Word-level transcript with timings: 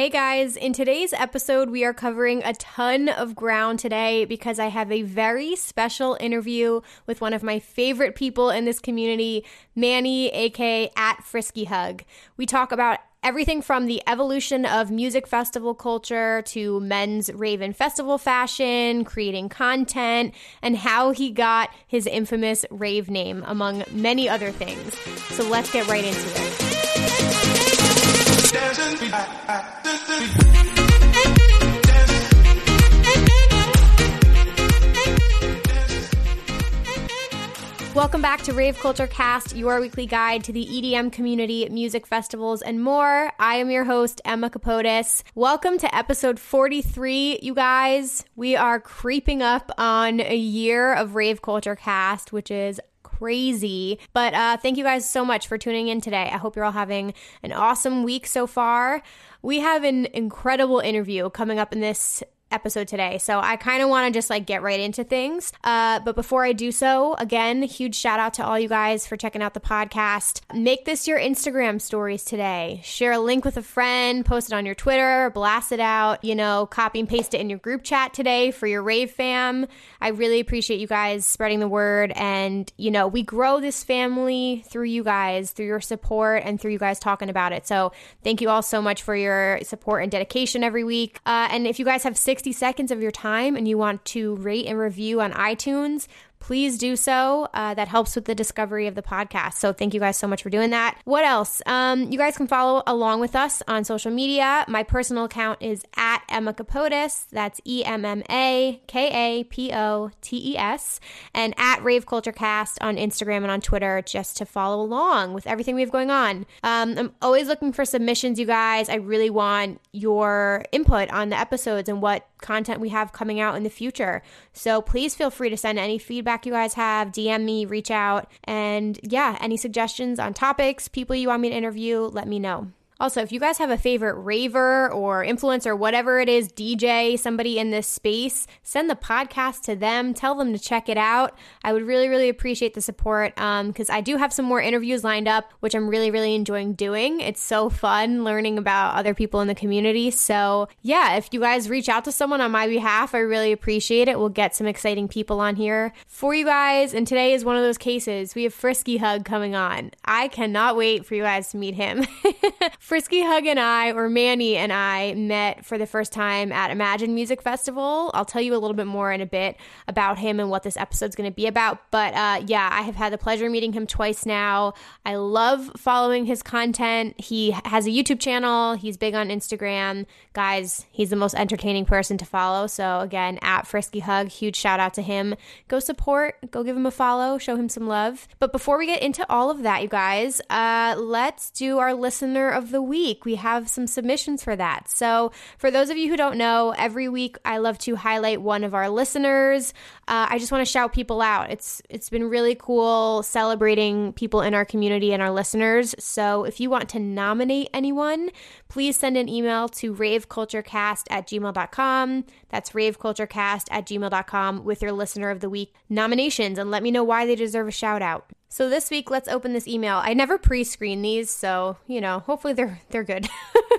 Hey 0.00 0.08
guys, 0.08 0.56
in 0.56 0.72
today's 0.72 1.12
episode, 1.12 1.68
we 1.68 1.84
are 1.84 1.92
covering 1.92 2.42
a 2.42 2.54
ton 2.54 3.10
of 3.10 3.34
ground 3.34 3.80
today 3.80 4.24
because 4.24 4.58
I 4.58 4.68
have 4.68 4.90
a 4.90 5.02
very 5.02 5.54
special 5.56 6.16
interview 6.18 6.80
with 7.06 7.20
one 7.20 7.34
of 7.34 7.42
my 7.42 7.58
favorite 7.58 8.14
people 8.14 8.48
in 8.48 8.64
this 8.64 8.78
community, 8.78 9.44
Manny, 9.76 10.28
aka 10.28 10.90
at 10.96 11.22
Frisky 11.22 11.64
Hug. 11.64 12.02
We 12.38 12.46
talk 12.46 12.72
about 12.72 13.00
everything 13.22 13.60
from 13.60 13.84
the 13.84 14.02
evolution 14.06 14.64
of 14.64 14.90
music 14.90 15.26
festival 15.26 15.74
culture 15.74 16.40
to 16.46 16.80
men's 16.80 17.30
Raven 17.34 17.74
festival 17.74 18.16
fashion, 18.16 19.04
creating 19.04 19.50
content, 19.50 20.32
and 20.62 20.78
how 20.78 21.10
he 21.10 21.30
got 21.30 21.68
his 21.86 22.06
infamous 22.06 22.64
rave 22.70 23.10
name, 23.10 23.44
among 23.46 23.84
many 23.92 24.30
other 24.30 24.50
things. 24.50 24.98
So 25.36 25.46
let's 25.46 25.70
get 25.70 25.86
right 25.88 26.06
into 26.06 26.18
it. 26.18 26.79
Welcome 37.94 38.22
back 38.22 38.42
to 38.42 38.52
Rave 38.52 38.76
Culture 38.80 39.06
Cast, 39.06 39.54
your 39.54 39.80
weekly 39.80 40.06
guide 40.06 40.42
to 40.44 40.52
the 40.52 40.66
EDM 40.66 41.12
community, 41.12 41.68
music 41.68 42.08
festivals, 42.08 42.60
and 42.60 42.82
more. 42.82 43.30
I 43.38 43.56
am 43.56 43.70
your 43.70 43.84
host, 43.84 44.20
Emma 44.24 44.50
Kapotes. 44.50 45.22
Welcome 45.36 45.78
to 45.78 45.94
episode 45.94 46.40
43, 46.40 47.38
you 47.42 47.54
guys. 47.54 48.24
We 48.34 48.56
are 48.56 48.80
creeping 48.80 49.42
up 49.42 49.70
on 49.78 50.20
a 50.20 50.36
year 50.36 50.92
of 50.92 51.14
Rave 51.14 51.40
Culture 51.40 51.76
Cast, 51.76 52.32
which 52.32 52.50
is 52.50 52.80
crazy. 53.20 53.98
But 54.14 54.32
uh, 54.32 54.56
thank 54.56 54.78
you 54.78 54.84
guys 54.84 55.08
so 55.08 55.24
much 55.26 55.46
for 55.46 55.58
tuning 55.58 55.88
in 55.88 56.00
today. 56.00 56.30
I 56.32 56.38
hope 56.38 56.56
you're 56.56 56.64
all 56.64 56.72
having 56.72 57.12
an 57.42 57.52
awesome 57.52 58.02
week 58.02 58.26
so 58.26 58.46
far. 58.46 59.02
We 59.42 59.60
have 59.60 59.84
an 59.84 60.06
incredible 60.14 60.80
interview 60.80 61.28
coming 61.28 61.58
up 61.58 61.74
in 61.74 61.80
this 61.80 62.22
episode 62.50 62.88
today. 62.88 63.18
So 63.18 63.38
I 63.38 63.56
kind 63.56 63.82
of 63.82 63.88
want 63.88 64.12
to 64.12 64.16
just 64.16 64.30
like 64.30 64.46
get 64.46 64.62
right 64.62 64.80
into 64.80 65.04
things. 65.04 65.52
Uh, 65.62 66.00
but 66.00 66.16
before 66.16 66.44
I 66.44 66.52
do 66.52 66.72
so, 66.72 67.14
again, 67.14 67.62
huge 67.62 67.94
shout 67.94 68.20
out 68.20 68.34
to 68.34 68.44
all 68.44 68.58
you 68.58 68.68
guys 68.68 69.06
for 69.06 69.16
checking 69.16 69.42
out 69.42 69.54
the 69.54 69.60
podcast. 69.60 70.40
Make 70.54 70.84
this 70.84 71.06
your 71.06 71.18
Instagram 71.18 71.80
stories 71.80 72.24
today. 72.24 72.80
Share 72.82 73.12
a 73.12 73.18
link 73.18 73.44
with 73.44 73.56
a 73.56 73.62
friend, 73.62 74.24
post 74.24 74.50
it 74.50 74.54
on 74.54 74.66
your 74.66 74.74
Twitter, 74.74 75.30
blast 75.30 75.72
it 75.72 75.80
out, 75.80 76.24
you 76.24 76.34
know, 76.34 76.66
copy 76.66 77.00
and 77.00 77.08
paste 77.08 77.34
it 77.34 77.40
in 77.40 77.50
your 77.50 77.58
group 77.58 77.82
chat 77.82 78.14
today 78.14 78.50
for 78.50 78.66
your 78.66 78.82
rave 78.82 79.10
fam. 79.10 79.66
I 80.00 80.08
really 80.08 80.40
appreciate 80.40 80.80
you 80.80 80.86
guys 80.86 81.24
spreading 81.24 81.60
the 81.60 81.68
word. 81.68 82.12
And, 82.16 82.72
you 82.76 82.90
know, 82.90 83.06
we 83.06 83.22
grow 83.22 83.60
this 83.60 83.84
family 83.84 84.64
through 84.68 84.84
you 84.84 85.04
guys, 85.04 85.52
through 85.52 85.66
your 85.66 85.80
support, 85.80 86.42
and 86.44 86.60
through 86.60 86.72
you 86.72 86.78
guys 86.78 86.98
talking 86.98 87.28
about 87.28 87.52
it. 87.52 87.66
So 87.66 87.92
thank 88.24 88.40
you 88.40 88.48
all 88.48 88.62
so 88.62 88.82
much 88.82 89.02
for 89.02 89.14
your 89.14 89.60
support 89.62 90.02
and 90.02 90.10
dedication 90.10 90.64
every 90.64 90.84
week. 90.84 91.18
Uh, 91.26 91.48
and 91.50 91.66
if 91.66 91.78
you 91.78 91.84
guys 91.84 92.02
have 92.02 92.16
six 92.16 92.39
60 92.40 92.52
seconds 92.52 92.90
of 92.90 93.02
your 93.02 93.10
time 93.10 93.54
and 93.54 93.68
you 93.68 93.76
want 93.76 94.02
to 94.06 94.34
rate 94.36 94.64
and 94.64 94.78
review 94.78 95.20
on 95.20 95.30
iTunes, 95.32 96.06
please 96.40 96.78
do 96.78 96.96
so. 96.96 97.46
Uh, 97.54 97.74
that 97.74 97.86
helps 97.86 98.16
with 98.16 98.24
the 98.24 98.34
discovery 98.34 98.86
of 98.86 98.94
the 98.94 99.02
podcast. 99.02 99.54
So 99.54 99.72
thank 99.72 99.94
you 99.94 100.00
guys 100.00 100.16
so 100.16 100.26
much 100.26 100.42
for 100.42 100.50
doing 100.50 100.70
that. 100.70 100.98
What 101.04 101.24
else? 101.24 101.62
Um, 101.66 102.10
you 102.10 102.18
guys 102.18 102.36
can 102.36 102.46
follow 102.46 102.82
along 102.86 103.20
with 103.20 103.36
us 103.36 103.62
on 103.68 103.84
social 103.84 104.10
media. 104.10 104.64
My 104.66 104.82
personal 104.82 105.24
account 105.24 105.62
is 105.62 105.82
at 105.96 106.22
Emma 106.28 106.54
Kapotes. 106.54 107.26
That's 107.30 107.60
E 107.66 107.84
M 107.84 108.04
M 108.04 108.22
A 108.30 108.80
K 108.86 109.40
A 109.40 109.44
P 109.44 109.70
O 109.72 110.10
T 110.22 110.52
E 110.52 110.56
S. 110.56 110.98
And 111.34 111.54
at 111.58 111.84
Rave 111.84 112.06
Culture 112.06 112.32
Cast 112.32 112.80
on 112.80 112.96
Instagram 112.96 113.42
and 113.42 113.50
on 113.50 113.60
Twitter 113.60 114.02
just 114.02 114.38
to 114.38 114.46
follow 114.46 114.82
along 114.82 115.34
with 115.34 115.46
everything 115.46 115.74
we 115.74 115.82
have 115.82 115.92
going 115.92 116.10
on. 116.10 116.46
Um, 116.62 116.96
I'm 116.98 117.14
always 117.20 117.48
looking 117.48 117.72
for 117.72 117.84
submissions, 117.84 118.40
you 118.40 118.46
guys. 118.46 118.88
I 118.88 118.96
really 118.96 119.30
want 119.30 119.80
your 119.92 120.64
input 120.72 121.10
on 121.10 121.28
the 121.28 121.38
episodes 121.38 121.88
and 121.88 122.00
what 122.00 122.26
content 122.40 122.80
we 122.80 122.88
have 122.90 123.12
coming 123.12 123.40
out 123.40 123.56
in 123.56 123.62
the 123.62 123.70
future. 123.70 124.22
So 124.52 124.80
please 124.82 125.14
feel 125.14 125.30
free 125.30 125.50
to 125.50 125.56
send 125.56 125.78
any 125.78 125.98
feedback 125.98 126.46
you 126.46 126.52
guys 126.52 126.74
have, 126.74 127.08
DM 127.08 127.44
me, 127.44 127.64
reach 127.64 127.90
out. 127.90 128.30
And 128.44 128.98
yeah, 129.02 129.36
any 129.40 129.56
suggestions 129.56 130.18
on 130.18 130.34
topics, 130.34 130.88
people 130.88 131.16
you 131.16 131.28
want 131.28 131.42
me 131.42 131.50
to 131.50 131.56
interview, 131.56 132.00
let 132.00 132.26
me 132.26 132.38
know. 132.38 132.72
Also, 133.00 133.22
if 133.22 133.32
you 133.32 133.40
guys 133.40 133.56
have 133.56 133.70
a 133.70 133.78
favorite 133.78 134.14
raver 134.14 134.92
or 134.92 135.24
influencer, 135.24 135.76
whatever 135.76 136.20
it 136.20 136.28
is, 136.28 136.52
DJ, 136.52 137.18
somebody 137.18 137.58
in 137.58 137.70
this 137.70 137.86
space, 137.86 138.46
send 138.62 138.90
the 138.90 138.94
podcast 138.94 139.62
to 139.62 139.74
them. 139.74 140.12
Tell 140.12 140.34
them 140.34 140.52
to 140.52 140.58
check 140.58 140.86
it 140.90 140.98
out. 140.98 141.36
I 141.64 141.72
would 141.72 141.82
really, 141.84 142.08
really 142.08 142.28
appreciate 142.28 142.74
the 142.74 142.82
support 142.82 143.34
because 143.34 143.90
um, 143.90 143.96
I 143.96 144.02
do 144.02 144.18
have 144.18 144.34
some 144.34 144.44
more 144.44 144.60
interviews 144.60 145.02
lined 145.02 145.28
up, 145.28 145.50
which 145.60 145.74
I'm 145.74 145.88
really, 145.88 146.10
really 146.10 146.34
enjoying 146.34 146.74
doing. 146.74 147.20
It's 147.20 147.42
so 147.42 147.70
fun 147.70 148.22
learning 148.22 148.58
about 148.58 148.96
other 148.96 149.14
people 149.14 149.40
in 149.40 149.48
the 149.48 149.54
community. 149.54 150.10
So, 150.10 150.68
yeah, 150.82 151.16
if 151.16 151.30
you 151.32 151.40
guys 151.40 151.70
reach 151.70 151.88
out 151.88 152.04
to 152.04 152.12
someone 152.12 152.42
on 152.42 152.50
my 152.50 152.66
behalf, 152.66 153.14
I 153.14 153.20
really 153.20 153.52
appreciate 153.52 154.08
it. 154.08 154.18
We'll 154.18 154.28
get 154.28 154.54
some 154.54 154.66
exciting 154.66 155.08
people 155.08 155.40
on 155.40 155.56
here 155.56 155.94
for 156.06 156.34
you 156.34 156.44
guys. 156.44 156.92
And 156.92 157.06
today 157.06 157.32
is 157.32 157.46
one 157.46 157.56
of 157.56 157.62
those 157.62 157.78
cases. 157.78 158.34
We 158.34 158.42
have 158.42 158.52
Frisky 158.52 158.98
Hug 158.98 159.24
coming 159.24 159.54
on. 159.54 159.92
I 160.04 160.28
cannot 160.28 160.76
wait 160.76 161.06
for 161.06 161.14
you 161.14 161.22
guys 161.22 161.48
to 161.52 161.56
meet 161.56 161.74
him. 161.74 162.06
Frisky 162.90 163.22
Hug 163.22 163.46
and 163.46 163.60
I, 163.60 163.92
or 163.92 164.08
Manny 164.08 164.56
and 164.56 164.72
I, 164.72 165.14
met 165.14 165.64
for 165.64 165.78
the 165.78 165.86
first 165.86 166.12
time 166.12 166.50
at 166.50 166.72
Imagine 166.72 167.14
Music 167.14 167.40
Festival. 167.40 168.10
I'll 168.14 168.24
tell 168.24 168.42
you 168.42 168.52
a 168.52 168.58
little 168.58 168.74
bit 168.74 168.88
more 168.88 169.12
in 169.12 169.20
a 169.20 169.26
bit 169.26 169.58
about 169.86 170.18
him 170.18 170.40
and 170.40 170.50
what 170.50 170.64
this 170.64 170.76
episode's 170.76 171.14
going 171.14 171.30
to 171.30 171.32
be 171.32 171.46
about. 171.46 171.78
But 171.92 172.14
uh, 172.14 172.42
yeah, 172.48 172.68
I 172.72 172.82
have 172.82 172.96
had 172.96 173.12
the 173.12 173.18
pleasure 173.18 173.46
of 173.46 173.52
meeting 173.52 173.72
him 173.72 173.86
twice 173.86 174.26
now. 174.26 174.74
I 175.06 175.14
love 175.14 175.70
following 175.76 176.24
his 176.24 176.42
content. 176.42 177.14
He 177.20 177.52
has 177.64 177.86
a 177.86 177.90
YouTube 177.90 178.18
channel, 178.18 178.74
he's 178.74 178.96
big 178.96 179.14
on 179.14 179.28
Instagram. 179.28 180.04
Guys, 180.32 180.84
he's 180.90 181.10
the 181.10 181.16
most 181.16 181.36
entertaining 181.36 181.84
person 181.84 182.18
to 182.18 182.24
follow. 182.24 182.66
So 182.66 182.98
again, 182.98 183.38
at 183.40 183.68
Frisky 183.68 184.00
Hug, 184.00 184.30
huge 184.30 184.56
shout 184.56 184.80
out 184.80 184.94
to 184.94 185.02
him. 185.02 185.36
Go 185.68 185.78
support, 185.78 186.38
go 186.50 186.64
give 186.64 186.76
him 186.76 186.86
a 186.86 186.90
follow, 186.90 187.38
show 187.38 187.54
him 187.54 187.68
some 187.68 187.86
love. 187.86 188.26
But 188.40 188.50
before 188.50 188.78
we 188.78 188.86
get 188.86 189.00
into 189.00 189.24
all 189.30 189.48
of 189.48 189.62
that, 189.62 189.80
you 189.80 189.88
guys, 189.88 190.40
uh, 190.50 190.96
let's 190.98 191.50
do 191.50 191.78
our 191.78 191.94
listener 191.94 192.50
of 192.50 192.72
the 192.72 192.79
the 192.80 192.84
week. 192.84 193.26
We 193.26 193.34
have 193.34 193.68
some 193.68 193.86
submissions 193.86 194.42
for 194.42 194.56
that. 194.56 194.88
So, 194.88 195.32
for 195.58 195.70
those 195.70 195.90
of 195.90 195.98
you 195.98 196.08
who 196.08 196.16
don't 196.16 196.38
know, 196.38 196.74
every 196.78 197.10
week 197.10 197.36
I 197.44 197.58
love 197.58 197.76
to 197.80 197.94
highlight 197.94 198.40
one 198.40 198.64
of 198.64 198.74
our 198.74 198.88
listeners. 198.88 199.74
Uh, 200.08 200.28
I 200.30 200.38
just 200.38 200.50
want 200.50 200.66
to 200.66 200.72
shout 200.72 200.94
people 200.94 201.20
out. 201.20 201.50
It's 201.50 201.82
it's 201.90 202.08
been 202.08 202.24
really 202.24 202.54
cool 202.54 203.22
celebrating 203.22 204.14
people 204.14 204.40
in 204.40 204.54
our 204.54 204.64
community 204.64 205.12
and 205.12 205.22
our 205.22 205.30
listeners. 205.30 205.94
So, 205.98 206.44
if 206.44 206.58
you 206.58 206.70
want 206.70 206.88
to 206.90 206.98
nominate 206.98 207.68
anyone, 207.74 208.30
please 208.70 208.96
send 208.96 209.18
an 209.18 209.28
email 209.28 209.68
to 209.68 209.94
raveculturecast 209.94 211.04
at 211.10 211.26
gmail.com. 211.26 212.24
That's 212.48 212.70
raveculturecast 212.70 213.66
at 213.70 213.86
gmail.com 213.86 214.64
with 214.64 214.80
your 214.80 214.92
listener 214.92 215.28
of 215.28 215.40
the 215.40 215.50
week 215.50 215.74
nominations 215.90 216.58
and 216.58 216.70
let 216.70 216.82
me 216.82 216.90
know 216.90 217.04
why 217.04 217.26
they 217.26 217.34
deserve 217.34 217.68
a 217.68 217.72
shout 217.72 218.00
out. 218.00 218.30
So 218.48 218.68
this 218.68 218.90
week, 218.90 219.10
let's 219.10 219.28
open 219.28 219.52
this 219.52 219.68
email. 219.68 220.00
I 220.02 220.14
never 220.14 220.38
pre-screen 220.38 221.02
these, 221.02 221.30
so 221.30 221.76
you 221.86 222.00
know, 222.00 222.20
hopefully 222.20 222.52
they're 222.52 222.80
they're 222.90 223.04
good. 223.04 223.28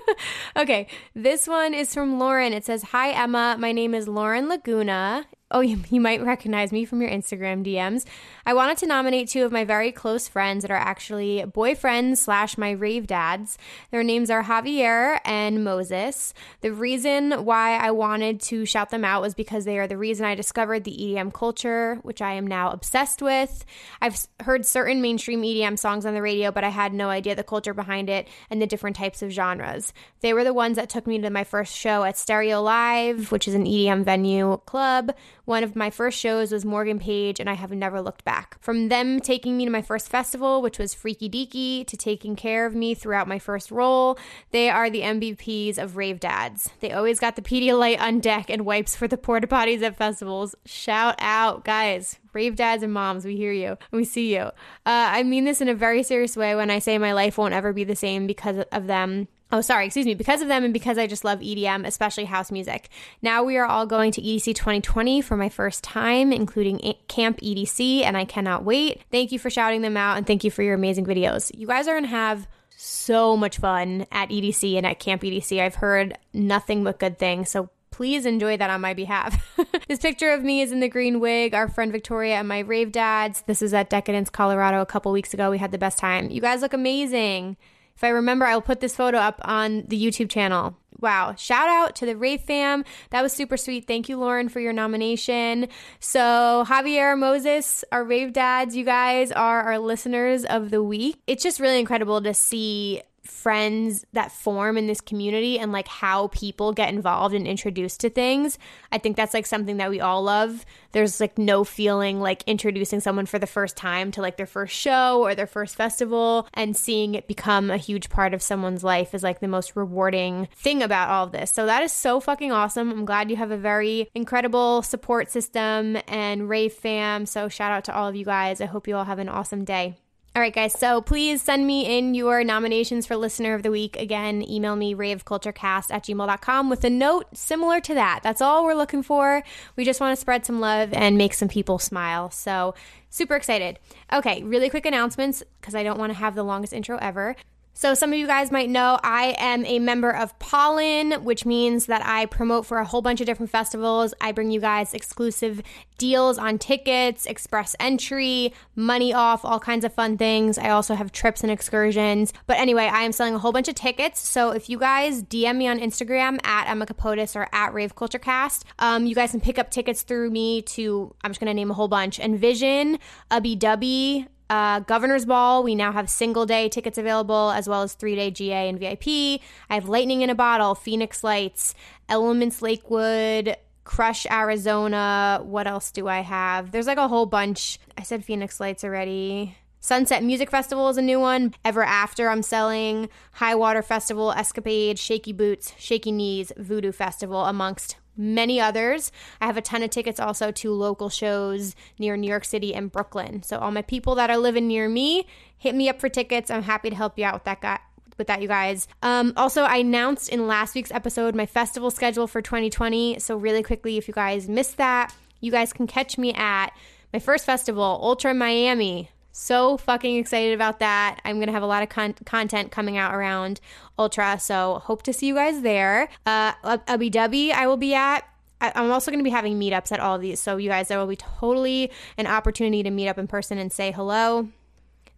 okay, 0.57 0.87
this 1.13 1.45
one 1.47 1.73
is 1.73 1.93
from 1.93 2.19
Lauren. 2.19 2.53
It 2.53 2.63
says, 2.63 2.83
"Hi 2.83 3.11
Emma, 3.11 3.57
my 3.59 3.73
name 3.73 3.93
is 3.93 4.07
Lauren 4.07 4.47
Laguna. 4.47 5.25
Oh, 5.51 5.59
you, 5.71 5.79
you 5.89 6.01
might 6.01 6.23
recognize 6.23 6.71
me 6.71 6.85
from 6.85 7.01
your 7.01 7.11
Instagram 7.11 7.65
DMs. 7.65 8.05
I 8.45 8.53
wanted 8.53 8.77
to 8.77 8.87
nominate 8.87 9.29
two 9.29 9.45
of 9.45 9.51
my 9.51 9.63
very 9.63 9.91
close 9.91 10.27
friends 10.27 10.63
that 10.63 10.71
are 10.71 10.75
actually 10.75 11.43
boyfriends 11.45 12.17
slash 12.17 12.57
my 12.57 12.71
rave 12.71 13.07
dads. 13.07 13.57
Their 13.91 14.03
names 14.03 14.29
are 14.29 14.43
Javier 14.43 15.19
and 15.25 15.63
Moses. 15.63 16.33
The 16.61 16.73
reason 16.73 17.45
why 17.45 17.77
I 17.77 17.91
wanted 17.91 18.39
to 18.41 18.65
shout 18.65 18.89
them 18.89 19.05
out 19.05 19.21
was 19.21 19.33
because 19.33 19.65
they 19.65 19.77
are 19.77 19.87
the 19.87 19.97
reason 19.97 20.25
I 20.25 20.35
discovered 20.35 20.83
the 20.83 20.97
EDM 20.97 21.33
culture, 21.33 21.99
which 22.03 22.21
I 22.21 22.33
am 22.33 22.47
now 22.47 22.71
obsessed 22.71 23.21
with. 23.21 23.65
I've 24.01 24.27
heard 24.41 24.65
certain 24.65 25.01
mainstream 25.01 25.41
EDM 25.41 25.77
songs 25.77 26.05
on 26.05 26.13
the 26.13 26.21
radio, 26.21 26.51
but 26.51 26.63
I 26.63 26.69
had 26.69 26.93
no 26.93 27.09
idea 27.09 27.35
the 27.35 27.43
culture 27.43 27.73
behind 27.73 28.09
it 28.09 28.27
and 28.49 28.61
the 28.61 28.67
different 28.67 28.95
types 28.95 29.21
of 29.21 29.31
genres. 29.31 29.93
They 30.21 30.33
were 30.33 30.43
the 30.43 30.53
ones 30.53 30.77
that 30.77 30.89
took 30.89 31.07
me 31.07 31.19
to 31.19 31.29
my 31.29 31.43
first 31.43 31.75
show 31.75 32.03
at 32.03 32.17
Stereo 32.17 32.61
Live, 32.61 33.31
which 33.31 33.47
is 33.47 33.53
an 33.53 33.65
EDM 33.65 34.03
venue 34.03 34.57
club 34.65 35.11
one 35.51 35.63
of 35.65 35.75
my 35.75 35.89
first 35.89 36.17
shows 36.17 36.53
was 36.53 36.63
Morgan 36.63 36.97
Page, 36.97 37.37
and 37.37 37.49
I 37.49 37.55
have 37.55 37.71
never 37.71 38.01
looked 38.01 38.23
back. 38.23 38.55
From 38.61 38.87
them 38.87 39.19
taking 39.19 39.57
me 39.57 39.65
to 39.65 39.69
my 39.69 39.81
first 39.81 40.07
festival, 40.07 40.61
which 40.61 40.79
was 40.79 40.93
Freaky 40.93 41.29
Deaky, 41.29 41.85
to 41.87 41.97
taking 41.97 42.37
care 42.37 42.65
of 42.65 42.73
me 42.73 42.95
throughout 42.95 43.27
my 43.27 43.37
first 43.37 43.69
roll, 43.69 44.17
they 44.51 44.69
are 44.69 44.89
the 44.89 45.01
MVPs 45.01 45.77
of 45.77 45.97
Rave 45.97 46.21
Dads. 46.21 46.69
They 46.79 46.93
always 46.93 47.19
got 47.19 47.35
the 47.35 47.41
Pedialyte 47.41 47.99
on 47.99 48.21
deck 48.21 48.49
and 48.49 48.65
wipes 48.65 48.95
for 48.95 49.09
the 49.09 49.17
porta 49.17 49.45
potties 49.45 49.83
at 49.83 49.97
festivals. 49.97 50.55
Shout 50.65 51.15
out, 51.19 51.65
guys. 51.65 52.17
Rave 52.31 52.55
dads 52.55 52.81
and 52.81 52.93
moms, 52.93 53.25
we 53.25 53.35
hear 53.35 53.51
you. 53.51 53.77
We 53.91 54.05
see 54.05 54.33
you. 54.33 54.43
Uh, 54.43 54.51
I 54.85 55.23
mean 55.23 55.43
this 55.43 55.59
in 55.59 55.67
a 55.67 55.75
very 55.75 56.01
serious 56.01 56.37
way 56.37 56.55
when 56.55 56.71
I 56.71 56.79
say 56.79 56.97
my 56.97 57.11
life 57.11 57.37
won't 57.37 57.53
ever 57.53 57.73
be 57.73 57.83
the 57.83 57.95
same 57.95 58.25
because 58.25 58.63
of 58.71 58.87
them. 58.87 59.27
Oh, 59.51 59.61
sorry, 59.61 59.85
excuse 59.85 60.05
me. 60.05 60.13
Because 60.13 60.41
of 60.41 60.47
them 60.47 60.63
and 60.63 60.73
because 60.73 60.97
I 60.97 61.07
just 61.07 61.25
love 61.25 61.39
EDM, 61.39 61.85
especially 61.85 62.25
house 62.25 62.51
music. 62.51 62.87
Now 63.21 63.43
we 63.43 63.57
are 63.57 63.65
all 63.65 63.85
going 63.85 64.11
to 64.13 64.21
EDC 64.21 64.55
2020 64.55 65.21
for 65.21 65.35
my 65.35 65.49
first 65.49 65.83
time, 65.83 66.31
including 66.31 66.79
Camp 67.09 67.41
EDC, 67.41 68.03
and 68.03 68.15
I 68.15 68.23
cannot 68.23 68.63
wait. 68.63 69.01
Thank 69.11 69.31
you 69.31 69.39
for 69.39 69.49
shouting 69.49 69.81
them 69.81 69.97
out 69.97 70.17
and 70.17 70.25
thank 70.25 70.43
you 70.43 70.51
for 70.51 70.63
your 70.63 70.75
amazing 70.75 71.05
videos. 71.05 71.51
You 71.53 71.67
guys 71.67 71.87
are 71.87 71.93
going 71.93 72.05
to 72.05 72.09
have 72.09 72.47
so 72.77 73.35
much 73.37 73.57
fun 73.57 74.07
at 74.11 74.29
EDC 74.29 74.77
and 74.77 74.85
at 74.85 74.99
Camp 74.99 75.21
EDC. 75.21 75.61
I've 75.61 75.75
heard 75.75 76.17
nothing 76.33 76.83
but 76.83 76.99
good 76.99 77.19
things. 77.19 77.49
So 77.49 77.69
please 77.91 78.25
enjoy 78.25 78.57
that 78.57 78.69
on 78.69 78.81
my 78.81 78.93
behalf. 78.93 79.59
this 79.87 79.99
picture 79.99 80.31
of 80.31 80.43
me 80.43 80.61
is 80.61 80.71
in 80.71 80.79
the 80.79 80.87
green 80.87 81.19
wig, 81.19 81.53
our 81.53 81.67
friend 81.67 81.91
Victoria 81.91 82.35
and 82.35 82.47
my 82.47 82.59
rave 82.59 82.91
dads. 82.91 83.43
This 83.45 83.61
is 83.61 83.73
at 83.73 83.89
Decadence, 83.89 84.29
Colorado 84.29 84.81
a 84.81 84.85
couple 84.85 85.11
weeks 85.11 85.33
ago. 85.33 85.51
We 85.51 85.57
had 85.57 85.71
the 85.71 85.77
best 85.77 85.99
time. 85.99 86.31
You 86.31 86.41
guys 86.41 86.61
look 86.61 86.73
amazing. 86.73 87.57
If 88.01 88.05
I 88.05 88.09
remember, 88.09 88.47
I'll 88.47 88.63
put 88.63 88.79
this 88.79 88.95
photo 88.95 89.19
up 89.19 89.39
on 89.43 89.83
the 89.87 90.03
YouTube 90.03 90.31
channel. 90.31 90.75
Wow. 90.99 91.35
Shout 91.37 91.69
out 91.69 91.95
to 91.97 92.07
the 92.07 92.17
Rave 92.17 92.41
fam. 92.41 92.83
That 93.11 93.21
was 93.21 93.31
super 93.31 93.57
sweet. 93.57 93.85
Thank 93.85 94.09
you, 94.09 94.17
Lauren, 94.17 94.49
for 94.49 94.59
your 94.59 94.73
nomination. 94.73 95.67
So, 95.99 96.65
Javier 96.67 97.15
Moses, 97.15 97.83
our 97.91 98.03
Rave 98.03 98.33
dads, 98.33 98.75
you 98.75 98.85
guys 98.85 99.31
are 99.31 99.61
our 99.61 99.77
listeners 99.77 100.45
of 100.45 100.71
the 100.71 100.81
week. 100.81 101.21
It's 101.27 101.43
just 101.43 101.59
really 101.59 101.77
incredible 101.79 102.23
to 102.23 102.33
see 102.33 103.03
friends 103.23 104.05
that 104.13 104.31
form 104.31 104.77
in 104.77 104.87
this 104.87 105.01
community 105.01 105.59
and 105.59 105.71
like 105.71 105.87
how 105.87 106.27
people 106.29 106.73
get 106.73 106.89
involved 106.89 107.35
and 107.35 107.45
introduced 107.45 107.99
to 108.01 108.09
things. 108.09 108.57
I 108.91 108.97
think 108.97 109.15
that's 109.15 109.33
like 109.33 109.45
something 109.45 109.77
that 109.77 109.89
we 109.89 110.01
all 110.01 110.23
love. 110.23 110.65
There's 110.91 111.19
like 111.19 111.37
no 111.37 111.63
feeling 111.63 112.19
like 112.19 112.43
introducing 112.47 112.99
someone 112.99 113.27
for 113.27 113.39
the 113.39 113.47
first 113.47 113.77
time 113.77 114.11
to 114.11 114.21
like 114.21 114.37
their 114.37 114.45
first 114.45 114.75
show 114.75 115.21
or 115.21 115.35
their 115.35 115.47
first 115.47 115.75
festival 115.75 116.47
and 116.53 116.75
seeing 116.75 117.15
it 117.15 117.27
become 117.27 117.69
a 117.69 117.77
huge 117.77 118.09
part 118.09 118.33
of 118.33 118.41
someone's 118.41 118.83
life 118.83 119.13
is 119.13 119.23
like 119.23 119.39
the 119.39 119.47
most 119.47 119.75
rewarding 119.75 120.47
thing 120.55 120.81
about 120.81 121.09
all 121.09 121.25
of 121.25 121.31
this. 121.31 121.51
So 121.51 121.67
that 121.67 121.83
is 121.83 121.91
so 121.91 122.19
fucking 122.19 122.51
awesome. 122.51 122.89
I'm 122.89 123.05
glad 123.05 123.29
you 123.29 123.35
have 123.37 123.51
a 123.51 123.57
very 123.57 124.09
incredible 124.15 124.81
support 124.81 125.29
system 125.29 125.97
and 126.07 126.49
Rave 126.49 126.73
fam. 126.73 127.25
So 127.25 127.49
shout 127.49 127.71
out 127.71 127.85
to 127.85 127.95
all 127.95 128.07
of 128.07 128.15
you 128.15 128.25
guys. 128.25 128.61
I 128.61 128.65
hope 128.65 128.87
you 128.87 128.95
all 128.95 129.05
have 129.05 129.19
an 129.19 129.29
awesome 129.29 129.63
day. 129.63 130.00
All 130.33 130.41
right, 130.41 130.53
guys. 130.55 130.79
So 130.79 131.01
please 131.01 131.41
send 131.41 131.67
me 131.67 131.97
in 131.97 132.13
your 132.13 132.41
nominations 132.45 133.05
for 133.05 133.17
Listener 133.17 133.53
of 133.53 133.63
the 133.63 133.69
Week. 133.71 133.97
Again, 133.97 134.49
email 134.49 134.77
me 134.77 134.95
raveculturecast 134.95 135.91
at 135.91 136.05
gmail.com 136.05 136.69
with 136.69 136.85
a 136.85 136.89
note 136.89 137.27
similar 137.35 137.81
to 137.81 137.93
that. 137.95 138.21
That's 138.23 138.41
all 138.41 138.63
we're 138.63 138.73
looking 138.73 139.03
for. 139.03 139.43
We 139.75 139.83
just 139.83 139.99
want 139.99 140.15
to 140.15 140.21
spread 140.21 140.45
some 140.45 140.61
love 140.61 140.93
and 140.93 141.17
make 141.17 141.33
some 141.33 141.49
people 141.49 141.79
smile. 141.79 142.31
So 142.31 142.75
super 143.09 143.35
excited. 143.35 143.77
Okay, 144.13 144.41
really 144.43 144.69
quick 144.69 144.85
announcements 144.85 145.43
because 145.59 145.75
I 145.75 145.83
don't 145.83 145.99
want 145.99 146.13
to 146.13 146.17
have 146.17 146.33
the 146.33 146.43
longest 146.43 146.71
intro 146.71 146.97
ever. 147.01 147.35
So, 147.73 147.93
some 147.93 148.11
of 148.11 148.19
you 148.19 148.27
guys 148.27 148.51
might 148.51 148.69
know 148.69 148.99
I 149.01 149.33
am 149.39 149.65
a 149.65 149.79
member 149.79 150.11
of 150.11 150.37
Pollen, 150.39 151.23
which 151.23 151.45
means 151.45 151.85
that 151.85 152.05
I 152.05 152.25
promote 152.25 152.65
for 152.65 152.77
a 152.77 152.85
whole 152.85 153.01
bunch 153.01 153.21
of 153.21 153.25
different 153.25 153.49
festivals. 153.49 154.13
I 154.19 154.33
bring 154.33 154.51
you 154.51 154.59
guys 154.59 154.93
exclusive 154.93 155.61
deals 155.97 156.37
on 156.37 156.57
tickets, 156.59 157.25
express 157.25 157.75
entry, 157.79 158.53
money 158.75 159.13
off, 159.13 159.45
all 159.45 159.59
kinds 159.59 159.85
of 159.85 159.93
fun 159.93 160.17
things. 160.17 160.57
I 160.57 160.69
also 160.69 160.95
have 160.95 161.11
trips 161.11 161.43
and 161.43 161.51
excursions. 161.51 162.33
But 162.45 162.57
anyway, 162.57 162.85
I 162.85 163.03
am 163.03 163.13
selling 163.13 163.35
a 163.35 163.39
whole 163.39 163.51
bunch 163.51 163.67
of 163.69 163.75
tickets. 163.75 164.19
So, 164.19 164.51
if 164.51 164.69
you 164.69 164.77
guys 164.77 165.23
DM 165.23 165.55
me 165.55 165.67
on 165.67 165.79
Instagram 165.79 166.45
at 166.45 166.69
Emma 166.69 166.85
Kapotes 166.85 167.35
or 167.35 167.47
at 167.53 167.73
Rave 167.73 167.95
Culture 167.95 168.19
Cast, 168.19 168.65
um, 168.79 169.05
you 169.05 169.15
guys 169.15 169.31
can 169.31 169.41
pick 169.41 169.57
up 169.57 169.71
tickets 169.71 170.03
through 170.03 170.29
me 170.29 170.61
to, 170.63 171.15
I'm 171.23 171.31
just 171.31 171.39
going 171.39 171.47
to 171.47 171.53
name 171.53 171.71
a 171.71 171.73
whole 171.73 171.87
bunch 171.87 172.19
Envision, 172.19 172.99
Ubbi 173.31 173.57
Dubbi, 173.57 174.27
uh, 174.51 174.81
Governor's 174.81 175.25
Ball, 175.25 175.63
we 175.63 175.75
now 175.75 175.93
have 175.93 176.09
single 176.09 176.45
day 176.45 176.67
tickets 176.67 176.97
available 176.97 177.51
as 177.51 177.69
well 177.69 177.83
as 177.83 177.93
three 177.93 178.15
day 178.15 178.29
GA 178.29 178.67
and 178.67 178.77
VIP. 178.77 179.39
I 179.69 179.75
have 179.75 179.87
Lightning 179.87 180.23
in 180.23 180.29
a 180.29 180.35
Bottle, 180.35 180.75
Phoenix 180.75 181.23
Lights, 181.23 181.73
Elements 182.09 182.61
Lakewood, 182.61 183.55
Crush 183.85 184.27
Arizona. 184.29 185.39
What 185.41 185.67
else 185.67 185.89
do 185.91 186.09
I 186.09 186.19
have? 186.19 186.71
There's 186.71 186.85
like 186.85 186.97
a 186.97 187.07
whole 187.07 187.25
bunch. 187.25 187.79
I 187.97 188.03
said 188.03 188.25
Phoenix 188.25 188.59
Lights 188.59 188.83
already. 188.83 189.55
Sunset 189.79 190.21
Music 190.21 190.51
Festival 190.51 190.89
is 190.89 190.97
a 190.97 191.01
new 191.01 191.21
one. 191.21 191.55
Ever 191.63 191.83
After, 191.83 192.27
I'm 192.29 192.43
selling. 192.43 193.07
High 193.35 193.55
Water 193.55 193.81
Festival, 193.81 194.33
Escapade, 194.33 194.99
Shaky 194.99 195.31
Boots, 195.31 195.73
Shaky 195.79 196.11
Knees, 196.11 196.51
Voodoo 196.57 196.91
Festival, 196.91 197.45
amongst 197.45 197.95
many 198.15 198.59
others. 198.59 199.11
I 199.39 199.45
have 199.45 199.57
a 199.57 199.61
ton 199.61 199.83
of 199.83 199.89
tickets 199.89 200.19
also 200.19 200.51
to 200.51 200.73
local 200.73 201.09
shows 201.09 201.75
near 201.99 202.17
New 202.17 202.29
York 202.29 202.45
City 202.45 202.73
and 202.73 202.91
Brooklyn. 202.91 203.43
So 203.43 203.57
all 203.57 203.71
my 203.71 203.81
people 203.81 204.15
that 204.15 204.29
are 204.29 204.37
living 204.37 204.67
near 204.67 204.89
me, 204.89 205.27
hit 205.57 205.75
me 205.75 205.89
up 205.89 205.99
for 205.99 206.09
tickets. 206.09 206.49
I'm 206.49 206.63
happy 206.63 206.89
to 206.89 206.95
help 206.95 207.17
you 207.17 207.25
out 207.25 207.33
with 207.33 207.43
that 207.45 207.61
guy 207.61 207.79
with 208.17 208.27
that, 208.27 208.41
you 208.41 208.47
guys. 208.47 208.87
Um, 209.01 209.33
also, 209.35 209.63
I 209.63 209.77
announced 209.77 210.29
in 210.29 210.45
last 210.45 210.75
week's 210.75 210.91
episode 210.91 211.33
my 211.33 211.45
festival 211.47 211.89
schedule 211.89 212.27
for 212.27 212.41
2020. 212.41 213.19
So, 213.19 213.35
really 213.35 213.63
quickly, 213.63 213.97
if 213.97 214.07
you 214.07 214.13
guys 214.13 214.47
missed 214.47 214.77
that, 214.77 215.13
you 215.39 215.51
guys 215.51 215.73
can 215.73 215.87
catch 215.87 216.17
me 216.17 216.33
at 216.33 216.69
my 217.11 217.19
first 217.19 217.45
festival, 217.45 217.99
Ultra 218.01 218.33
Miami, 218.33 219.09
so 219.31 219.77
fucking 219.77 220.17
excited 220.17 220.53
about 220.53 220.79
that. 220.79 221.19
I'm 221.23 221.37
going 221.37 221.47
to 221.47 221.53
have 221.53 221.63
a 221.63 221.67
lot 221.67 221.83
of 221.83 221.89
con- 221.89 222.15
content 222.25 222.71
coming 222.71 222.97
out 222.97 223.13
around 223.13 223.59
Ultra. 223.97 224.39
So 224.39 224.79
hope 224.83 225.03
to 225.03 225.13
see 225.13 225.27
you 225.27 225.35
guys 225.35 225.61
there. 225.61 226.09
Uh, 226.25 226.53
Ubbi 226.63 227.11
Dubbi, 227.11 227.51
I 227.51 227.67
will 227.67 227.77
be 227.77 227.93
at. 227.93 228.25
I'm 228.61 228.91
also 228.91 229.09
going 229.09 229.19
to 229.19 229.23
be 229.23 229.31
having 229.31 229.59
meetups 229.59 229.91
at 229.91 229.99
all 229.99 230.15
of 230.15 230.21
these. 230.21 230.39
So, 230.39 230.57
you 230.57 230.69
guys, 230.69 230.87
there 230.87 230.99
will 230.99 231.07
be 231.07 231.15
totally 231.15 231.91
an 232.15 232.27
opportunity 232.27 232.83
to 232.83 232.91
meet 232.91 233.07
up 233.07 233.17
in 233.17 233.25
person 233.25 233.57
and 233.57 233.71
say 233.71 233.91
hello. 233.91 234.49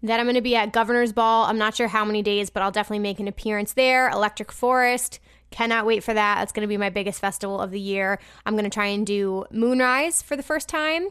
Then 0.01 0.19
I'm 0.19 0.25
going 0.25 0.36
to 0.36 0.42
be 0.42 0.56
at 0.56 0.71
Governor's 0.71 1.12
Ball. 1.12 1.45
I'm 1.45 1.57
not 1.57 1.75
sure 1.75 1.89
how 1.89 2.06
many 2.06 2.21
days, 2.21 2.50
but 2.50 2.63
I'll 2.63 2.71
definitely 2.71 3.00
make 3.00 3.19
an 3.19 3.27
appearance 3.27 3.74
there. 3.74 4.09
Electric 4.09 4.51
Forest. 4.51 5.19
Cannot 5.51 5.86
wait 5.86 6.04
for 6.04 6.13
that. 6.13 6.42
It's 6.42 6.51
going 6.51 6.63
to 6.63 6.68
be 6.68 6.77
my 6.77 6.89
biggest 6.89 7.19
festival 7.21 7.62
of 7.62 7.71
the 7.71 7.80
year. 7.80 8.18
I'm 8.45 8.56
going 8.56 8.63
to 8.63 8.69
try 8.69 8.88
and 8.88 9.06
do 9.06 9.45
Moonrise 9.51 10.21
for 10.21 10.36
the 10.36 10.44
first 10.44 10.68
time. 10.68 11.09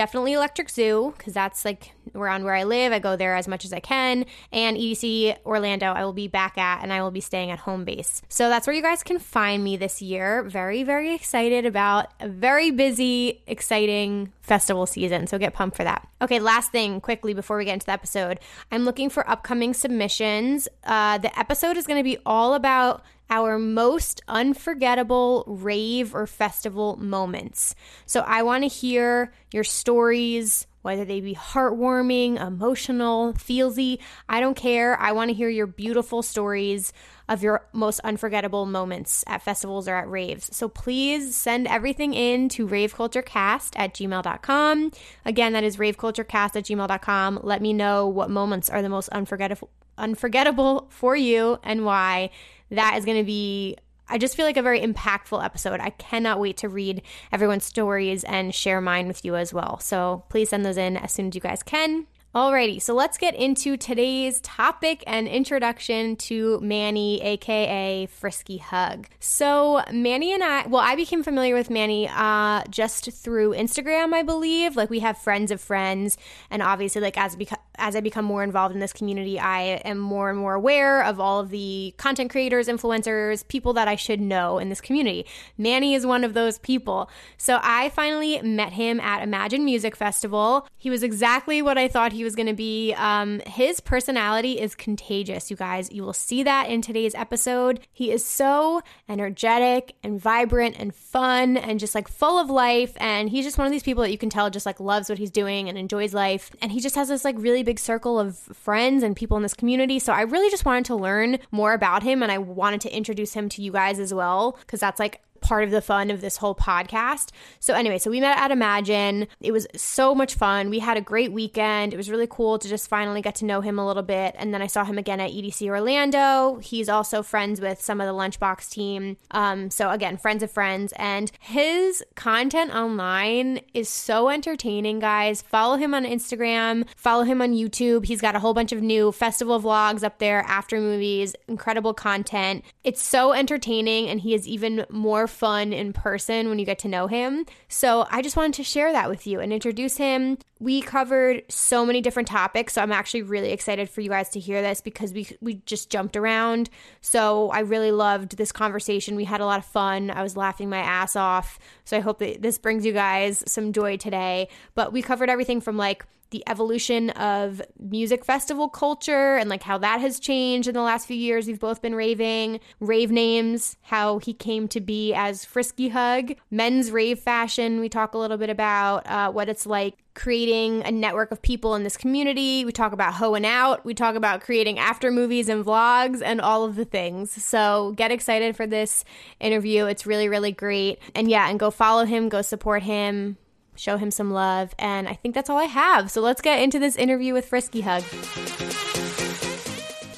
Definitely 0.00 0.32
Electric 0.32 0.70
Zoo, 0.70 1.12
because 1.14 1.34
that's 1.34 1.62
like 1.62 1.92
around 2.14 2.44
where 2.44 2.54
I 2.54 2.64
live. 2.64 2.90
I 2.90 3.00
go 3.00 3.16
there 3.16 3.36
as 3.36 3.46
much 3.46 3.66
as 3.66 3.72
I 3.74 3.80
can. 3.80 4.24
And 4.50 4.78
EDC 4.78 5.44
Orlando, 5.44 5.88
I 5.88 6.06
will 6.06 6.14
be 6.14 6.26
back 6.26 6.56
at, 6.56 6.82
and 6.82 6.90
I 6.90 7.02
will 7.02 7.10
be 7.10 7.20
staying 7.20 7.50
at 7.50 7.58
home 7.58 7.84
base. 7.84 8.22
So 8.30 8.48
that's 8.48 8.66
where 8.66 8.74
you 8.74 8.80
guys 8.80 9.02
can 9.02 9.18
find 9.18 9.62
me 9.62 9.76
this 9.76 10.00
year. 10.00 10.42
Very, 10.42 10.84
very 10.84 11.14
excited 11.14 11.66
about 11.66 12.06
a 12.18 12.30
very 12.30 12.70
busy, 12.70 13.42
exciting 13.46 14.32
festival 14.40 14.86
season. 14.86 15.26
So 15.26 15.36
get 15.36 15.52
pumped 15.52 15.76
for 15.76 15.84
that. 15.84 16.08
Okay, 16.22 16.40
last 16.40 16.72
thing 16.72 17.02
quickly 17.02 17.34
before 17.34 17.58
we 17.58 17.66
get 17.66 17.74
into 17.74 17.84
the 17.84 17.92
episode 17.92 18.40
I'm 18.72 18.86
looking 18.86 19.10
for 19.10 19.28
upcoming 19.28 19.74
submissions. 19.74 20.66
Uh, 20.82 21.18
the 21.18 21.38
episode 21.38 21.76
is 21.76 21.86
going 21.86 21.98
to 21.98 22.04
be 22.04 22.16
all 22.24 22.54
about 22.54 23.02
our 23.30 23.58
most 23.58 24.20
unforgettable 24.28 25.44
rave 25.46 26.14
or 26.14 26.26
festival 26.26 26.96
moments. 26.96 27.74
So 28.04 28.20
I 28.20 28.42
want 28.42 28.64
to 28.64 28.68
hear 28.68 29.32
your 29.52 29.64
stories, 29.64 30.66
whether 30.82 31.04
they 31.04 31.20
be 31.20 31.34
heartwarming, 31.34 32.44
emotional, 32.44 33.32
feelsy. 33.34 33.98
I 34.28 34.40
don't 34.40 34.56
care. 34.56 34.98
I 34.98 35.12
want 35.12 35.30
to 35.30 35.34
hear 35.34 35.48
your 35.48 35.68
beautiful 35.68 36.22
stories 36.22 36.92
of 37.28 37.44
your 37.44 37.64
most 37.72 38.00
unforgettable 38.00 38.66
moments 38.66 39.22
at 39.28 39.42
festivals 39.42 39.86
or 39.86 39.94
at 39.94 40.10
raves. 40.10 40.54
So 40.54 40.68
please 40.68 41.36
send 41.36 41.68
everything 41.68 42.12
in 42.12 42.48
to 42.50 42.66
raveculturecast 42.66 43.74
at 43.76 43.94
gmail.com. 43.94 44.90
Again, 45.24 45.52
that 45.52 45.62
is 45.62 45.76
raveculturecast 45.76 46.56
at 46.56 46.64
gmail.com. 46.64 47.40
Let 47.44 47.62
me 47.62 47.72
know 47.72 48.08
what 48.08 48.30
moments 48.30 48.68
are 48.68 48.82
the 48.82 48.88
most 48.88 49.08
unforgettable 49.10 49.70
unforgettable 49.98 50.86
for 50.88 51.14
you 51.14 51.58
and 51.62 51.84
why 51.84 52.30
that 52.70 52.96
is 52.96 53.04
going 53.04 53.18
to 53.18 53.24
be 53.24 53.76
I 54.12 54.18
just 54.18 54.34
feel 54.36 54.44
like 54.44 54.56
a 54.56 54.62
very 54.62 54.80
impactful 54.80 55.42
episode. 55.42 55.78
I 55.78 55.90
cannot 55.90 56.40
wait 56.40 56.56
to 56.58 56.68
read 56.68 57.02
everyone's 57.30 57.64
stories 57.64 58.24
and 58.24 58.52
share 58.52 58.80
mine 58.80 59.06
with 59.06 59.24
you 59.24 59.36
as 59.36 59.54
well. 59.54 59.78
So 59.78 60.24
please 60.28 60.48
send 60.48 60.66
those 60.66 60.76
in 60.76 60.96
as 60.96 61.12
soon 61.12 61.28
as 61.28 61.36
you 61.36 61.40
guys 61.40 61.62
can. 61.62 62.08
Alrighty, 62.32 62.80
so 62.80 62.94
let's 62.94 63.18
get 63.18 63.34
into 63.34 63.76
today's 63.76 64.40
topic 64.42 65.02
and 65.04 65.26
introduction 65.26 66.14
to 66.14 66.60
Manny, 66.60 67.20
aka 67.22 68.06
Frisky 68.06 68.58
Hug. 68.58 69.08
So, 69.18 69.82
Manny 69.90 70.32
and 70.32 70.44
I, 70.44 70.64
well, 70.68 70.80
I 70.80 70.94
became 70.94 71.24
familiar 71.24 71.56
with 71.56 71.70
Manny 71.70 72.08
uh, 72.08 72.62
just 72.70 73.10
through 73.10 73.54
Instagram, 73.54 74.12
I 74.12 74.22
believe. 74.22 74.76
Like, 74.76 74.90
we 74.90 75.00
have 75.00 75.18
friends 75.18 75.50
of 75.50 75.60
friends, 75.60 76.16
and 76.52 76.62
obviously, 76.62 77.02
like, 77.02 77.18
as, 77.18 77.34
beca- 77.34 77.58
as 77.74 77.96
I 77.96 78.00
become 78.00 78.26
more 78.26 78.44
involved 78.44 78.74
in 78.74 78.80
this 78.80 78.92
community, 78.92 79.40
I 79.40 79.62
am 79.84 79.98
more 79.98 80.30
and 80.30 80.38
more 80.38 80.54
aware 80.54 81.02
of 81.02 81.18
all 81.18 81.40
of 81.40 81.50
the 81.50 81.94
content 81.96 82.30
creators, 82.30 82.68
influencers, 82.68 83.48
people 83.48 83.72
that 83.72 83.88
I 83.88 83.96
should 83.96 84.20
know 84.20 84.58
in 84.58 84.68
this 84.68 84.80
community. 84.80 85.26
Manny 85.58 85.94
is 85.94 86.06
one 86.06 86.22
of 86.22 86.34
those 86.34 86.60
people. 86.60 87.10
So, 87.38 87.58
I 87.60 87.88
finally 87.88 88.40
met 88.40 88.74
him 88.74 89.00
at 89.00 89.24
Imagine 89.24 89.64
Music 89.64 89.96
Festival. 89.96 90.68
He 90.78 90.90
was 90.90 91.02
exactly 91.02 91.60
what 91.60 91.76
I 91.76 91.88
thought 91.88 92.12
he 92.12 92.19
he 92.20 92.24
was 92.24 92.36
going 92.36 92.48
to 92.48 92.52
be. 92.52 92.92
Um, 92.98 93.40
his 93.46 93.80
personality 93.80 94.60
is 94.60 94.74
contagious, 94.74 95.50
you 95.50 95.56
guys. 95.56 95.90
You 95.90 96.02
will 96.02 96.12
see 96.12 96.42
that 96.42 96.68
in 96.68 96.82
today's 96.82 97.14
episode. 97.14 97.80
He 97.94 98.12
is 98.12 98.22
so 98.22 98.82
energetic 99.08 99.94
and 100.02 100.20
vibrant 100.20 100.76
and 100.78 100.94
fun 100.94 101.56
and 101.56 101.80
just 101.80 101.94
like 101.94 102.08
full 102.08 102.38
of 102.38 102.50
life. 102.50 102.92
And 102.98 103.30
he's 103.30 103.46
just 103.46 103.56
one 103.56 103.66
of 103.66 103.72
these 103.72 103.82
people 103.82 104.02
that 104.02 104.10
you 104.10 104.18
can 104.18 104.28
tell 104.28 104.50
just 104.50 104.66
like 104.66 104.80
loves 104.80 105.08
what 105.08 105.16
he's 105.16 105.30
doing 105.30 105.70
and 105.70 105.78
enjoys 105.78 106.12
life. 106.12 106.50
And 106.60 106.70
he 106.70 106.80
just 106.80 106.94
has 106.94 107.08
this 107.08 107.24
like 107.24 107.36
really 107.38 107.62
big 107.62 107.78
circle 107.78 108.20
of 108.20 108.36
friends 108.36 109.02
and 109.02 109.16
people 109.16 109.38
in 109.38 109.42
this 109.42 109.54
community. 109.54 109.98
So 109.98 110.12
I 110.12 110.20
really 110.20 110.50
just 110.50 110.66
wanted 110.66 110.84
to 110.86 110.96
learn 110.96 111.38
more 111.50 111.72
about 111.72 112.02
him 112.02 112.22
and 112.22 112.30
I 112.30 112.36
wanted 112.36 112.82
to 112.82 112.94
introduce 112.94 113.32
him 113.32 113.48
to 113.48 113.62
you 113.62 113.72
guys 113.72 113.98
as 113.98 114.12
well 114.12 114.58
because 114.60 114.80
that's 114.80 115.00
like 115.00 115.22
part 115.50 115.64
of 115.64 115.72
the 115.72 115.82
fun 115.82 116.12
of 116.12 116.20
this 116.20 116.36
whole 116.36 116.54
podcast. 116.54 117.30
So, 117.58 117.74
anyway, 117.74 117.98
so 117.98 118.08
we 118.08 118.20
met 118.20 118.38
at 118.38 118.52
Imagine. 118.52 119.26
It 119.40 119.50
was 119.50 119.66
so 119.74 120.14
much 120.14 120.36
fun. 120.36 120.70
We 120.70 120.78
had 120.78 120.96
a 120.96 121.00
great 121.00 121.32
weekend. 121.32 121.92
It 121.92 121.96
was 121.96 122.08
really 122.08 122.28
cool 122.30 122.56
to 122.60 122.68
just 122.68 122.88
finally 122.88 123.20
get 123.20 123.34
to 123.36 123.44
know 123.44 123.60
him 123.60 123.76
a 123.76 123.84
little 123.84 124.04
bit. 124.04 124.36
And 124.38 124.54
then 124.54 124.62
I 124.62 124.68
saw 124.68 124.84
him 124.84 124.96
again 124.96 125.18
at 125.18 125.32
EDC 125.32 125.68
Orlando. 125.68 126.60
He's 126.62 126.88
also 126.88 127.24
friends 127.24 127.60
with 127.60 127.80
some 127.80 128.00
of 128.00 128.06
the 128.06 128.12
Lunchbox 128.12 128.70
team. 128.70 129.16
Um, 129.32 129.70
so, 129.70 129.90
again, 129.90 130.16
friends 130.16 130.44
of 130.44 130.52
friends. 130.52 130.94
And 130.94 131.32
his 131.40 132.04
content 132.14 132.72
online 132.72 133.58
is 133.74 133.88
so 133.88 134.28
entertaining, 134.28 135.00
guys. 135.00 135.42
Follow 135.42 135.78
him 135.78 135.94
on 135.94 136.04
Instagram, 136.04 136.86
follow 136.94 137.24
him 137.24 137.42
on 137.42 137.54
YouTube. 137.54 138.04
He's 138.04 138.20
got 138.20 138.36
a 138.36 138.38
whole 138.38 138.54
bunch 138.54 138.70
of 138.70 138.82
new 138.82 139.10
festival 139.10 139.60
vlogs 139.60 140.04
up 140.04 140.20
there 140.20 140.44
after 140.46 140.78
movies, 140.78 141.34
incredible 141.48 141.92
content. 141.92 142.62
It's 142.84 143.02
so 143.02 143.32
entertaining, 143.32 144.08
and 144.08 144.20
he 144.20 144.32
is 144.32 144.46
even 144.46 144.86
more 144.90 145.26
fun 145.40 145.72
in 145.72 145.94
person 145.94 146.50
when 146.50 146.58
you 146.58 146.66
get 146.66 146.78
to 146.80 146.86
know 146.86 147.06
him. 147.06 147.46
So 147.68 148.06
I 148.10 148.20
just 148.20 148.36
wanted 148.36 148.52
to 148.54 148.62
share 148.62 148.92
that 148.92 149.08
with 149.08 149.26
you 149.26 149.40
and 149.40 149.54
introduce 149.54 149.96
him. 149.96 150.36
We 150.58 150.82
covered 150.82 151.44
so 151.48 151.86
many 151.86 152.02
different 152.02 152.28
topics, 152.28 152.74
so 152.74 152.82
I'm 152.82 152.92
actually 152.92 153.22
really 153.22 153.50
excited 153.50 153.88
for 153.88 154.02
you 154.02 154.10
guys 154.10 154.28
to 154.30 154.38
hear 154.38 154.60
this 154.60 154.82
because 154.82 155.14
we 155.14 155.26
we 155.40 155.54
just 155.64 155.88
jumped 155.88 156.14
around. 156.14 156.68
So 157.00 157.48
I 157.48 157.60
really 157.60 157.90
loved 157.90 158.36
this 158.36 158.52
conversation. 158.52 159.16
We 159.16 159.24
had 159.24 159.40
a 159.40 159.46
lot 159.46 159.58
of 159.58 159.64
fun. 159.64 160.10
I 160.10 160.22
was 160.22 160.36
laughing 160.36 160.68
my 160.68 160.80
ass 160.80 161.16
off. 161.16 161.58
So 161.86 161.96
I 161.96 162.00
hope 162.00 162.18
that 162.18 162.42
this 162.42 162.58
brings 162.58 162.84
you 162.84 162.92
guys 162.92 163.42
some 163.46 163.72
joy 163.72 163.96
today. 163.96 164.48
But 164.74 164.92
we 164.92 165.00
covered 165.00 165.30
everything 165.30 165.62
from 165.62 165.78
like 165.78 166.04
the 166.30 166.42
evolution 166.46 167.10
of 167.10 167.60
music 167.78 168.24
festival 168.24 168.68
culture 168.68 169.36
and 169.36 169.50
like 169.50 169.62
how 169.62 169.78
that 169.78 170.00
has 170.00 170.20
changed 170.20 170.68
in 170.68 170.74
the 170.74 170.82
last 170.82 171.06
few 171.06 171.16
years. 171.16 171.46
We've 171.46 171.60
both 171.60 171.82
been 171.82 171.94
raving, 171.94 172.60
rave 172.78 173.10
names, 173.10 173.76
how 173.82 174.18
he 174.18 174.32
came 174.32 174.68
to 174.68 174.80
be 174.80 175.12
as 175.14 175.44
Frisky 175.44 175.88
Hug, 175.88 176.34
men's 176.50 176.90
rave 176.90 177.18
fashion. 177.18 177.80
We 177.80 177.88
talk 177.88 178.14
a 178.14 178.18
little 178.18 178.36
bit 178.36 178.50
about 178.50 179.06
uh, 179.06 179.30
what 179.30 179.48
it's 179.48 179.66
like 179.66 179.98
creating 180.14 180.82
a 180.84 180.90
network 180.90 181.30
of 181.30 181.40
people 181.40 181.74
in 181.74 181.84
this 181.84 181.96
community. 181.96 182.64
We 182.64 182.72
talk 182.72 182.92
about 182.92 183.14
hoeing 183.14 183.46
out. 183.46 183.84
We 183.84 183.94
talk 183.94 184.16
about 184.16 184.40
creating 184.40 184.78
after 184.78 185.10
movies 185.10 185.48
and 185.48 185.64
vlogs 185.64 186.20
and 186.22 186.40
all 186.40 186.64
of 186.64 186.76
the 186.76 186.84
things. 186.84 187.42
So 187.42 187.92
get 187.96 188.10
excited 188.10 188.56
for 188.56 188.66
this 188.66 189.04
interview. 189.38 189.86
It's 189.86 190.06
really, 190.06 190.28
really 190.28 190.52
great. 190.52 190.98
And 191.14 191.30
yeah, 191.30 191.48
and 191.48 191.58
go 191.58 191.70
follow 191.70 192.04
him, 192.04 192.28
go 192.28 192.42
support 192.42 192.82
him 192.82 193.36
show 193.76 193.96
him 193.96 194.10
some 194.10 194.30
love. 194.30 194.74
And 194.78 195.08
I 195.08 195.14
think 195.14 195.34
that's 195.34 195.50
all 195.50 195.58
I 195.58 195.64
have. 195.64 196.10
So 196.10 196.20
let's 196.20 196.40
get 196.40 196.60
into 196.60 196.78
this 196.78 196.96
interview 196.96 197.32
with 197.32 197.46
Frisky 197.46 197.82
Hug. 197.82 198.02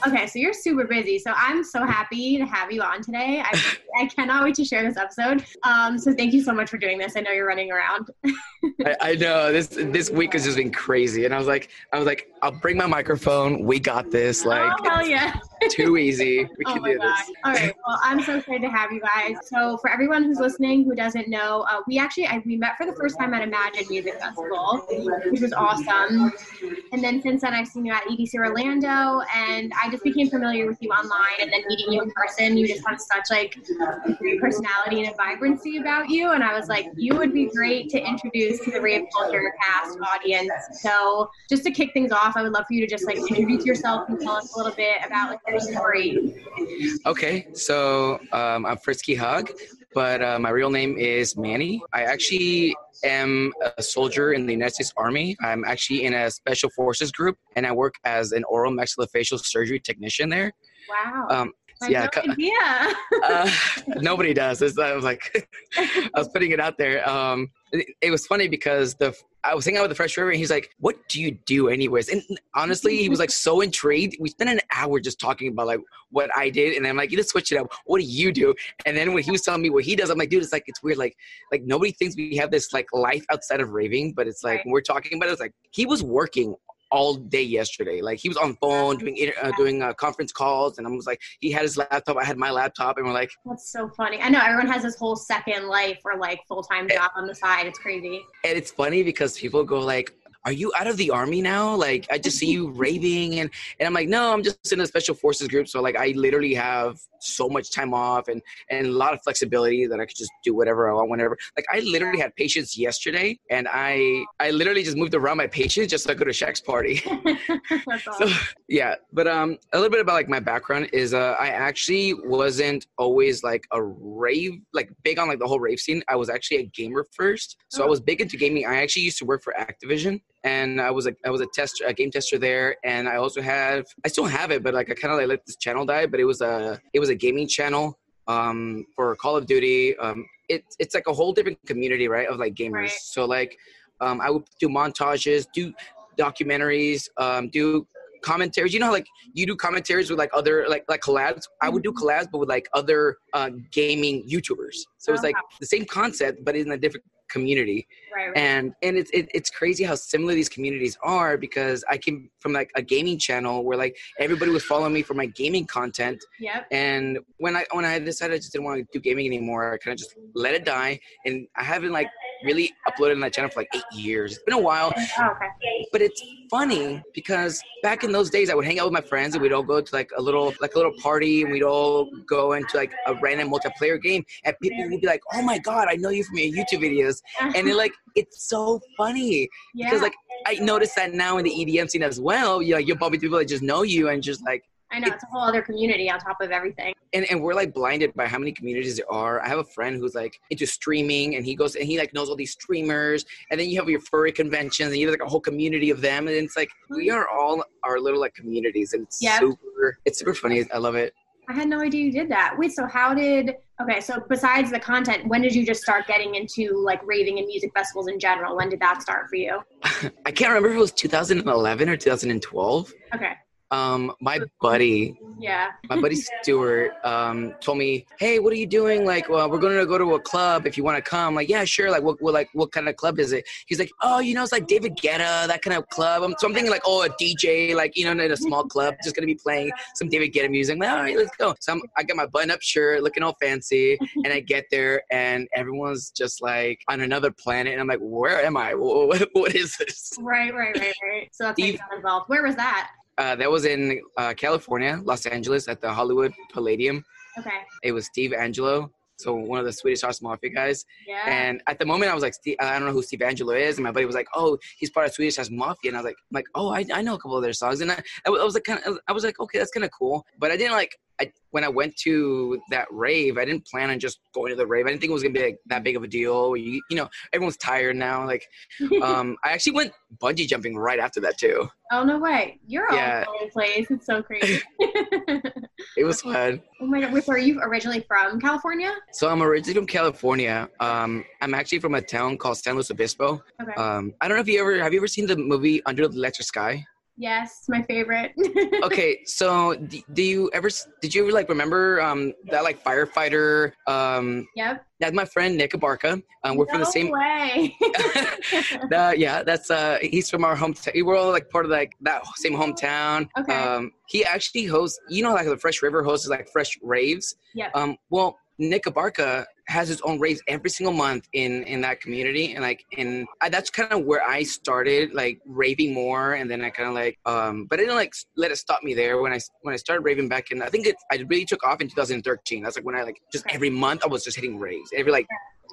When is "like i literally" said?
105.80-106.54, 111.56-112.18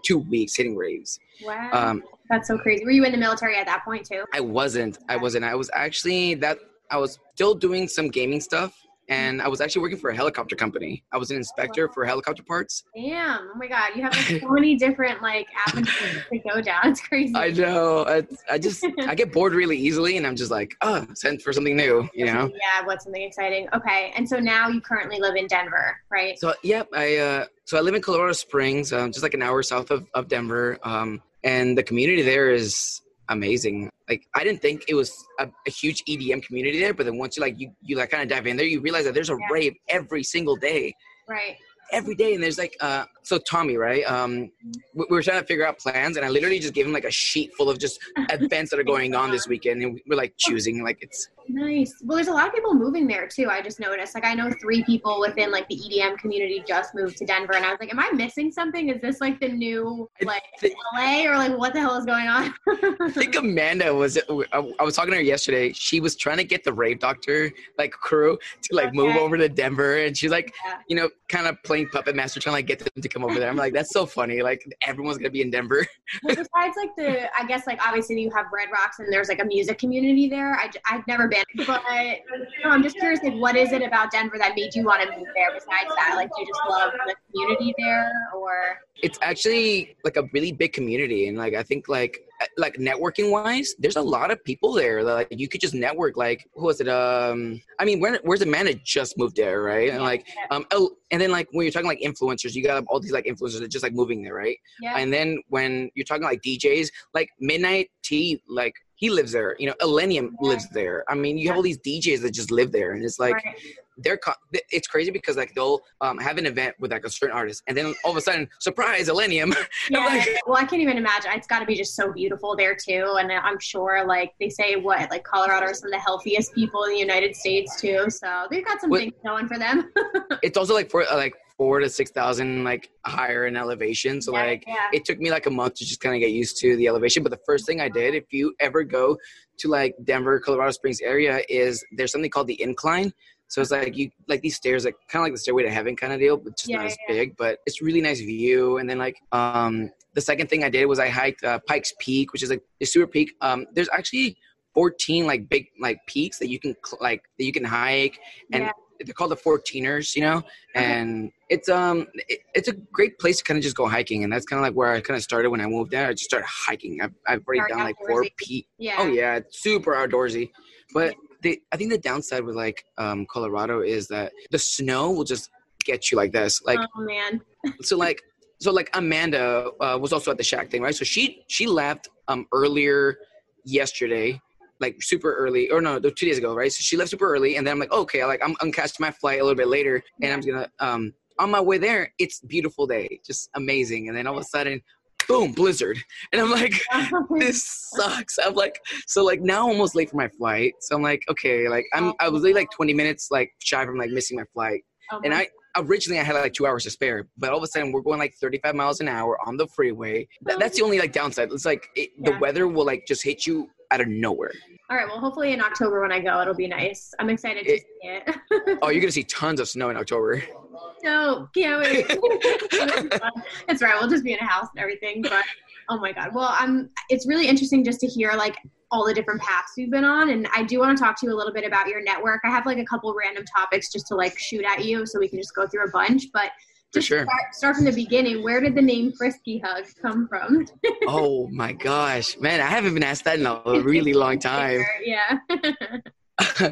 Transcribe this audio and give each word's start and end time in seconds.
two 0.03 0.19
weeks 0.19 0.55
hitting 0.55 0.75
raves. 0.75 1.19
wow. 1.43 1.69
Um, 1.71 2.03
That's 2.29 2.47
so 2.47 2.57
crazy. 2.57 2.85
Were 2.85 2.91
you 2.91 3.03
in 3.05 3.11
the 3.11 3.17
military 3.17 3.57
at 3.57 3.65
that 3.65 3.83
point 3.83 4.05
too? 4.05 4.23
I 4.33 4.39
wasn't. 4.39 4.97
I 5.09 5.17
wasn't. 5.17 5.45
I 5.45 5.55
was 5.55 5.69
actually 5.73 6.35
that. 6.35 6.59
I 6.91 6.97
was 6.97 7.19
still 7.35 7.53
doing 7.53 7.87
some 7.87 8.07
gaming 8.07 8.41
stuff, 8.41 8.73
and 9.09 9.41
I 9.41 9.47
was 9.47 9.59
actually 9.59 9.81
working 9.81 9.97
for 9.97 10.11
a 10.11 10.15
helicopter 10.15 10.55
company. 10.55 11.03
I 11.11 11.17
was 11.17 11.31
an 11.31 11.37
inspector 11.37 11.89
for 11.89 12.05
helicopter 12.05 12.43
parts. 12.43 12.83
Damn. 12.95 13.49
Oh 13.53 13.57
my 13.57 13.67
god. 13.67 13.91
You 13.95 14.03
have 14.03 14.15
like, 14.15 14.41
so 14.41 14.49
many 14.49 14.75
different 14.75 15.21
like 15.21 15.47
avenues 15.67 15.89
to 16.31 16.39
go 16.39 16.61
down. 16.61 16.87
It's 16.89 17.01
crazy. 17.01 17.35
I 17.35 17.49
know. 17.49 18.05
I, 18.05 18.25
I 18.49 18.57
just 18.59 18.85
I 19.07 19.15
get 19.15 19.33
bored 19.33 19.53
really 19.53 19.77
easily, 19.77 20.17
and 20.17 20.25
I'm 20.25 20.35
just 20.35 20.51
like, 20.51 20.75
oh, 20.81 21.05
sent 21.15 21.41
for 21.41 21.51
something 21.51 21.75
new, 21.75 22.07
you 22.13 22.25
know. 22.25 22.51
Yeah, 22.53 22.85
what's 22.85 23.03
something 23.03 23.21
exciting? 23.21 23.67
Okay, 23.73 24.13
and 24.15 24.29
so 24.29 24.39
now 24.39 24.69
you 24.69 24.79
currently 24.79 25.19
live 25.19 25.35
in 25.35 25.47
Denver, 25.47 25.97
right? 26.11 26.39
So 26.39 26.53
yep, 26.63 26.87
I 26.93 27.17
uh, 27.17 27.45
so 27.65 27.77
I 27.77 27.81
live 27.81 27.95
in 27.95 28.01
Colorado 28.01 28.33
Springs, 28.33 28.93
um, 28.93 29.11
just 29.11 29.23
like 29.23 29.33
an 29.33 29.41
hour 29.41 29.63
south 29.63 29.89
of 29.89 30.07
of 30.13 30.27
Denver, 30.27 30.77
um, 30.83 31.21
and 31.43 31.77
the 31.77 31.83
community 31.83 32.21
there 32.21 32.51
is 32.51 33.01
amazing. 33.29 33.89
Like 34.09 34.27
I 34.35 34.43
didn't 34.43 34.61
think 34.61 34.83
it 34.87 34.95
was 34.95 35.11
a, 35.39 35.47
a 35.67 35.71
huge 35.71 36.03
EDM 36.05 36.43
community 36.43 36.79
there, 36.79 36.93
but 36.93 37.05
then 37.05 37.17
once 37.17 37.37
you 37.37 37.41
like 37.41 37.59
you 37.59 37.71
you 37.81 37.95
like 37.95 38.09
kind 38.09 38.23
of 38.23 38.29
dive 38.29 38.47
in 38.47 38.57
there, 38.57 38.65
you 38.65 38.81
realize 38.81 39.05
that 39.05 39.13
there's 39.13 39.29
a 39.29 39.37
Yeah. 39.39 39.47
rave 39.51 39.73
every 39.87 40.23
single 40.23 40.55
day. 40.55 40.93
Right. 41.27 41.55
every 41.91 42.15
day 42.15 42.33
and 42.35 42.43
there's 42.43 42.57
like 42.59 42.75
uh 42.81 43.05
so 43.29 43.37
tommy 43.39 43.77
right 43.77 44.03
um 44.11 44.51
we, 44.93 45.05
we 45.09 45.15
were 45.15 45.21
trying 45.21 45.39
to 45.39 45.45
figure 45.45 45.65
out 45.65 45.77
plans 45.77 46.17
and 46.17 46.25
i 46.25 46.29
literally 46.29 46.59
just 46.59 46.73
gave 46.73 46.85
him 46.85 46.91
like 46.93 47.05
a 47.05 47.11
sheet 47.11 47.53
full 47.55 47.69
of 47.69 47.77
just 47.79 47.99
events 48.29 48.71
that 48.71 48.79
are 48.79 48.83
going 48.83 49.15
on 49.15 49.29
this 49.31 49.47
weekend 49.47 49.81
and 49.83 49.99
we're 50.07 50.15
like 50.15 50.33
choosing 50.37 50.83
like 50.83 50.97
it's 51.01 51.29
Nice. 51.51 51.95
Well, 52.03 52.15
there's 52.15 52.27
a 52.27 52.31
lot 52.31 52.47
of 52.47 52.53
people 52.53 52.75
moving 52.75 53.07
there 53.07 53.27
too. 53.27 53.49
I 53.49 53.61
just 53.61 53.79
noticed. 53.79 54.13
Like, 54.13 54.23
I 54.23 54.35
know 54.35 54.51
three 54.61 54.83
people 54.83 55.19
within 55.19 55.49
like 55.51 55.67
the 55.67 55.75
EDM 55.75 56.19
community 56.19 56.63
just 56.67 56.93
moved 56.93 57.17
to 57.17 57.25
Denver, 57.25 57.53
and 57.55 57.65
I 57.65 57.71
was 57.71 57.79
like, 57.79 57.91
"Am 57.91 57.99
I 57.99 58.11
missing 58.13 58.51
something? 58.51 58.89
Is 58.89 59.01
this 59.01 59.19
like 59.19 59.39
the 59.39 59.47
new 59.47 60.07
like 60.21 60.43
thi- 60.59 60.75
LA 60.95 61.23
or 61.25 61.35
like 61.37 61.57
what 61.57 61.73
the 61.73 61.79
hell 61.79 61.95
is 61.97 62.05
going 62.05 62.27
on?" 62.27 62.53
i 63.01 63.09
think 63.09 63.35
amanda 63.35 63.93
was 63.93 64.17
I, 64.53 64.71
I 64.79 64.83
was 64.83 64.95
talking 64.95 65.11
to 65.11 65.17
her 65.17 65.23
yesterday 65.23 65.73
she 65.73 65.99
was 65.99 66.15
trying 66.15 66.37
to 66.37 66.43
get 66.43 66.63
the 66.63 66.71
rave 66.73 66.99
doctor 66.99 67.51
like 67.77 67.91
crew 67.91 68.37
to 68.63 68.75
like 68.75 68.93
move 68.93 69.15
over 69.15 69.37
to 69.37 69.49
denver 69.49 69.97
and 69.97 70.15
she's 70.15 70.31
like 70.31 70.53
Yeah. 70.65 70.77
you 70.87 70.95
know 70.95 71.09
kind 71.29 71.47
of 71.47 71.61
playing 71.63 71.87
puppet 71.89 72.15
master 72.15 72.39
trying 72.39 72.51
to 72.53 72.57
like 72.57 72.67
get 72.67 72.79
them 72.79 73.01
to 73.01 73.09
come 73.19 73.29
over 73.29 73.39
there. 73.39 73.49
I'm 73.49 73.55
like 73.55 73.73
that's 73.73 73.91
so 73.91 74.05
funny. 74.05 74.41
Like 74.41 74.65
everyone's 74.85 75.17
gonna 75.17 75.29
be 75.29 75.41
in 75.41 75.51
denver. 75.51 75.85
Well, 76.23 76.35
besides 76.35 76.75
like 76.75 76.95
the, 76.97 77.29
I 77.39 77.45
guess 77.45 77.67
like 77.67 77.79
obviously 77.85 78.19
you 78.19 78.31
have 78.31 78.47
Red 78.51 78.69
Rocks 78.73 78.97
and 78.97 79.13
there's 79.13 79.29
like 79.29 79.41
a 79.41 79.45
music 79.45 79.77
community 79.77 80.27
there. 80.27 80.55
I, 80.55 80.69
I've 80.89 81.05
never 81.07 81.27
been, 81.27 81.43
but 81.67 81.83
you 81.91 82.63
know, 82.63 82.71
I'm 82.71 82.81
just 82.81 82.97
curious, 82.97 83.21
like, 83.23 83.35
what 83.35 83.55
is 83.55 83.71
it 83.71 83.83
about 83.83 84.09
Denver 84.11 84.37
that 84.39 84.55
made 84.55 84.73
you 84.73 84.85
want 84.85 85.03
to 85.03 85.07
move 85.15 85.27
there? 85.35 85.51
Besides 85.53 85.95
that, 85.95 86.15
like, 86.15 86.29
do 86.35 86.41
you 86.41 86.47
just 86.47 86.61
love 86.67 86.93
the 87.05 87.15
community 87.31 87.75
there, 87.77 88.11
or? 88.35 88.79
It's 89.01 89.19
actually 89.21 89.95
like 90.03 90.17
a 90.17 90.23
really 90.33 90.51
big 90.51 90.73
community 90.73 91.29
and 91.29 91.37
like 91.37 91.53
i 91.53 91.63
think 91.63 91.87
like 91.87 92.19
uh, 92.41 92.45
like 92.57 92.75
networking 92.75 93.31
wise 93.31 93.75
there's 93.79 93.95
a 93.95 94.01
lot 94.01 94.29
of 94.29 94.43
people 94.43 94.73
there 94.73 95.05
that 95.05 95.13
like 95.13 95.27
you 95.31 95.47
could 95.47 95.61
just 95.61 95.73
network 95.73 96.17
like 96.17 96.45
who 96.53 96.65
was 96.65 96.81
it 96.81 96.89
um 96.89 97.61
i 97.79 97.85
mean 97.85 98.01
where, 98.01 98.19
where's 98.23 98.41
amanda 98.41 98.73
just 98.73 99.17
moved 99.17 99.37
there 99.37 99.61
right? 99.61 99.89
And 99.91 100.03
like 100.03 100.27
um 100.51 100.65
oh, 100.71 100.91
and 101.11 101.21
then 101.21 101.31
like 101.31 101.47
when 101.51 101.63
you're 101.65 101.71
talking 101.71 101.87
like 101.87 102.01
influencers 102.01 102.53
you 102.55 102.63
got 102.63 102.83
all 102.87 102.99
these 102.99 103.11
like 103.11 103.25
influencers 103.25 103.59
that 103.59 103.69
just 103.71 103.83
like 103.83 103.93
moving 103.93 104.21
there 104.23 104.33
right 104.33 104.57
yeah, 104.81 104.95
and 104.97 105.11
then 105.11 105.41
when 105.49 105.89
you're 105.95 106.05
talking 106.05 106.23
like 106.23 106.41
djs 106.41 106.89
like 107.13 107.29
midnight 107.39 107.89
tea 108.03 108.41
like 108.47 108.73
he 108.95 109.09
lives 109.09 109.31
there 109.31 109.55
you 109.59 109.65
know 109.67 109.73
Illenium 109.81 110.31
Yeah. 110.41 110.49
lives 110.49 110.67
there 110.71 111.03
i 111.09 111.15
mean 111.15 111.37
you 111.37 111.47
have 111.47 111.57
all 111.57 111.63
these 111.63 111.79
djs 111.79 112.21
that 112.21 112.33
just 112.33 112.51
live 112.51 112.71
there 112.71 112.93
and 112.93 113.03
it's 113.03 113.19
like 113.19 113.33
right. 113.35 113.55
they're 113.97 114.17
co- 114.17 114.33
it's 114.71 114.87
crazy 114.87 115.11
because 115.11 115.37
like 115.37 115.53
they'll 115.55 115.79
um, 116.01 116.17
have 116.17 116.37
an 116.37 116.45
event 116.45 116.75
with 116.79 116.91
like 116.91 117.05
a 117.05 117.09
certain 117.09 117.35
artist 117.35 117.63
and 117.67 117.77
then 117.77 117.93
all 118.03 118.11
of 118.11 118.17
a 118.17 118.21
sudden 118.21 118.47
surprise 118.59 119.07
Illenium 119.07 119.55
Yeah. 119.89 120.05
like- 120.05 120.27
well, 120.45 120.57
I 120.57 120.65
can't 120.65 120.81
even 120.81 120.97
imagine. 120.97 121.31
It's 121.33 121.47
got 121.47 121.59
to 121.59 121.65
be 121.65 121.75
just 121.75 121.95
so 121.95 122.11
beautiful 122.11 122.55
there 122.55 122.75
too, 122.75 123.17
and 123.19 123.31
I'm 123.31 123.59
sure 123.59 124.03
like 124.05 124.33
they 124.39 124.49
say 124.49 124.75
what 124.75 125.09
like 125.11 125.23
Colorado 125.23 125.67
are 125.67 125.73
some 125.73 125.87
of 125.87 125.91
the 125.91 125.99
healthiest 125.99 126.53
people 126.55 126.83
in 126.85 126.91
the 126.93 126.97
United 126.99 127.35
States 127.35 127.79
too. 127.79 128.05
So 128.09 128.47
they've 128.49 128.65
got 128.65 128.81
some 128.81 128.91
things 128.91 129.13
going 129.23 129.47
for 129.47 129.57
them. 129.59 129.91
it's 130.43 130.57
also 130.57 130.73
like 130.73 130.89
for 130.89 130.98
uh, 131.03 131.15
like 131.15 131.35
four 131.57 131.79
to 131.79 131.89
six 131.89 132.09
thousand 132.11 132.63
like 132.63 132.89
higher 133.05 133.45
in 133.45 133.57
elevation. 133.57 134.21
So 134.21 134.33
Yeah, 134.33 134.43
like 134.45 134.63
yeah. 134.65 134.75
it 134.93 135.03
took 135.05 135.19
me 135.19 135.29
like 135.29 135.45
a 135.45 135.49
month 135.49 135.75
to 135.75 135.85
just 135.85 135.99
kind 135.99 136.15
of 136.15 136.21
get 136.21 136.31
used 136.31 136.57
to 136.61 136.75
the 136.77 136.87
elevation. 136.87 137.21
But 137.21 137.31
the 137.31 137.41
first 137.45 137.65
thing 137.65 137.81
i 137.81 137.89
did 137.89 138.15
if 138.15 138.31
you 138.31 138.53
ever 138.59 138.83
go 138.83 139.17
to 139.57 139.67
like 139.67 139.93
denver 140.05 140.39
colorado 140.39 140.71
springs 140.71 141.01
area 141.01 141.41
is 141.49 141.83
there's 141.91 142.11
something 142.13 142.31
called 142.31 142.47
the 142.47 142.61
incline. 142.61 143.11
So 143.49 143.61
it's 143.61 143.71
like 143.71 143.97
you 143.97 144.09
like 144.27 144.41
these 144.41 144.55
stairs 144.55 144.85
like 144.85 144.95
kind 145.09 145.21
of 145.21 145.25
like 145.25 145.33
the 145.33 145.39
stairway 145.39 145.63
to 145.63 145.71
heaven 145.71 145.95
kind 145.95 146.13
of 146.13 146.19
deal 146.19 146.37
but 146.37 146.55
just 146.55 146.69
Yeah, 146.69 146.77
not 146.77 146.85
as 146.85 146.97
big 147.07 147.35
but 147.35 147.59
it's 147.65 147.81
really 147.81 148.01
nice 148.01 148.19
view. 148.19 148.77
And 148.77 148.89
then 148.89 148.97
like 148.97 149.17
um 149.33 149.91
the 150.13 150.21
second 150.21 150.47
thing 150.49 150.63
i 150.63 150.69
did 150.69 150.85
was 150.85 150.99
i 150.99 151.09
hiked 151.09 151.43
uh, 151.43 151.59
pikes 151.67 151.93
peak 151.99 152.31
which 152.31 152.41
is 152.43 152.49
like 152.51 152.61
a 152.79 152.85
super 152.85 153.07
peak. 153.07 153.33
Um 153.41 153.65
there's 153.73 153.89
actually 153.91 154.37
14 154.75 155.25
like 155.25 155.49
big 155.49 155.67
like 155.79 155.99
peaks 156.05 156.39
that 156.39 156.47
you 156.47 156.59
can 156.59 156.75
like 157.01 157.23
that 157.37 157.43
you 157.43 157.51
can 157.51 157.65
hike. 157.65 158.19
And 158.53 158.63
Yeah. 158.63 158.71
They're 159.03 159.13
called 159.13 159.31
the 159.31 159.37
14ers 159.37 160.15
you 160.15 160.21
know 160.21 160.41
and 160.75 161.31
it's 161.49 161.69
um 161.69 162.07
it, 162.27 162.39
it's 162.53 162.67
a 162.67 162.73
great 162.73 163.17
place 163.19 163.37
to 163.37 163.43
kind 163.43 163.57
of 163.57 163.63
just 163.63 163.75
go 163.75 163.87
hiking 163.87 164.23
and 164.23 164.31
that's 164.31 164.45
kind 164.45 164.59
of 164.59 164.63
like 164.63 164.73
where 164.73 164.91
i 164.91 164.99
kind 164.99 165.17
of 165.17 165.23
started 165.23 165.49
when 165.49 165.61
i 165.61 165.65
moved 165.65 165.91
there 165.91 166.07
i 166.07 166.11
just 166.11 166.25
started 166.25 166.47
hiking 166.47 166.99
i've, 167.01 167.13
I've 167.27 167.41
already 167.47 167.61
Very 167.61 167.69
done 167.69 167.79
like 167.79 167.95
four 168.05 168.25
peak 168.37 168.67
yeah. 168.77 168.95
oh 168.99 169.07
yeah 169.07 169.35
it's 169.35 169.61
super 169.61 169.93
outdoorsy 169.93 170.51
but 170.93 171.15
the, 171.41 171.61
i 171.71 171.77
think 171.77 171.91
the 171.91 171.97
downside 171.97 172.43
with 172.43 172.55
like 172.55 172.83
um 172.97 173.25
colorado 173.25 173.81
is 173.81 174.07
that 174.09 174.33
the 174.51 174.59
snow 174.59 175.11
will 175.11 175.23
just 175.23 175.49
get 175.89 176.11
you 176.11 176.17
like 176.17 176.31
this. 176.31 176.61
Like, 176.63 176.79
oh 176.79 177.01
man. 177.01 177.41
so 177.81 177.97
like, 177.97 178.21
so 178.59 178.71
like 178.71 178.89
Amanda 178.93 179.69
uh, 179.79 179.97
was 179.99 180.11
also 180.13 180.31
at 180.31 180.37
the 180.37 180.43
Shaq 180.43 180.69
thing, 180.69 180.81
right? 180.81 180.95
So 180.95 181.05
she 181.05 181.43
she 181.47 181.65
left 181.67 182.09
um 182.27 182.45
earlier 182.51 183.17
yesterday, 183.63 184.41
like 184.79 185.01
super 185.01 185.33
early, 185.35 185.69
or 185.69 185.81
no, 185.81 185.99
two 185.99 186.25
days 186.25 186.37
ago, 186.37 186.53
right? 186.53 186.71
So 186.71 186.81
she 186.81 186.97
left 186.97 187.11
super 187.11 187.31
early, 187.31 187.57
and 187.57 187.65
then 187.65 187.73
I'm 187.73 187.79
like, 187.79 187.91
okay, 187.91 188.25
like 188.25 188.41
I'm, 188.43 188.55
I'm 188.61 188.71
catching 188.71 188.97
my 188.99 189.11
flight 189.11 189.39
a 189.39 189.43
little 189.43 189.57
bit 189.57 189.67
later, 189.67 190.03
and 190.21 190.33
I'm 190.33 190.41
gonna 190.41 190.69
um 190.79 191.13
on 191.39 191.49
my 191.49 191.61
way 191.61 191.77
there, 191.77 192.13
it's 192.19 192.41
beautiful 192.41 192.85
day, 192.85 193.19
just 193.25 193.49
amazing, 193.55 194.09
and 194.09 194.17
then 194.17 194.27
all 194.27 194.35
of 194.35 194.41
a 194.41 194.45
sudden. 194.45 194.81
Boom, 195.27 195.51
blizzard. 195.51 195.99
And 196.33 196.41
I'm 196.41 196.49
like, 196.49 196.73
this 197.37 197.91
sucks. 197.95 198.39
I'm 198.43 198.55
like, 198.55 198.79
so 199.05 199.23
like 199.23 199.41
now 199.41 199.65
I'm 199.65 199.73
almost 199.73 199.93
late 199.93 200.09
for 200.09 200.17
my 200.17 200.27
flight. 200.27 200.73
So 200.79 200.95
I'm 200.95 201.03
like, 201.03 201.21
okay, 201.29 201.69
like 201.69 201.85
I'm 201.93 202.13
I 202.19 202.29
was 202.29 202.41
late 202.41 202.55
like 202.55 202.71
20 202.71 202.95
minutes 202.95 203.27
like 203.29 203.51
shy 203.59 203.85
from 203.85 203.99
like 203.99 204.09
missing 204.09 204.37
my 204.37 204.45
flight. 204.53 204.81
Okay. 205.13 205.27
And 205.27 205.35
I 205.35 205.49
originally 205.77 206.19
I 206.19 206.23
had 206.23 206.33
like 206.33 206.53
two 206.53 206.65
hours 206.65 206.83
to 206.85 206.89
spare, 206.89 207.27
but 207.37 207.51
all 207.51 207.57
of 207.57 207.63
a 207.63 207.67
sudden 207.67 207.91
we're 207.91 208.01
going 208.01 208.17
like 208.17 208.33
35 208.41 208.73
miles 208.73 209.01
an 209.01 209.07
hour 209.07 209.37
on 209.45 209.55
the 209.55 209.67
freeway. 209.67 210.27
Th- 210.47 210.59
that's 210.59 210.77
the 210.77 210.83
only 210.83 210.99
like 210.99 211.13
downside. 211.13 211.51
It's 211.51 211.65
like 211.65 211.89
it, 211.95 212.09
the 212.23 212.37
weather 212.39 212.67
will 212.67 212.85
like 212.85 213.05
just 213.07 213.23
hit 213.23 213.45
you 213.45 213.69
out 213.91 214.01
of 214.01 214.07
nowhere. 214.07 214.51
All 214.89 214.97
right. 214.97 215.07
Well, 215.07 215.19
hopefully 215.19 215.51
in 215.53 215.61
October 215.61 216.01
when 216.01 216.11
I 216.11 216.19
go, 216.19 216.41
it'll 216.41 216.53
be 216.55 216.67
nice. 216.67 217.13
I'm 217.19 217.29
excited 217.29 217.65
to 217.65 217.73
It- 217.73 217.81
see 217.81 218.07
it. 218.09 218.79
Oh, 218.81 218.89
you're 218.89 219.01
gonna 219.01 219.11
see 219.11 219.23
tons 219.23 219.59
of 219.59 219.67
snow 219.67 219.89
in 219.89 219.97
October. 219.97 220.41
no, 221.03 221.47
can't 221.55 221.81
wait. 221.81 222.05
It's 223.67 223.81
right. 223.81 223.95
We'll 223.99 224.09
just 224.09 224.23
be 224.23 224.33
in 224.33 224.39
a 224.39 224.45
house 224.45 224.67
and 224.75 224.81
everything. 224.81 225.21
But 225.21 225.43
oh 225.89 225.99
my 225.99 226.11
god. 226.11 226.29
Well, 226.33 226.53
I'm. 226.57 226.89
It's 227.09 227.27
really 227.27 227.47
interesting 227.47 227.83
just 227.83 227.99
to 228.01 228.07
hear 228.07 228.33
like 228.33 228.57
all 228.91 229.05
the 229.05 229.13
different 229.13 229.39
paths 229.41 229.73
you've 229.77 229.91
been 229.91 230.03
on, 230.05 230.29
and 230.31 230.47
I 230.55 230.63
do 230.63 230.79
want 230.79 230.97
to 230.97 231.03
talk 231.03 231.19
to 231.19 231.27
you 231.27 231.33
a 231.33 231.37
little 231.37 231.53
bit 231.53 231.63
about 231.65 231.87
your 231.87 232.01
network. 232.03 232.41
I 232.43 232.49
have 232.49 232.65
like 232.65 232.79
a 232.79 232.85
couple 232.85 233.13
random 233.13 233.43
topics 233.55 233.91
just 233.91 234.07
to 234.07 234.15
like 234.15 234.37
shoot 234.39 234.65
at 234.65 234.83
you, 234.85 235.05
so 235.05 235.19
we 235.19 235.27
can 235.27 235.39
just 235.39 235.53
go 235.55 235.67
through 235.67 235.85
a 235.85 235.91
bunch. 235.91 236.23
But 236.33 236.51
For 236.91 237.01
sure. 237.01 237.23
start, 237.23 237.53
start 237.55 237.75
from 237.75 237.85
the 237.85 237.91
beginning. 237.91 238.41
Where 238.43 238.59
did 238.59 238.73
the 238.75 238.81
name 238.81 239.11
Frisky 239.17 239.59
Hug 239.63 239.85
come 240.01 240.27
from? 240.27 240.65
oh 241.07 241.47
my 241.51 241.71
gosh, 241.71 242.37
man, 242.39 242.59
I 242.61 242.65
haven't 242.65 242.95
been 242.95 243.03
asked 243.03 243.25
that 243.25 243.39
in 243.39 243.45
a 243.45 243.61
really 243.81 244.13
long 244.13 244.39
time. 244.39 244.83
yeah. 245.03 245.37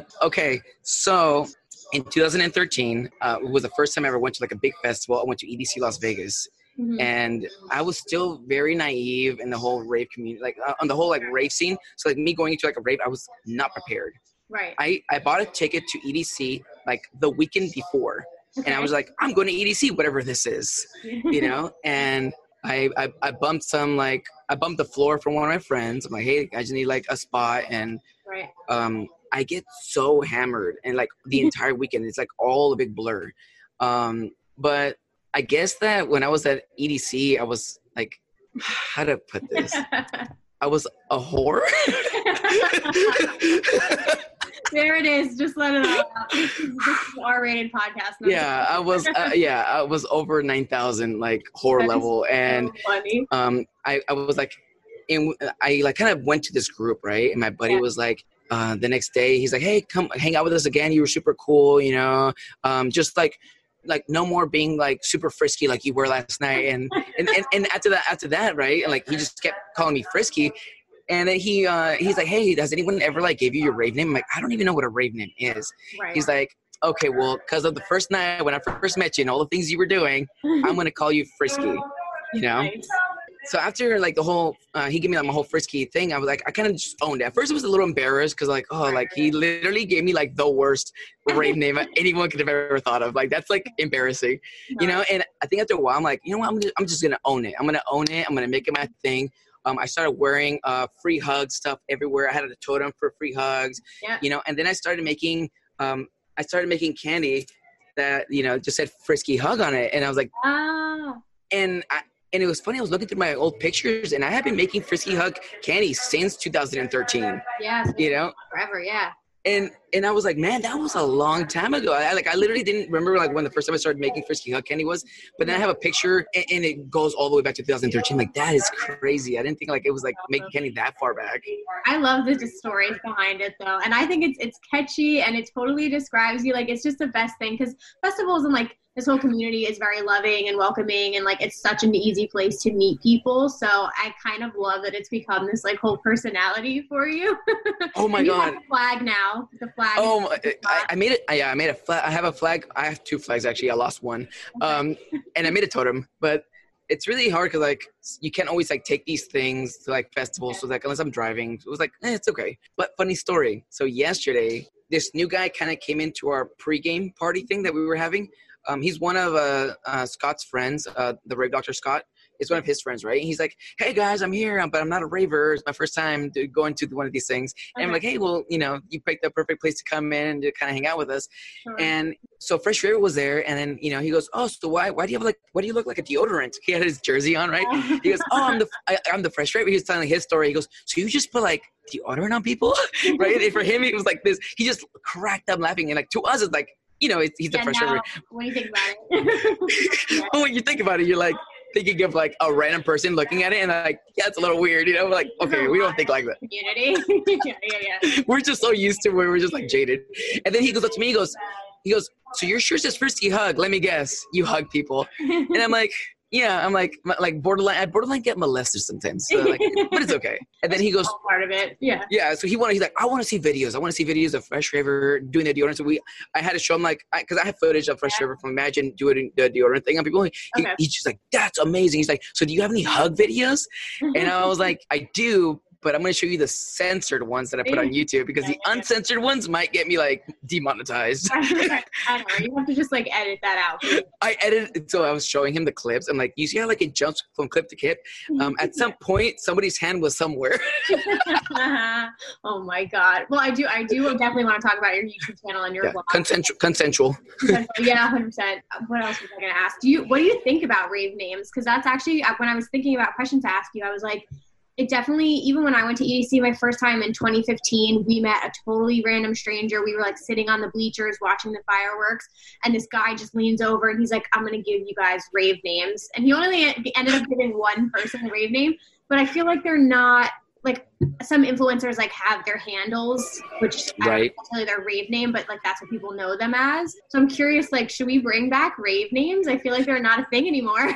okay, 0.22 0.60
so 0.82 1.46
in 1.92 2.02
2013 2.04 3.08
uh, 3.20 3.38
was 3.42 3.62
the 3.62 3.70
first 3.70 3.94
time 3.94 4.04
I 4.04 4.08
ever 4.08 4.18
went 4.18 4.34
to 4.36 4.42
like 4.42 4.52
a 4.52 4.56
big 4.56 4.72
festival. 4.82 5.20
I 5.20 5.24
went 5.24 5.38
to 5.40 5.46
EDC 5.46 5.78
Las 5.80 5.98
Vegas. 5.98 6.48
Mhm. 6.80 7.00
and 7.00 7.48
I 7.72 7.82
was 7.82 7.98
still 7.98 8.40
very 8.46 8.72
naive 8.76 9.40
in 9.40 9.50
the 9.50 9.58
whole 9.58 9.82
rave 9.82 10.06
community, 10.14 10.40
like 10.40 10.56
uh, 10.64 10.74
on 10.80 10.86
the 10.86 10.94
whole 10.94 11.08
like 11.08 11.24
rave 11.28 11.50
scene. 11.50 11.76
So 11.96 12.08
like 12.08 12.18
me 12.18 12.34
going 12.34 12.52
into 12.52 12.66
like 12.68 12.76
a 12.76 12.82
rave, 12.82 13.00
I 13.04 13.08
was 13.08 13.28
not 13.46 13.72
prepared. 13.72 14.12
Right. 14.48 14.76
I 14.78 15.02
I 15.10 15.18
bought 15.18 15.40
a 15.40 15.44
ticket 15.44 15.82
to 15.88 15.98
EDC 16.06 16.62
like 16.86 17.02
the 17.18 17.30
weekend 17.30 17.72
before, 17.74 18.24
and 18.64 18.74
I 18.74 18.80
was 18.80 18.92
like, 18.92 19.10
I'm 19.20 19.32
going 19.32 19.48
to 19.48 19.52
EDC, 19.52 19.96
whatever 19.96 20.22
this 20.22 20.46
is, 20.46 20.86
you 21.02 21.42
know. 21.42 21.72
and 21.84 22.32
I, 22.64 22.90
I 22.96 23.12
I 23.22 23.30
bumped 23.30 23.64
some 23.64 23.96
like 23.96 24.24
I 24.48 24.54
bumped 24.54 24.78
the 24.78 24.84
floor 24.84 25.18
from 25.18 25.34
one 25.34 25.44
of 25.44 25.54
my 25.54 25.58
friends. 25.58 26.06
I'm 26.06 26.12
like, 26.12 26.24
hey, 26.24 26.48
I 26.54 26.60
just 26.60 26.72
need 26.72 26.86
like 26.86 27.06
a 27.08 27.16
spot, 27.16 27.64
and 27.70 28.00
right. 28.26 28.48
um, 28.68 29.08
I 29.32 29.42
get 29.42 29.64
so 29.82 30.20
hammered, 30.20 30.76
and 30.84 30.96
like 30.96 31.08
the 31.26 31.40
entire 31.42 31.74
weekend, 31.74 32.04
it's 32.04 32.18
like 32.18 32.28
all 32.38 32.72
a 32.72 32.76
big 32.76 32.94
blur. 32.94 33.32
Um, 33.80 34.32
but 34.56 34.96
I 35.34 35.42
guess 35.42 35.74
that 35.74 36.08
when 36.08 36.22
I 36.22 36.28
was 36.28 36.46
at 36.46 36.64
EDC, 36.78 37.38
I 37.38 37.44
was 37.44 37.78
like, 37.96 38.20
how 38.60 39.04
to 39.04 39.18
put 39.18 39.48
this? 39.48 39.74
I 40.60 40.66
was 40.66 40.88
a 41.10 41.18
whore. 41.18 41.60
There 44.72 44.96
it 44.96 45.06
is. 45.06 45.36
Just 45.36 45.56
let 45.56 45.74
it 45.74 45.84
all 45.86 45.98
out. 46.16 46.30
This 46.30 46.58
is, 46.60 46.76
this 46.76 46.86
is 46.86 47.14
an 47.16 47.24
R-rated 47.24 47.72
podcast. 47.72 48.14
not 48.20 48.30
yeah, 48.30 48.66
I 48.68 48.78
was. 48.78 49.06
Uh, 49.06 49.30
yeah, 49.34 49.62
I 49.66 49.82
was 49.82 50.06
over 50.10 50.42
nine 50.42 50.66
thousand 50.66 51.18
like 51.20 51.42
horror 51.54 51.80
That 51.82 51.88
level, 51.88 52.26
and 52.30 52.70
funny. 52.86 53.26
um, 53.30 53.64
I 53.84 54.00
I 54.08 54.12
was 54.12 54.36
like, 54.36 54.52
and 55.08 55.34
I 55.62 55.80
like 55.84 55.96
kind 55.96 56.10
of 56.10 56.24
went 56.24 56.42
to 56.44 56.52
this 56.52 56.68
group 56.68 57.00
right, 57.04 57.30
and 57.30 57.40
my 57.40 57.50
buddy 57.50 57.74
Yeah. 57.74 57.80
was 57.80 57.96
like. 57.98 58.24
Uh, 58.50 58.74
the 58.76 58.88
next 58.88 59.12
day, 59.12 59.38
he's 59.38 59.52
like, 59.52 59.60
"Hey, 59.60 59.82
come 59.82 60.08
hang 60.14 60.34
out 60.34 60.42
with 60.42 60.54
us 60.54 60.64
again. 60.64 60.90
You 60.90 61.02
were 61.02 61.06
super 61.06 61.34
cool, 61.34 61.82
you 61.82 61.92
know. 61.92 62.32
Um, 62.64 62.90
just 62.90 63.14
like, 63.14 63.38
like 63.84 64.04
no 64.08 64.24
more 64.24 64.46
being 64.46 64.78
like 64.78 65.00
super 65.04 65.28
frisky 65.28 65.68
like 65.68 65.84
you 65.84 65.92
were 65.92 66.08
last 66.08 66.40
night." 66.40 66.64
And 66.64 66.90
and, 67.18 67.28
and, 67.28 67.44
and 67.52 67.66
after 67.66 67.90
that, 67.90 68.04
after 68.10 68.26
that, 68.28 68.56
right? 68.56 68.82
And 68.82 68.90
like 68.90 69.06
he 69.06 69.16
just 69.16 69.42
kept 69.42 69.58
calling 69.76 69.92
me 69.92 70.02
frisky. 70.10 70.50
And 71.08 71.28
then 71.28 71.38
he 71.38 71.66
uh, 71.66 71.92
he's 71.92 72.16
like, 72.16 72.26
"Hey, 72.26 72.54
has 72.56 72.72
anyone 72.72 73.00
ever 73.00 73.20
like 73.20 73.38
gave 73.38 73.54
you 73.54 73.64
your 73.64 73.72
rave 73.72 73.94
name?" 73.94 74.08
I'm 74.08 74.14
like, 74.14 74.24
"I 74.34 74.40
don't 74.40 74.52
even 74.52 74.66
know 74.66 74.74
what 74.74 74.84
a 74.84 74.88
rave 74.88 75.14
name 75.14 75.30
is." 75.38 75.72
Right. 75.98 76.14
He's 76.14 76.28
like, 76.28 76.54
"Okay, 76.84 77.08
well, 77.08 77.38
because 77.38 77.64
of 77.64 77.74
the 77.74 77.80
first 77.82 78.10
night 78.10 78.44
when 78.44 78.54
I 78.54 78.58
first 78.58 78.98
met 78.98 79.16
you 79.16 79.22
and 79.22 79.30
all 79.30 79.38
the 79.38 79.46
things 79.46 79.70
you 79.70 79.78
were 79.78 79.86
doing, 79.86 80.26
I'm 80.44 80.76
gonna 80.76 80.90
call 80.90 81.10
you 81.10 81.24
frisky." 81.38 81.76
You 82.34 82.40
know. 82.42 82.68
So 83.48 83.58
after 83.58 83.98
like 83.98 84.14
the 84.14 84.22
whole, 84.22 84.56
uh, 84.74 84.90
he 84.90 85.00
gave 85.00 85.10
me 85.10 85.16
like 85.16 85.24
my 85.24 85.32
whole 85.32 85.44
frisky 85.44 85.86
thing. 85.86 86.12
I 86.12 86.18
was 86.18 86.26
like, 86.26 86.42
I 86.46 86.50
kind 86.50 86.68
of 86.68 86.74
just 86.74 86.96
owned 87.00 87.22
it. 87.22 87.24
At 87.24 87.34
first, 87.34 87.50
I 87.50 87.54
was 87.54 87.64
a 87.64 87.68
little 87.68 87.86
embarrassed 87.86 88.36
because 88.36 88.48
like, 88.48 88.66
oh, 88.70 88.90
like 88.90 89.08
he 89.14 89.30
literally 89.30 89.86
gave 89.86 90.04
me 90.04 90.12
like 90.12 90.36
the 90.36 90.48
worst 90.50 90.92
rave 91.32 91.56
name 91.56 91.78
anyone 91.96 92.28
could 92.28 92.40
have 92.40 92.48
ever 92.48 92.78
thought 92.78 93.02
of. 93.02 93.14
Like 93.14 93.30
that's 93.30 93.48
like 93.48 93.66
embarrassing, 93.78 94.38
you 94.80 94.86
know. 94.86 95.02
And 95.10 95.24
I 95.42 95.46
think 95.46 95.62
after 95.62 95.74
a 95.74 95.80
while, 95.80 95.96
I'm 95.96 96.02
like, 96.02 96.20
you 96.24 96.32
know 96.32 96.40
what? 96.40 96.50
I'm 96.50 96.60
just, 96.60 96.74
I'm 96.78 96.86
just 96.86 97.02
gonna 97.02 97.18
own 97.24 97.46
it. 97.46 97.54
I'm 97.58 97.64
gonna 97.64 97.82
own 97.90 98.10
it. 98.10 98.28
I'm 98.28 98.34
gonna 98.34 98.48
make 98.48 98.68
it 98.68 98.74
my 98.76 98.86
thing. 99.02 99.30
Um, 99.68 99.78
I 99.78 99.84
started 99.86 100.12
wearing 100.12 100.58
uh, 100.64 100.86
free 101.02 101.18
hug 101.18 101.50
stuff 101.52 101.78
everywhere. 101.90 102.28
I 102.30 102.32
had 102.32 102.44
a 102.44 102.56
totem 102.64 102.92
for 102.98 103.12
free 103.18 103.32
hugs, 103.34 103.80
Yeah. 104.02 104.18
you 104.22 104.30
know. 104.30 104.40
And 104.46 104.58
then 104.58 104.66
I 104.66 104.72
started 104.72 105.04
making, 105.04 105.50
um, 105.78 106.06
I 106.38 106.42
started 106.42 106.68
making 106.68 106.94
candy 106.94 107.46
that 107.96 108.26
you 108.30 108.42
know 108.44 108.58
just 108.58 108.76
said 108.76 108.90
frisky 109.04 109.36
hug 109.36 109.60
on 109.60 109.74
it, 109.74 109.90
and 109.92 110.04
I 110.04 110.08
was 110.08 110.16
like 110.16 110.30
Ah. 110.44 111.16
and 111.52 111.84
I, 111.90 112.00
and 112.32 112.42
it 112.42 112.46
was 112.46 112.60
funny. 112.60 112.78
I 112.78 112.80
was 112.80 112.90
looking 112.90 113.08
through 113.08 113.18
my 113.18 113.34
old 113.34 113.58
pictures, 113.58 114.12
and 114.12 114.24
I 114.24 114.30
had 114.30 114.44
been 114.44 114.54
making 114.56 114.82
Frisky 114.82 115.14
Hug 115.14 115.36
candy 115.62 115.92
since 115.94 116.36
2013. 116.36 117.42
Yeah. 117.60 117.84
so 117.84 117.92
You 117.98 118.10
know, 118.12 118.32
Forever. 118.50 118.80
Yeah. 118.80 119.10
And 119.48 119.70
and 119.94 120.04
I 120.04 120.10
was 120.10 120.24
like, 120.26 120.36
man, 120.36 120.60
that 120.62 120.74
was 120.74 120.94
a 120.94 121.02
long 121.02 121.46
time 121.46 121.72
ago. 121.72 121.94
I 121.94 122.12
like 122.12 122.28
I 122.28 122.34
literally 122.34 122.62
didn't 122.62 122.90
remember 122.90 123.16
like 123.16 123.32
when 123.32 123.44
the 123.44 123.50
first 123.50 123.66
time 123.66 123.74
I 123.74 123.78
started 123.78 123.98
making 123.98 124.24
Frisky 124.24 124.52
Hug 124.52 124.64
candy 124.66 124.84
was. 124.84 125.04
But 125.38 125.46
then 125.46 125.56
I 125.56 125.58
have 125.58 125.70
a 125.70 125.74
picture, 125.74 126.26
and, 126.34 126.44
and 126.50 126.64
it 126.64 126.90
goes 126.90 127.14
all 127.14 127.30
the 127.30 127.36
way 127.36 127.42
back 127.42 127.54
to 127.54 127.62
2013. 127.62 128.16
Like 128.16 128.34
that 128.34 128.54
is 128.54 128.68
crazy. 128.76 129.38
I 129.38 129.42
didn't 129.42 129.58
think 129.58 129.70
like 129.70 129.86
it 129.86 129.90
was 129.90 130.02
like 130.02 130.14
making 130.28 130.50
candy 130.52 130.70
that 130.70 130.98
far 130.98 131.14
back. 131.14 131.42
I 131.86 131.96
love 131.96 132.26
the 132.26 132.46
stories 132.46 132.96
behind 133.02 133.40
it 133.40 133.54
though, 133.58 133.78
and 133.82 133.94
I 133.94 134.06
think 134.06 134.24
it's 134.24 134.38
it's 134.40 134.58
catchy 134.70 135.22
and 135.22 135.34
it 135.34 135.50
totally 135.54 135.88
describes 135.88 136.44
you. 136.44 136.52
Like 136.52 136.68
it's 136.68 136.82
just 136.82 136.98
the 136.98 137.08
best 137.08 137.34
thing 137.38 137.56
because 137.56 137.74
festivals 138.04 138.44
and 138.44 138.52
like 138.52 138.76
this 138.98 139.06
whole 139.06 139.18
community 139.18 139.62
is 139.64 139.78
very 139.78 140.02
loving 140.02 140.48
and 140.48 140.58
welcoming, 140.58 141.14
and 141.14 141.24
like 141.24 141.40
it's 141.40 141.60
such 141.60 141.84
an 141.84 141.94
easy 141.94 142.26
place 142.26 142.60
to 142.60 142.72
meet 142.72 143.00
people. 143.00 143.48
So 143.48 143.68
I 143.68 144.12
kind 144.26 144.42
of 144.42 144.56
love 144.56 144.82
that 144.82 144.92
it's 144.92 145.08
become 145.08 145.46
this 145.46 145.62
like 145.62 145.78
whole 145.78 145.98
personality 145.98 146.84
for 146.88 147.06
you. 147.06 147.38
Oh 147.94 148.06
my 148.08 148.22
god. 148.22 148.54
have 148.54 148.62
a 148.62 148.66
flag 148.68 149.02
now. 149.02 149.48
The 149.60 149.68
flag. 149.74 149.96
Oh, 149.98 150.20
my- 150.20 150.54
I, 150.66 150.86
I 150.90 150.94
made 150.94 151.12
it. 151.12 151.22
Yeah, 151.30 151.50
I 151.50 151.54
made 151.54 151.70
a 151.70 151.74
flag. 151.74 152.02
I 152.04 152.10
have 152.10 152.24
a 152.24 152.32
flag. 152.32 152.66
I 152.76 152.86
have 152.86 153.02
two 153.04 153.18
flags 153.18 153.44
actually. 153.46 153.70
I 153.70 153.74
lost 153.74 154.02
one. 154.02 154.28
Um, 154.60 154.96
and 155.36 155.46
I 155.46 155.50
made 155.50 155.64
a 155.64 155.68
totem, 155.68 156.06
but 156.20 156.44
it's 156.88 157.06
really 157.08 157.28
hard 157.28 157.50
because 157.50 157.60
like 157.60 157.84
you 158.20 158.30
can't 158.30 158.48
always 158.48 158.70
like 158.70 158.84
take 158.84 159.04
these 159.04 159.26
things 159.26 159.78
to 159.78 159.90
like 159.90 160.12
festivals. 160.12 160.60
So 160.60 160.66
like 160.66 160.84
unless 160.84 160.98
I'm 160.98 161.10
driving, 161.10 161.54
it 161.54 161.68
was 161.68 161.80
like 161.80 161.92
eh, 162.02 162.14
it's 162.14 162.28
okay. 162.28 162.58
But 162.76 162.90
funny 162.96 163.14
story. 163.14 163.64
So 163.68 163.84
yesterday, 163.84 164.66
this 164.90 165.12
new 165.14 165.28
guy 165.28 165.48
kind 165.48 165.70
of 165.70 165.80
came 165.80 166.00
into 166.00 166.28
our 166.28 166.50
pregame 166.60 167.14
party 167.16 167.42
thing 167.42 167.62
that 167.64 167.74
we 167.74 167.84
were 167.84 167.96
having. 167.96 168.28
Um, 168.66 168.82
he's 168.82 169.00
one 169.00 169.16
of 169.16 169.34
uh, 169.34 169.74
uh, 169.86 170.06
Scott's 170.06 170.44
friends, 170.44 170.86
uh, 170.96 171.14
the 171.26 171.36
rave 171.36 171.52
doctor 171.52 171.72
Scott. 171.72 172.02
Is 172.40 172.50
one 172.50 172.60
of 172.60 172.64
his 172.64 172.80
friends, 172.80 173.02
right? 173.02 173.18
And 173.18 173.26
he's 173.26 173.40
like, 173.40 173.56
"Hey 173.80 173.92
guys, 173.92 174.22
I'm 174.22 174.30
here, 174.30 174.64
but 174.68 174.80
I'm 174.80 174.88
not 174.88 175.02
a 175.02 175.06
raver. 175.06 175.54
It's 175.54 175.64
my 175.66 175.72
first 175.72 175.92
time 175.92 176.30
to 176.34 176.46
going 176.46 176.72
to 176.74 176.86
one 176.86 177.04
of 177.04 177.10
these 177.10 177.26
things." 177.26 177.52
And 177.74 177.84
I'm 177.84 177.90
like, 177.92 178.02
"Hey, 178.02 178.16
well, 178.16 178.44
you 178.48 178.58
know, 178.58 178.78
you 178.90 179.00
picked 179.00 179.24
the 179.24 179.30
perfect 179.30 179.60
place 179.60 179.74
to 179.78 179.84
come 179.90 180.12
in 180.12 180.28
and 180.28 180.42
to 180.42 180.52
kind 180.52 180.70
of 180.70 180.74
hang 180.74 180.86
out 180.86 180.98
with 180.98 181.10
us." 181.10 181.26
And 181.80 182.14
so 182.38 182.56
Fresh 182.56 182.84
Raver 182.84 183.00
was 183.00 183.16
there, 183.16 183.48
and 183.48 183.58
then 183.58 183.76
you 183.82 183.90
know 183.90 183.98
he 183.98 184.10
goes, 184.12 184.28
"Oh, 184.34 184.46
so 184.46 184.68
why 184.68 184.88
why 184.90 185.06
do 185.06 185.12
you 185.12 185.18
have 185.18 185.24
like 185.24 185.38
why 185.52 185.62
do 185.62 185.66
you 185.66 185.72
look 185.72 185.86
like 185.86 185.98
a 185.98 186.02
deodorant?" 186.02 186.52
He 186.62 186.70
had 186.70 186.84
his 186.84 187.00
jersey 187.00 187.34
on, 187.34 187.50
right? 187.50 187.66
He 188.04 188.10
goes, 188.10 188.20
"Oh, 188.30 188.44
I'm 188.44 188.60
the 188.60 188.68
I, 188.88 188.98
I'm 189.12 189.22
the 189.22 189.30
Fresh 189.30 189.56
Raver." 189.56 189.68
He 189.68 189.74
was 189.74 189.82
telling 189.82 190.08
his 190.08 190.22
story. 190.22 190.46
He 190.46 190.54
goes, 190.54 190.68
"So 190.86 191.00
you 191.00 191.08
just 191.08 191.32
put 191.32 191.42
like 191.42 191.62
deodorant 191.92 192.32
on 192.32 192.44
people, 192.44 192.72
right?" 193.18 193.42
And 193.42 193.52
for 193.52 193.64
him, 193.64 193.82
it 193.82 193.94
was 193.94 194.04
like 194.04 194.22
this. 194.22 194.38
He 194.56 194.64
just 194.64 194.84
cracked 195.04 195.50
up 195.50 195.58
laughing, 195.58 195.90
and 195.90 195.96
like 195.96 196.10
to 196.10 196.22
us, 196.22 196.40
it's 196.40 196.52
like 196.52 196.68
you 197.00 197.08
know, 197.08 197.20
he's 197.38 197.50
the 197.50 197.58
Fresh 197.58 197.80
now, 197.80 197.94
do 197.94 198.44
you 198.44 198.52
think 198.52 198.68
about 198.68 198.82
it? 199.10 200.28
When 200.32 200.54
you 200.54 200.60
think 200.60 200.80
about 200.80 201.00
it, 201.00 201.06
you're 201.06 201.18
like 201.18 201.36
thinking 201.74 202.02
of 202.02 202.14
like 202.14 202.34
a 202.40 202.52
random 202.52 202.82
person 202.82 203.14
looking 203.14 203.42
at 203.42 203.52
it, 203.52 203.58
and 203.58 203.70
like, 203.70 204.00
yeah, 204.16 204.24
it's 204.26 204.38
a 204.38 204.40
little 204.40 204.60
weird, 204.60 204.88
you 204.88 204.94
know? 204.94 205.06
Like, 205.06 205.28
okay, 205.40 205.68
we 205.68 205.78
don't 205.78 205.94
think 205.96 206.08
like 206.08 206.24
that. 206.24 206.38
Community. 206.38 206.96
yeah, 207.44 207.54
yeah, 207.62 207.98
yeah. 208.02 208.22
we're 208.26 208.40
just 208.40 208.60
so 208.60 208.72
used 208.72 209.00
to 209.02 209.10
where 209.10 209.28
we're 209.28 209.38
just 209.38 209.52
like 209.52 209.68
jaded. 209.68 210.00
And 210.44 210.54
then 210.54 210.62
he 210.62 210.72
goes 210.72 210.84
up 210.84 210.92
to 210.92 211.00
me, 211.00 211.08
he 211.08 211.14
goes, 211.14 211.34
he 211.84 211.92
goes, 211.92 212.10
so 212.34 212.46
your 212.46 212.60
shirt 212.60 212.80
says 212.80 212.96
frisky 212.96 213.28
hug. 213.28 213.58
Let 213.58 213.70
me 213.70 213.80
guess, 213.80 214.24
you 214.32 214.44
hug 214.44 214.68
people. 214.70 215.06
And 215.18 215.56
I'm 215.56 215.70
like, 215.70 215.92
yeah, 216.30 216.64
I'm 216.64 216.72
like, 216.72 216.98
like 217.18 217.40
borderline. 217.40 217.76
I 217.78 217.86
borderline 217.86 218.20
get 218.22 218.36
molested 218.38 218.82
sometimes, 218.82 219.26
so 219.30 219.38
like, 219.42 219.60
but 219.90 220.02
it's 220.02 220.12
okay. 220.12 220.38
And 220.64 220.72
then 220.72 220.80
he 220.80 220.90
goes, 220.90 221.08
part 221.28 221.44
of 221.44 221.50
it. 221.52 221.76
Yeah. 221.80 222.04
yeah. 222.10 222.34
So 222.34 222.48
he 222.48 222.56
wanted. 222.56 222.72
He's 222.72 222.82
like, 222.82 222.92
I 222.98 223.06
want 223.06 223.22
to 223.22 223.28
see 223.28 223.38
videos. 223.38 223.76
I 223.76 223.78
want 223.78 223.92
to 223.92 223.96
see 223.96 224.04
videos 224.04 224.34
of 224.34 224.44
Fresh 224.44 224.72
Raver 224.72 225.20
doing 225.20 225.44
the 225.44 225.54
deodorant. 225.54 225.76
So 225.76 225.84
we, 225.84 226.00
I 226.34 226.40
had 226.42 226.52
to 226.54 226.58
show 226.58 226.74
him 226.74 226.82
like, 226.82 227.04
because 227.16 227.38
I, 227.38 227.46
have 227.46 227.56
footage 227.60 227.86
of 227.86 228.00
Fresh 228.00 228.14
Yeah. 228.18 228.24
River 228.26 228.38
from 228.40 228.50
Imagine 228.50 228.92
doing 228.96 229.30
the 229.36 229.48
deodorant 229.48 229.84
thing 229.84 229.98
on 229.98 230.04
people. 230.04 230.24
He, 230.24 230.32
he- 230.56 230.62
Okay. 230.62 230.74
he's 230.78 230.92
just 230.92 231.06
like, 231.06 231.20
that's 231.30 231.58
amazing. 231.58 232.00
He's 232.00 232.08
like, 232.08 232.22
so 232.34 232.44
do 232.44 232.52
you 232.52 232.60
have 232.62 232.72
any 232.72 232.82
hug 232.82 233.16
videos? 233.16 233.66
And 234.02 234.28
I 234.28 234.44
was 234.46 234.58
like, 234.66 234.84
I 234.90 235.08
do, 235.14 235.60
but 235.80 235.94
I'm 235.94 236.00
going 236.00 236.12
to 236.12 236.18
show 236.18 236.26
you 236.26 236.38
the 236.38 236.48
censored 236.48 237.22
ones 237.22 237.50
that 237.50 237.60
I 237.60 237.62
put 237.62 237.78
on 237.78 237.90
YouTube 237.90 238.26
because 238.26 238.44
the 238.46 238.58
uncensored 238.66 239.18
ones 239.18 239.48
might 239.48 239.72
get 239.72 239.86
me 239.86 239.96
like 239.96 240.24
demonetized. 240.46 241.30
I 241.32 241.84
don't 242.08 242.28
know. 242.28 242.46
You 242.46 242.56
have 242.56 242.66
to 242.66 242.74
just 242.74 242.90
like 242.90 243.08
edit 243.12 243.38
that 243.42 243.58
out. 243.58 244.04
I 244.20 244.36
edited, 244.40 244.90
so 244.90 245.04
I 245.04 245.12
was 245.12 245.26
showing 245.26 245.54
him 245.54 245.64
the 245.64 245.72
clips. 245.72 246.08
I'm 246.08 246.16
like, 246.16 246.32
you 246.36 246.46
see 246.46 246.58
how 246.58 246.66
like 246.66 246.82
it 246.82 246.94
jumps 246.94 247.22
from 247.34 247.48
clip 247.48 247.68
to 247.68 247.76
clip? 247.76 247.98
Um, 248.40 248.56
at 248.58 248.74
some 248.74 248.92
point, 249.00 249.40
somebody's 249.40 249.78
hand 249.78 250.02
was 250.02 250.16
somewhere. 250.16 250.58
oh 252.44 252.62
my 252.64 252.84
god. 252.84 253.26
Well, 253.30 253.40
I 253.40 253.50
do. 253.50 253.66
I 253.66 253.84
do 253.84 254.02
definitely 254.18 254.44
want 254.44 254.60
to 254.60 254.66
talk 254.66 254.78
about 254.78 254.96
your 254.96 255.04
YouTube 255.04 255.40
channel 255.46 255.62
and 255.62 255.74
your 255.74 255.86
yeah, 255.86 255.92
blog. 255.92 256.06
consensual. 256.10 256.56
consensual. 256.58 257.16
yeah, 257.78 258.08
hundred 258.08 258.26
percent. 258.26 258.62
What 258.88 259.04
else 259.04 259.20
was 259.20 259.30
I 259.36 259.40
going 259.40 259.52
to 259.52 259.58
ask? 259.58 259.80
Do 259.80 259.88
you? 259.88 260.04
What 260.04 260.18
do 260.18 260.24
you 260.24 260.40
think 260.42 260.64
about 260.64 260.90
rave 260.90 261.16
names? 261.16 261.50
Because 261.50 261.64
that's 261.64 261.86
actually 261.86 262.24
uh, 262.24 262.34
when 262.38 262.48
I 262.48 262.56
was 262.56 262.68
thinking 262.68 262.96
about 262.96 263.14
questions 263.14 263.42
to 263.44 263.50
ask 263.50 263.70
you. 263.74 263.84
I 263.84 263.92
was 263.92 264.02
like, 264.02 264.26
it 264.78 264.88
definitely. 264.88 265.26
Even 265.26 265.64
when 265.64 265.74
I 265.74 265.84
went 265.84 265.98
to 265.98 266.04
EDC 266.04 266.40
my 266.40 266.54
first 266.54 266.78
time 266.78 267.02
in 267.02 267.12
2015, 267.12 268.04
we 268.06 268.20
met 268.20 268.44
a 268.44 268.52
totally 268.64 269.02
random 269.04 269.34
stranger. 269.34 269.84
We 269.84 269.94
were 269.94 270.00
like 270.00 270.16
sitting 270.16 270.48
on 270.48 270.60
the 270.60 270.68
bleachers 270.68 271.18
watching 271.20 271.50
the 271.50 271.60
fireworks, 271.66 272.28
and 272.64 272.72
this 272.72 272.86
guy 272.90 273.16
just 273.16 273.34
leans 273.34 273.60
over 273.60 273.90
and 273.90 273.98
he's 273.98 274.12
like, 274.12 274.24
"I'm 274.32 274.46
going 274.46 274.54
to 274.54 274.62
give 274.62 274.80
you 274.86 274.94
guys 274.96 275.22
rave 275.32 275.56
names." 275.64 276.08
And 276.14 276.24
he 276.24 276.32
only 276.32 276.74
ended 276.96 277.14
up 277.14 277.28
giving 277.28 277.58
one 277.58 277.90
person 277.90 278.24
a 278.26 278.30
rave 278.30 278.52
name, 278.52 278.74
but 279.08 279.18
I 279.18 279.26
feel 279.26 279.44
like 279.46 279.64
they're 279.64 279.76
not 279.76 280.30
like 280.64 280.86
some 281.22 281.44
influencers 281.44 281.98
like 281.98 282.12
have 282.12 282.44
their 282.44 282.58
handles, 282.58 283.40
which 283.60 283.88
I 284.00 284.04
don't 284.04 284.14
Right. 284.14 284.32
necessarily 284.38 284.64
their 284.64 284.84
rave 284.84 285.10
name, 285.10 285.32
but 285.32 285.48
like 285.48 285.60
that's 285.64 285.82
what 285.82 285.90
people 285.90 286.12
know 286.12 286.36
them 286.36 286.52
as. 286.54 286.94
So 287.08 287.18
I'm 287.18 287.28
curious, 287.28 287.72
like, 287.72 287.90
should 287.90 288.06
we 288.06 288.18
bring 288.18 288.48
back 288.48 288.76
rave 288.78 289.10
names? 289.12 289.48
I 289.48 289.58
feel 289.58 289.72
like 289.72 289.86
they're 289.86 290.00
not 290.00 290.20
a 290.20 290.26
thing 290.26 290.46
anymore. 290.46 290.90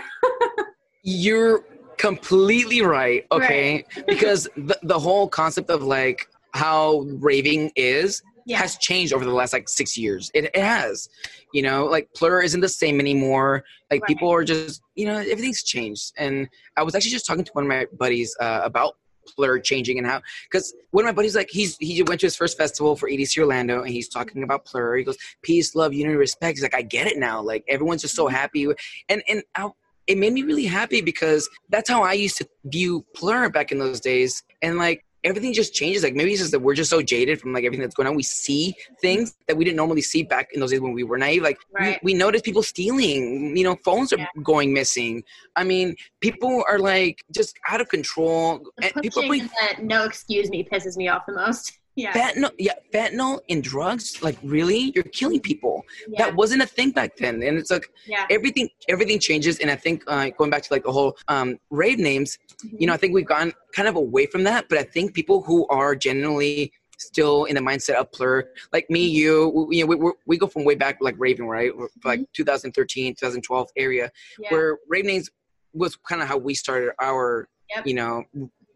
You're 1.02 1.64
completely 2.02 2.82
right. 2.82 3.24
Okay, 3.30 3.84
because 4.06 4.48
the 4.56 4.78
the 4.82 4.98
whole 4.98 5.28
concept 5.28 5.70
of 5.70 5.82
like 5.82 6.28
how 6.52 7.00
raving 7.20 7.70
is 7.76 8.22
yeah. 8.44 8.58
has 8.58 8.76
changed 8.76 9.12
over 9.12 9.24
the 9.24 9.32
last 9.32 9.52
like 9.52 9.68
six 9.68 9.96
years. 9.96 10.30
It, 10.34 10.44
it 10.46 10.56
has, 10.56 11.08
you 11.52 11.62
know, 11.62 11.86
like 11.86 12.12
Plur 12.14 12.42
isn't 12.42 12.60
the 12.60 12.68
same 12.68 13.00
anymore. 13.00 13.64
Like 13.90 14.02
Right. 14.02 14.08
people 14.08 14.30
are 14.30 14.44
just, 14.44 14.82
you 14.96 15.06
know, 15.06 15.16
everything's 15.16 15.62
changed. 15.62 16.12
And 16.16 16.48
I 16.76 16.82
was 16.82 16.94
actually 16.94 17.12
just 17.12 17.26
talking 17.26 17.44
to 17.44 17.52
one 17.52 17.64
of 17.64 17.68
my 17.68 17.86
buddies 17.98 18.36
uh, 18.40 18.60
about 18.64 18.96
Plur 19.36 19.60
changing 19.60 19.98
and 19.98 20.06
how, 20.06 20.20
because 20.50 20.74
one 20.90 21.04
of 21.04 21.06
my 21.06 21.12
buddies 21.12 21.36
like 21.36 21.48
he's 21.50 21.76
he 21.78 22.02
went 22.02 22.20
to 22.20 22.26
his 22.26 22.36
first 22.36 22.58
festival 22.58 22.96
for 22.96 23.08
EDC 23.08 23.38
Orlando 23.38 23.82
and 23.82 23.90
he's 23.90 24.08
talking 24.08 24.42
about 24.42 24.64
Plur. 24.64 24.96
He 24.96 25.04
goes, 25.04 25.16
peace, 25.42 25.74
love, 25.76 25.92
unity, 25.94 26.16
respect. 26.16 26.58
He's 26.58 26.62
like, 26.62 26.74
I 26.74 26.82
get 26.82 27.06
it 27.06 27.18
now. 27.18 27.40
Like 27.40 27.64
everyone's 27.68 28.02
just 28.02 28.16
so 28.16 28.26
happy, 28.26 28.66
and 29.08 29.22
and 29.28 29.42
I, 29.54 29.70
it 30.06 30.18
made 30.18 30.32
me 30.32 30.42
really 30.42 30.66
happy 30.66 31.00
because 31.00 31.48
that's 31.68 31.88
how 31.88 32.02
I 32.02 32.12
used 32.14 32.36
to 32.38 32.48
view 32.64 33.04
Plur 33.14 33.48
back 33.48 33.72
in 33.72 33.78
those 33.78 34.00
days. 34.00 34.42
And 34.60 34.76
like 34.78 35.04
everything 35.24 35.52
just 35.52 35.72
changes. 35.74 36.02
Like 36.02 36.14
maybe 36.14 36.32
it's 36.32 36.40
just 36.40 36.50
that 36.52 36.58
we're 36.60 36.74
just 36.74 36.90
so 36.90 37.00
jaded 37.00 37.40
from 37.40 37.52
like 37.52 37.64
everything 37.64 37.82
that's 37.82 37.94
going 37.94 38.08
on. 38.08 38.16
We 38.16 38.24
see 38.24 38.74
things 39.00 39.34
that 39.46 39.56
we 39.56 39.64
didn't 39.64 39.76
normally 39.76 40.02
see 40.02 40.24
back 40.24 40.48
in 40.52 40.60
those 40.60 40.70
days 40.72 40.80
when 40.80 40.92
we 40.92 41.04
were 41.04 41.18
naive. 41.18 41.42
Like 41.42 41.58
Right. 41.72 41.98
we, 42.02 42.12
we 42.14 42.18
notice 42.18 42.42
people 42.42 42.62
stealing, 42.62 43.56
you 43.56 43.64
know, 43.64 43.76
phones 43.84 44.12
are 44.12 44.18
Yeah. 44.18 44.26
going 44.42 44.72
missing. 44.72 45.22
I 45.54 45.64
mean, 45.64 45.94
people 46.20 46.64
are 46.68 46.78
like 46.78 47.20
just 47.34 47.56
out 47.68 47.80
of 47.80 47.88
control. 47.88 48.58
The 48.78 48.86
And 48.86 49.02
people 49.02 49.22
are 49.22 49.28
pushing 49.28 49.48
and 49.78 49.88
no 49.88 50.04
excuse 50.04 50.50
me 50.50 50.66
pisses 50.70 50.96
me 50.96 51.08
off 51.08 51.22
the 51.26 51.34
most. 51.34 51.78
Yeah. 51.94 52.12
fentanyl, 52.12 52.50
yeah, 52.58 52.72
fentanyl 52.92 53.40
in 53.48 53.60
drugs. 53.60 54.22
Like 54.22 54.38
really, 54.42 54.92
you're 54.94 55.04
killing 55.04 55.40
people. 55.40 55.84
yeah. 56.08 56.24
That 56.24 56.36
wasn't 56.36 56.62
a 56.62 56.66
thing 56.66 56.90
back 56.90 57.16
then. 57.16 57.42
And 57.42 57.58
it's 57.58 57.70
like, 57.70 57.90
yeah. 58.06 58.26
everything 58.30 58.68
everything 58.88 59.18
changes 59.18 59.58
and 59.58 59.70
i 59.70 59.76
think 59.76 60.02
uh, 60.06 60.30
going 60.30 60.50
back 60.50 60.62
to 60.62 60.72
like 60.72 60.84
the 60.84 60.92
whole 60.92 61.16
um, 61.28 61.58
rave 61.70 61.98
names 61.98 62.38
you 62.78 62.86
know 62.86 62.92
i 62.92 62.96
think 62.96 63.14
we've 63.14 63.26
gone 63.26 63.52
kind 63.72 63.88
of 63.88 63.96
away 63.96 64.26
from 64.26 64.44
that 64.44 64.68
but 64.68 64.78
i 64.78 64.82
think 64.82 65.14
people 65.14 65.42
who 65.42 65.66
are 65.68 65.94
genuinely 65.94 66.72
still 66.98 67.44
in 67.44 67.56
the 67.56 67.60
mindset 67.60 67.94
of 67.94 68.10
plur 68.12 68.48
like 68.72 68.88
me 68.90 69.04
you 69.04 69.48
we, 69.68 69.78
you 69.78 69.86
know, 69.86 69.96
we, 69.96 70.12
we, 70.26 70.38
go 70.38 70.46
from 70.46 70.64
way 70.64 70.74
back 70.74 70.98
like 71.00 71.16
raving 71.18 71.48
right 71.48 71.76
We're 71.76 71.88
like 72.04 72.20
2013 72.32 73.14
2012 73.14 73.68
area 73.76 74.10
yeah. 74.38 74.50
where 74.50 74.78
rave 74.88 75.04
names 75.04 75.30
was 75.72 75.96
kind 75.96 76.22
of 76.22 76.28
how 76.28 76.38
we 76.38 76.54
started 76.54 76.90
our 77.00 77.48
Yep. 77.74 77.86
you 77.86 77.94
know 77.94 78.24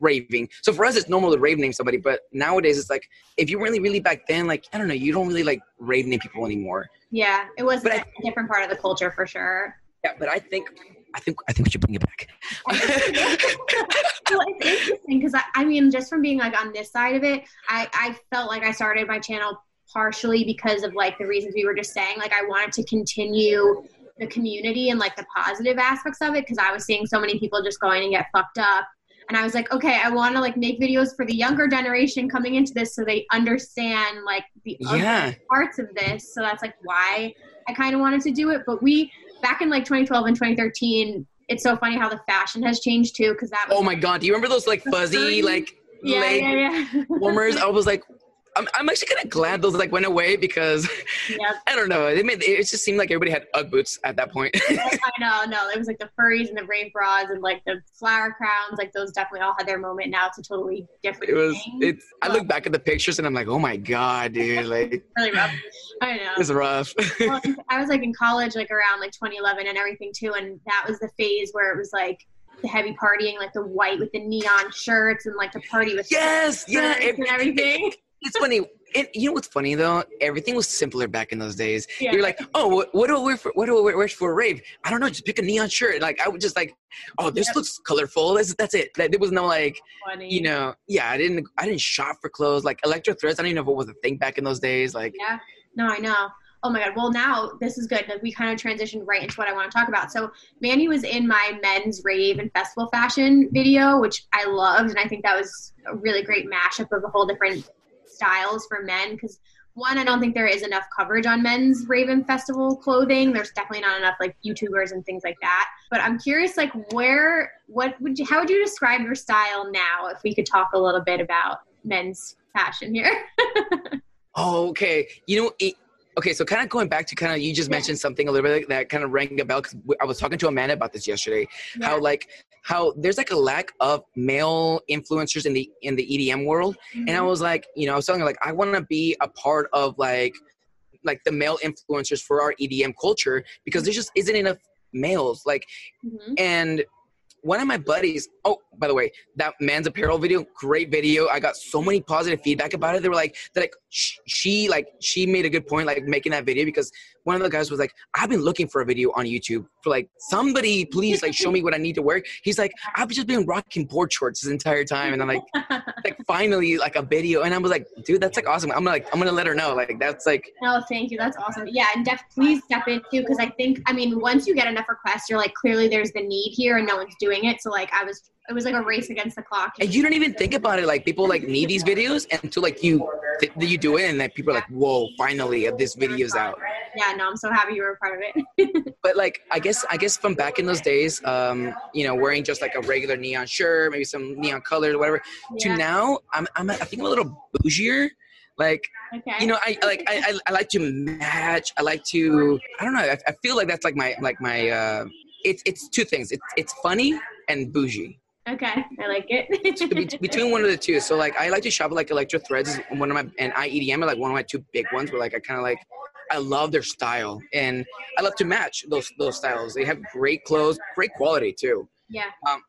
raving 0.01 0.49
so 0.63 0.73
for 0.73 0.85
us 0.85 0.97
it's 0.97 1.09
normal 1.09 1.33
to 1.33 1.39
rave 1.39 1.59
name 1.59 1.73
somebody 1.73 1.97
but 1.97 2.21
nowadays 2.33 2.79
it's 2.79 2.91
like 2.91 3.09
if 3.37 3.49
you 3.51 3.61
really 3.61 3.81
really 3.81 4.01
back 4.01 4.27
then 4.27 4.47
like 4.47 4.67
i 4.73 4.79
don't 4.79 4.89
know 4.89 4.95
you 4.95 5.13
don't 5.13 5.27
really 5.29 5.43
like 5.43 5.61
rave 5.79 6.07
name 6.07 6.21
people 6.21 6.45
anymore 6.45 6.87
yeah. 7.13 7.47
It 7.57 7.63
was 7.65 7.83
But 7.83 7.93
a 7.93 8.01
I- 8.01 8.05
different 8.23 8.49
part 8.51 8.65
of 8.65 8.69
the 8.71 8.77
culture 8.77 9.11
for 9.13 9.27
sure. 9.27 9.75
yeah 10.05 10.13
but 10.19 10.29
i 10.29 10.39
think 10.39 10.69
i 11.15 11.21
think 11.21 11.39
i 11.49 11.53
think 11.53 11.67
we 11.67 11.71
should 11.71 11.81
bring 11.81 11.95
it 11.95 12.01
back 12.03 12.29
well, 14.31 14.43
it's 14.59 14.67
interesting 14.67 15.19
because 15.21 15.35
I, 15.35 15.43
I 15.55 15.65
mean, 15.65 15.91
just 15.91 16.09
from 16.11 16.21
being 16.23 16.39
like 16.39 16.59
on 16.59 16.73
this 16.73 16.91
side 16.91 17.15
of 17.17 17.23
it, 17.23 17.45
I, 17.69 17.89
I 17.93 18.17
felt 18.35 18.51
like 18.51 18.63
I 18.65 18.73
started 18.73 19.07
my 19.07 19.19
channel 19.19 19.63
partially 19.93 20.45
because 20.45 20.83
of 20.83 20.95
like 20.95 21.17
the 21.19 21.27
reasons 21.27 21.55
we 21.55 21.65
were 21.65 21.75
just 21.75 21.93
saying. 21.93 22.19
Like, 22.19 22.33
I 22.33 22.43
wanted 22.47 22.73
to 22.73 22.85
continue 22.85 23.85
the 24.19 24.27
community 24.27 24.91
and 24.91 24.99
like 24.99 25.15
the 25.17 25.25
positive 25.37 25.79
aspects 25.79 26.21
of 26.23 26.35
it 26.35 26.45
because 26.45 26.59
I 26.59 26.73
was 26.73 26.85
seeing 26.85 27.07
so 27.07 27.21
many 27.21 27.39
people 27.39 27.63
just 27.63 27.79
going 27.81 28.03
and 28.03 28.11
get 28.11 28.27
fucked 28.33 28.59
up. 28.59 28.87
And 29.29 29.37
I 29.37 29.43
was 29.43 29.55
like, 29.55 29.73
okay, 29.73 30.01
I 30.03 30.09
want 30.09 30.35
to 30.37 30.41
like 30.41 30.57
make 30.57 30.81
videos 30.81 31.15
for 31.17 31.27
the 31.27 31.35
younger 31.35 31.67
generation 31.67 32.29
coming 32.29 32.55
into 32.55 32.73
this 32.73 32.95
so 32.95 33.05
they 33.05 33.27
understand 33.33 34.25
like 34.25 34.45
the 34.65 34.79
other 34.87 34.99
yeah 34.99 35.35
parts 35.51 35.79
of 35.79 35.89
this. 35.95 36.33
So 36.33 36.41
that's 36.41 36.63
like 36.63 36.75
why 36.85 37.35
I 37.69 37.73
kind 37.73 37.95
of 37.95 38.01
wanted 38.01 38.21
to 38.23 38.31
do 38.31 38.51
it. 38.51 38.63
But 38.67 38.83
we 38.83 39.11
back 39.43 39.63
in 39.63 39.71
like 39.71 39.85
2012 39.85 40.27
and 40.27 40.37
2013, 40.37 41.27
it's 41.49 41.63
so 41.63 41.77
funny 41.77 41.97
how 41.97 42.09
the 42.09 42.21
fashion 42.29 42.63
has 42.63 42.81
changed 42.81 43.17
too. 43.17 43.33
Because 43.33 43.51
that 43.51 43.67
oh 43.71 43.75
was 43.75 43.81
Oh 43.81 43.85
my 43.85 43.95
god! 43.95 44.21
Do 44.21 44.27
you 44.27 44.33
remember 44.33 44.49
those 44.49 44.67
like 44.67 44.83
fuzzy 44.83 45.43
like 45.43 45.77
yeah, 46.03 46.21
leg 46.21 46.43
yeah, 46.43 46.85
yeah. 46.93 47.05
warmers? 47.09 47.57
I 47.57 47.67
was 47.67 47.87
like, 47.87 48.05
I'm, 48.57 48.67
I'm 48.75 48.89
actually 48.89 49.09
kind 49.09 49.25
of 49.25 49.31
glad 49.31 49.63
those 49.63 49.75
like 49.75 49.93
went 49.93 50.07
away 50.07 50.37
because. 50.37 50.89
I 51.67 51.75
don't 51.77 51.89
know. 51.89 52.07
It 52.07 52.25
made 52.25 52.43
it 52.43 52.67
just 52.67 52.85
seemed 52.85 52.99
like 52.99 53.11
everybody 53.11 53.31
had 53.31 53.47
UGG 53.55 53.71
boots 53.71 53.99
at 54.05 54.17
that 54.17 54.33
point. 54.33 54.57
I 54.69 55.11
know, 55.21 55.45
no, 55.49 55.69
it 55.69 55.79
was 55.79 55.87
like 55.87 55.99
the 55.99 56.09
furries 56.19 56.49
and 56.49 56.57
the 56.57 56.65
rave 56.65 56.93
bras 56.93 57.27
and 57.31 57.43
like 57.43 57.63
the 57.67 57.81
flower 57.99 58.33
crowns. 58.33 58.79
Like 58.79 58.93
those 58.93 59.13
definitely 59.13 59.41
all 59.41 59.55
had 59.59 59.69
their 59.69 59.79
moment. 59.79 60.11
Now 60.11 60.29
it's 60.29 60.39
a 60.39 60.43
totally 60.43 60.87
different. 61.03 61.31
it 61.31 61.35
was. 61.35 61.55
thing. 61.55 61.81
It's. 61.83 62.05
I 62.23 62.29
look 62.29 62.49
back 62.49 62.67
at 62.67 62.73
the 62.73 62.79
pictures 62.79 63.19
and 63.19 63.27
I'm 63.27 63.35
like, 63.35 63.49
oh 63.49 63.59
my 63.59 63.77
god, 63.77 64.33
dude! 64.33 64.67
Like 64.77 65.05
really 65.17 65.33
rough. 65.33 65.53
I 66.03 66.17
know. 66.17 66.33
it's 66.39 66.51
rough. 66.51 66.93
well, 67.21 67.41
I 67.69 67.79
was 67.81 67.89
like 67.89 68.03
in 68.03 68.13
college, 68.13 68.57
like 68.57 68.71
around 68.71 69.01
like 69.01 69.13
2011 69.13 69.67
and 69.67 69.79
everything 69.79 70.13
too, 70.15 70.35
and 70.35 70.59
that 70.67 70.85
was 70.89 70.99
the 70.99 71.09
phase 71.19 71.51
where 71.53 71.73
it 71.73 71.77
was 71.79 71.93
like 71.93 72.27
the 72.63 72.69
heavy 72.69 72.95
partying, 73.01 73.39
like 73.39 73.53
the 73.53 73.65
white 73.65 73.99
with 73.99 74.11
the 74.13 74.21
neon 74.21 74.73
shirts 74.73 75.27
and 75.27 75.37
like 75.37 75.53
the 75.53 75.61
party 75.71 75.95
with 75.95 76.09
yes, 76.11 76.65
yeah. 76.69 76.97
it- 76.99 77.19
and 77.19 77.27
everything. 77.29 77.93
It's 78.23 78.37
funny. 78.39 78.61
It, 78.95 79.11
you 79.15 79.29
know 79.29 79.33
what's 79.35 79.49
funny 79.49 79.75
though? 79.75 80.05
Everything 80.21 80.55
was 80.55 80.67
simpler 80.69 81.07
back 81.07 81.33
in 81.33 81.39
those 81.39 81.55
days. 81.57 81.87
Yeah. 82.01 82.13
You're 82.13 82.23
like, 82.23 82.41
oh, 82.55 82.69
what, 82.69 82.95
what 82.95 83.09
do 83.09 83.17
I 83.17 83.21
wear 83.21 83.37
for 83.37 83.53
what 83.55 83.67
do 83.67 83.77
I 83.79 83.95
wear, 83.95 84.09
for 84.09 84.31
a 84.31 84.35
rave? 84.35 84.63
I 84.85 84.91
don't 84.91 85.01
know. 85.01 85.09
Just 85.09 85.27
pick 85.27 85.39
a 85.39 85.43
neon 85.43 85.69
shirt. 85.69 86.01
Like 86.01 86.21
I 86.25 86.29
would 86.29 86.41
just 86.41 86.57
like, 86.57 86.75
oh, 87.19 87.31
this 87.31 87.49
Yep. 87.49 87.57
looks 87.57 87.79
colorful. 87.79 88.35
That's 88.35 88.55
that's 88.55 88.75
it. 88.75 88.97
Like, 88.97 89.11
there 89.11 89.21
was 89.21 89.33
no 89.33 89.45
like, 89.47 89.79
Funny. 90.09 90.33
you 90.33 90.41
know, 90.43 90.75
yeah. 90.89 91.11
I 91.11 91.19
didn't 91.19 91.47
I 91.59 91.67
didn't 91.67 91.81
shop 91.81 92.17
for 92.21 92.31
clothes. 92.31 92.65
Like 92.65 92.79
electro 92.85 93.15
threads. 93.15 93.39
I 93.39 93.43
didn't 93.43 93.53
even 93.59 93.65
know 93.67 93.71
if 93.73 93.75
it 93.75 93.77
was 93.77 93.89
a 93.89 93.95
thing 94.03 94.17
back 94.17 94.39
in 94.39 94.45
those 94.45 94.61
days. 94.61 94.95
Like 94.95 95.15
Yeah. 95.19 95.39
No, 95.75 95.87
I 95.89 95.99
know. 95.99 96.29
Oh 96.63 96.71
my 96.71 96.79
god. 96.81 96.95
Well, 96.97 97.13
now 97.13 97.53
this 97.61 97.77
is 97.77 97.87
good. 97.87 98.07
Like 98.09 98.23
we 98.23 98.33
kind 98.33 98.51
of 98.51 98.59
transitioned 98.59 99.03
right 99.05 99.23
into 99.23 99.37
what 99.37 99.47
I 99.47 99.53
want 99.53 99.71
to 99.71 99.77
talk 99.79 99.89
about. 99.89 100.11
So 100.11 100.31
Manny 100.63 100.89
was 100.89 101.05
in 101.05 101.29
my 101.29 101.59
men's 101.63 102.01
rave 102.03 102.39
and 102.39 102.51
festival 102.53 102.89
fashion 102.89 103.51
video, 103.53 104.01
which 104.01 104.25
I 104.33 104.47
loved, 104.49 104.89
and 104.91 104.99
I 104.99 105.07
think 105.07 105.23
that 105.25 105.39
was 105.39 105.75
a 105.87 105.95
really 105.95 106.23
great 106.23 106.47
mashup 106.51 106.89
of 106.97 107.05
a 107.05 107.09
whole 107.09 107.27
different 107.27 107.69
styles 108.17 108.67
for 108.67 108.83
men. 108.83 109.13
Because 109.13 109.39
one, 109.75 109.99
I 109.99 110.05
don't 110.05 110.21
think 110.21 110.35
there 110.35 110.47
is 110.47 110.63
enough 110.63 110.85
coverage 110.97 111.27
on 111.27 111.43
men's 111.43 111.87
Raven 111.87 112.25
festival 112.25 112.77
clothing. 112.77 113.33
There's 113.33 113.51
definitely 113.53 113.83
not 113.83 113.99
enough 113.99 114.17
like 114.19 114.35
YouTubers 114.45 114.93
and 114.93 115.05
things 115.05 115.23
like 115.23 115.37
that. 115.43 115.69
But 115.91 116.01
I'm 116.01 116.19
curious, 116.19 116.57
like 116.57 116.73
where, 116.93 117.53
what 117.67 118.01
would 118.01 118.19
you, 118.19 118.25
how 118.25 118.41
would 118.41 118.51
you 118.51 118.65
describe 118.65 119.03
your 119.03 119.15
style 119.15 119.71
now? 119.71 120.09
If 120.09 120.23
we 120.25 120.35
could 120.35 120.47
talk 120.47 120.71
a 120.75 120.79
little 120.79 121.03
bit 121.03 121.21
about 121.21 121.59
men's 121.85 122.37
fashion 122.53 122.95
here. 122.95 123.25
Oh, 124.37 124.69
okay. 124.69 125.09
You 125.27 125.43
know, 125.43 125.53
it, 125.59 125.75
okay. 126.19 126.33
So 126.33 126.45
kind 126.45 126.63
of 126.63 126.69
going 126.69 126.89
back 126.89 127.07
to 127.09 127.15
kind 127.15 127.33
of 127.33 127.39
you 127.39 127.53
just 127.55 127.69
Yeah. 127.71 127.77
mentioned 127.77 127.99
something 127.99 128.29
a 128.29 128.33
little 128.33 128.49
bit 128.51 128.69
that 128.69 128.89
kind 128.89 129.05
of 129.05 129.11
rang 129.13 129.41
a 129.41 129.45
bell 129.45 129.61
because 129.63 129.77
I 130.01 130.05
was 130.05 130.19
talking 130.19 130.39
to 130.39 130.49
Amanda 130.49 130.75
about 130.75 130.93
this 130.93 131.07
yesterday. 131.07 131.47
How 131.83 131.99
like 132.01 132.29
how 132.63 132.93
there's 132.97 133.17
like 133.19 133.31
a 133.31 133.37
lack 133.37 133.73
of 133.81 134.05
male 134.17 134.81
influencers 134.91 135.47
in 135.47 135.53
the 135.53 135.71
in 135.83 135.95
the 135.97 136.05
EDM 136.05 136.45
world, 136.47 136.77
and 136.95 137.11
I 137.11 137.21
was 137.23 137.41
like, 137.41 137.67
you 137.77 137.87
know, 137.87 137.93
I 137.93 137.97
was 137.97 138.07
telling 138.07 138.21
her 138.21 138.27
like 138.27 138.39
I 138.43 138.53
want 138.53 138.75
to 138.75 138.83
be 138.83 139.17
a 139.21 139.29
part 139.29 139.69
of 139.73 139.97
like 139.99 140.35
like 141.05 141.21
the 141.25 141.33
male 141.33 141.59
influencers 141.63 142.21
for 142.23 142.43
our 142.43 142.53
EDM 142.61 142.93
culture 143.01 143.45
because 143.65 143.85
there 143.85 143.93
just 143.95 144.11
isn't 144.17 144.35
enough 144.35 144.57
males. 144.93 145.45
Like, 145.47 145.65
Mhm. 146.05 146.35
and 146.39 146.85
one 147.43 147.61
of 147.61 147.69
my 147.69 147.77
buddies, 147.79 148.29
oh, 148.45 148.59
by 148.77 148.89
the 148.89 148.95
way, 148.95 149.13
that 149.37 149.55
man's 149.61 149.87
apparel 149.87 150.19
video, 150.19 150.45
great 150.57 150.91
video. 150.91 151.29
I 151.29 151.39
got 151.39 151.57
so 151.57 151.81
many 151.81 152.01
positive 152.01 152.41
feedback 152.43 152.75
about 152.75 152.97
it. 152.97 153.03
They 153.03 153.09
were 153.09 153.15
like, 153.15 153.37
they're 153.55 153.63
like, 153.63 153.77
sh- 153.97 154.19
she 154.27 154.69
like 154.69 154.89
she 155.01 155.27
made 155.27 155.45
a 155.45 155.51
good 155.51 155.67
point, 155.67 155.87
like 155.87 156.05
making 156.05 156.33
that 156.33 156.45
video 156.45 156.65
because 156.65 156.93
one 157.25 157.35
of 157.35 157.43
the 157.43 157.49
guys 157.49 157.71
was 157.71 157.81
like, 157.81 157.93
I've 158.15 158.29
been 158.29 158.43
looking 158.43 158.69
for 158.69 158.83
a 158.83 158.85
video 158.85 159.11
on 159.17 159.25
YouTube 159.25 159.67
for 159.83 159.91
like 159.91 160.09
somebody, 160.19 160.85
please 160.85 161.23
like 161.23 161.35
show 161.35 161.51
me 161.51 161.63
what 161.63 161.75
I 161.75 161.79
need 161.79 161.95
to 161.95 162.03
wear. 162.03 162.23
He's 162.45 162.59
like, 162.59 162.73
I've 162.95 163.09
just 163.09 163.27
been 163.27 163.45
rocking 163.47 163.87
board 163.87 164.13
shorts 164.13 164.43
this 164.43 164.53
entire 164.53 164.85
time, 164.85 165.13
and 165.13 165.23
I'm 165.23 165.29
like, 165.29 165.43
like 166.05 166.19
finally 166.27 166.77
like 166.77 166.97
a 166.97 167.03
video, 167.03 167.43
and 167.43 167.55
I 167.55 167.59
was 167.59 167.71
like, 167.71 167.87
dude, 168.05 168.21
that's 168.21 168.37
like 168.37 168.47
awesome. 168.47 168.71
I'm 168.71 168.85
like, 168.85 169.07
I'm 169.13 169.19
gonna 169.19 169.33
let 169.33 169.47
her 169.47 169.55
know, 169.55 169.75
like 169.75 169.99
that's 169.99 170.27
like, 170.27 170.53
No, 170.63 170.83
thank 170.89 171.11
you. 171.11 171.19
That's 171.19 171.37
awesome. 171.39 171.67
Yeah, 171.67 171.87
and 171.95 172.05
def- 172.05 172.23
please 172.33 172.63
step 172.65 172.87
in 172.87 173.01
too, 173.11 173.23
because 173.23 173.39
I 173.39 173.49
think, 173.51 173.81
I 173.87 173.93
mean, 173.93 174.21
once 174.21 174.47
you 174.47 174.55
get 174.55 174.69
enough 174.69 174.89
requests, 174.89 175.31
you're 175.31 175.39
like, 175.39 175.55
clearly 175.55 175.89
there's 175.89 176.13
the 176.13 176.23
need 176.23 176.51
here, 176.51 176.77
and 176.77 176.87
no 176.87 176.97
one's 176.97 177.15
doing 177.19 177.45
it. 177.45 177.63
So 177.63 177.71
like, 177.71 177.91
I 177.93 178.05
was, 178.05 178.31
it 178.49 178.53
was 178.53 178.65
like 178.65 178.75
a 178.75 178.83
race 178.83 179.11
against 179.11 179.37
the 179.37 179.43
clock. 179.43 179.73
and 179.81 179.93
you 179.95 180.03
don't 180.03 180.13
even 180.15 180.33
think 180.35 180.55
about 180.55 180.79
it, 180.79 180.87
like 180.87 181.05
people 181.05 181.29
like 181.29 181.43
need 181.43 181.69
these 181.69 181.85
videos 181.85 182.27
until 182.43 182.63
like 182.63 182.83
you 182.83 183.09
th- 183.41 183.53
you 183.59 183.79
do 183.79 183.97
it, 183.97 184.05
and 184.09 184.19
like 184.19 184.35
people 184.35 184.53
are 184.53 184.57
like, 184.57 184.69
whoa, 184.69 185.09
finally 185.19 185.69
this 185.79 185.95
video's 185.95 186.35
out. 186.35 186.59
Yeah, 186.97 187.13
no, 187.17 187.29
I'm 187.29 187.37
so 187.37 187.51
happy 187.53 187.75
you 187.75 187.83
were 187.83 187.93
a 187.93 187.97
part 187.99 188.15
of 188.17 188.23
it. 188.59 188.95
but 189.03 189.17
like 189.17 189.43
i 189.53 189.59
guess 189.59 189.85
i 189.91 189.97
guess 189.97 190.17
from 190.17 190.35
back 190.35 190.59
in 190.59 190.67
those 190.67 190.81
days 190.81 191.23
um 191.25 191.73
you 191.93 192.07
know 192.07 192.15
wearing 192.15 192.43
just 192.43 192.61
like 192.63 192.75
a 192.75 192.81
regular 192.81 193.17
neon 193.17 193.47
shirt 193.47 193.93
maybe 193.93 194.05
some 194.05 194.35
neon 194.41 194.61
colors 194.63 194.95
or 194.95 194.99
whatever 194.99 195.21
to 195.59 195.77
now 195.77 196.19
i'm 196.33 196.47
i'm 196.57 196.71
i 196.71 196.75
think 196.75 197.01
i'm 197.01 197.07
a 197.07 197.09
little 197.09 197.51
bougier 197.63 198.09
like 198.59 198.83
Okay. 199.15 199.33
you 199.41 199.47
know 199.47 199.59
i 199.63 199.79
like 199.85 200.03
I, 200.09 200.15
I 200.29 200.39
i 200.49 200.53
like 200.53 200.69
to 200.71 200.81
match 200.81 201.73
i 201.79 201.83
like 201.83 202.03
to 202.05 202.59
i 202.81 202.85
don't 202.85 202.95
know 202.95 203.01
i, 203.01 203.17
I 203.27 203.33
feel 203.43 203.57
like 203.57 203.69
that's 203.69 203.85
like 203.85 203.95
my 203.95 204.17
like 204.21 204.41
my 204.41 204.69
uh 204.71 205.05
it's 205.45 205.63
it's 205.67 205.89
two 205.89 206.05
things 206.05 206.33
it's 206.33 206.43
it's 206.57 206.73
funny 206.83 207.19
and 207.49 207.73
bougie 207.73 208.19
okay, 208.49 208.85
I 209.01 209.07
like 209.07 209.27
it. 209.29 210.21
Between 210.21 210.51
one 210.51 210.63
of 210.63 210.71
the 210.71 210.77
two 210.77 211.01
so 211.01 211.17
like 211.17 211.35
i 211.41 211.49
like 211.49 211.63
to 211.63 211.71
shop 211.71 211.91
like 211.91 212.11
electro 212.11 212.39
threads 212.39 212.71
is 212.71 212.81
one 212.91 213.11
of 213.11 213.15
my 213.15 213.27
and 213.39 213.53
iedm 213.55 214.03
are 214.03 214.07
like 214.07 214.19
one 214.19 214.31
of 214.31 214.35
my 214.35 214.43
two 214.43 214.65
big 214.73 214.87
ones 214.93 215.11
where 215.11 215.21
like 215.21 215.35
i 215.35 215.39
kind 215.39 215.59
of 215.59 215.65
like 215.65 215.79
I 216.31 216.39
love 216.39 216.73
their 216.73 216.83
style 216.83 217.41
and 217.55 217.85
I 218.19 218.23
love 218.23 218.35
to 218.37 218.45
match 218.45 218.85
those 218.89 219.11
those 219.19 219.37
styles. 219.37 219.75
They 219.75 219.85
have 219.85 220.03
great 220.13 220.45
clothes, 220.45 220.79
great 220.95 221.13
quality 221.15 221.53
too. 221.53 221.89
yeah. 222.09 222.31
Um, 222.49 222.63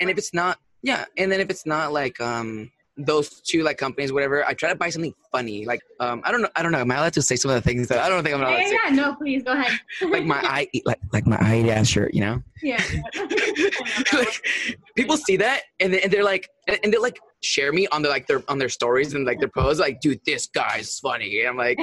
and 0.00 0.10
if 0.10 0.18
it's 0.18 0.32
not, 0.34 0.58
yeah, 0.82 1.04
and 1.16 1.30
then 1.30 1.40
if 1.40 1.50
it's 1.50 1.66
not 1.66 1.92
like 1.92 2.20
um 2.20 2.70
those 2.98 3.40
two 3.40 3.62
like 3.62 3.78
companies, 3.78 4.12
whatever, 4.12 4.44
I 4.44 4.52
try 4.54 4.68
to 4.68 4.74
buy 4.74 4.90
something 4.90 5.14
funny. 5.30 5.64
Like 5.64 5.80
um 6.00 6.20
I 6.24 6.30
don't 6.32 6.42
know, 6.42 6.48
I 6.56 6.62
don't 6.62 6.72
know. 6.72 6.78
Am 6.78 6.90
I 6.90 6.96
allowed 6.96 7.14
to 7.14 7.22
say 7.22 7.36
some 7.36 7.50
of 7.50 7.54
the 7.54 7.62
things 7.62 7.88
that 7.88 7.98
I 8.00 8.08
don't 8.08 8.22
think 8.22 8.34
I'm 8.34 8.42
allowed 8.42 8.52
Yeah, 8.58 8.62
to 8.62 8.68
say? 8.68 8.78
yeah, 8.84 8.94
no, 8.94 9.14
please 9.14 9.42
go 9.42 9.52
ahead. 9.52 9.72
Like 10.02 10.24
my 10.24 10.40
I 10.42 10.68
like 10.84 10.98
like 11.12 11.26
my 11.26 11.36
Adidas 11.38 11.88
shirt, 11.88 12.12
you 12.14 12.20
know. 12.20 12.42
yeah. 12.62 12.82
like, 14.12 14.46
people 14.96 15.16
see 15.16 15.36
that 15.38 15.62
and, 15.80 15.94
and 15.94 16.12
they're 16.12 16.24
like 16.24 16.48
and, 16.68 16.78
and 16.84 16.92
they 16.92 16.98
like 16.98 17.18
share 17.42 17.72
me 17.72 17.88
on 17.88 18.02
their 18.02 18.10
like 18.12 18.26
their 18.26 18.42
on 18.48 18.58
their 18.58 18.68
stories 18.68 19.14
and 19.14 19.26
like 19.26 19.38
their 19.40 19.48
posts 19.48 19.80
like 19.80 20.00
dude 20.00 20.20
this 20.24 20.46
guy's 20.46 20.98
funny 21.00 21.40
and 21.40 21.48
i'm 21.48 21.56
like 21.56 21.76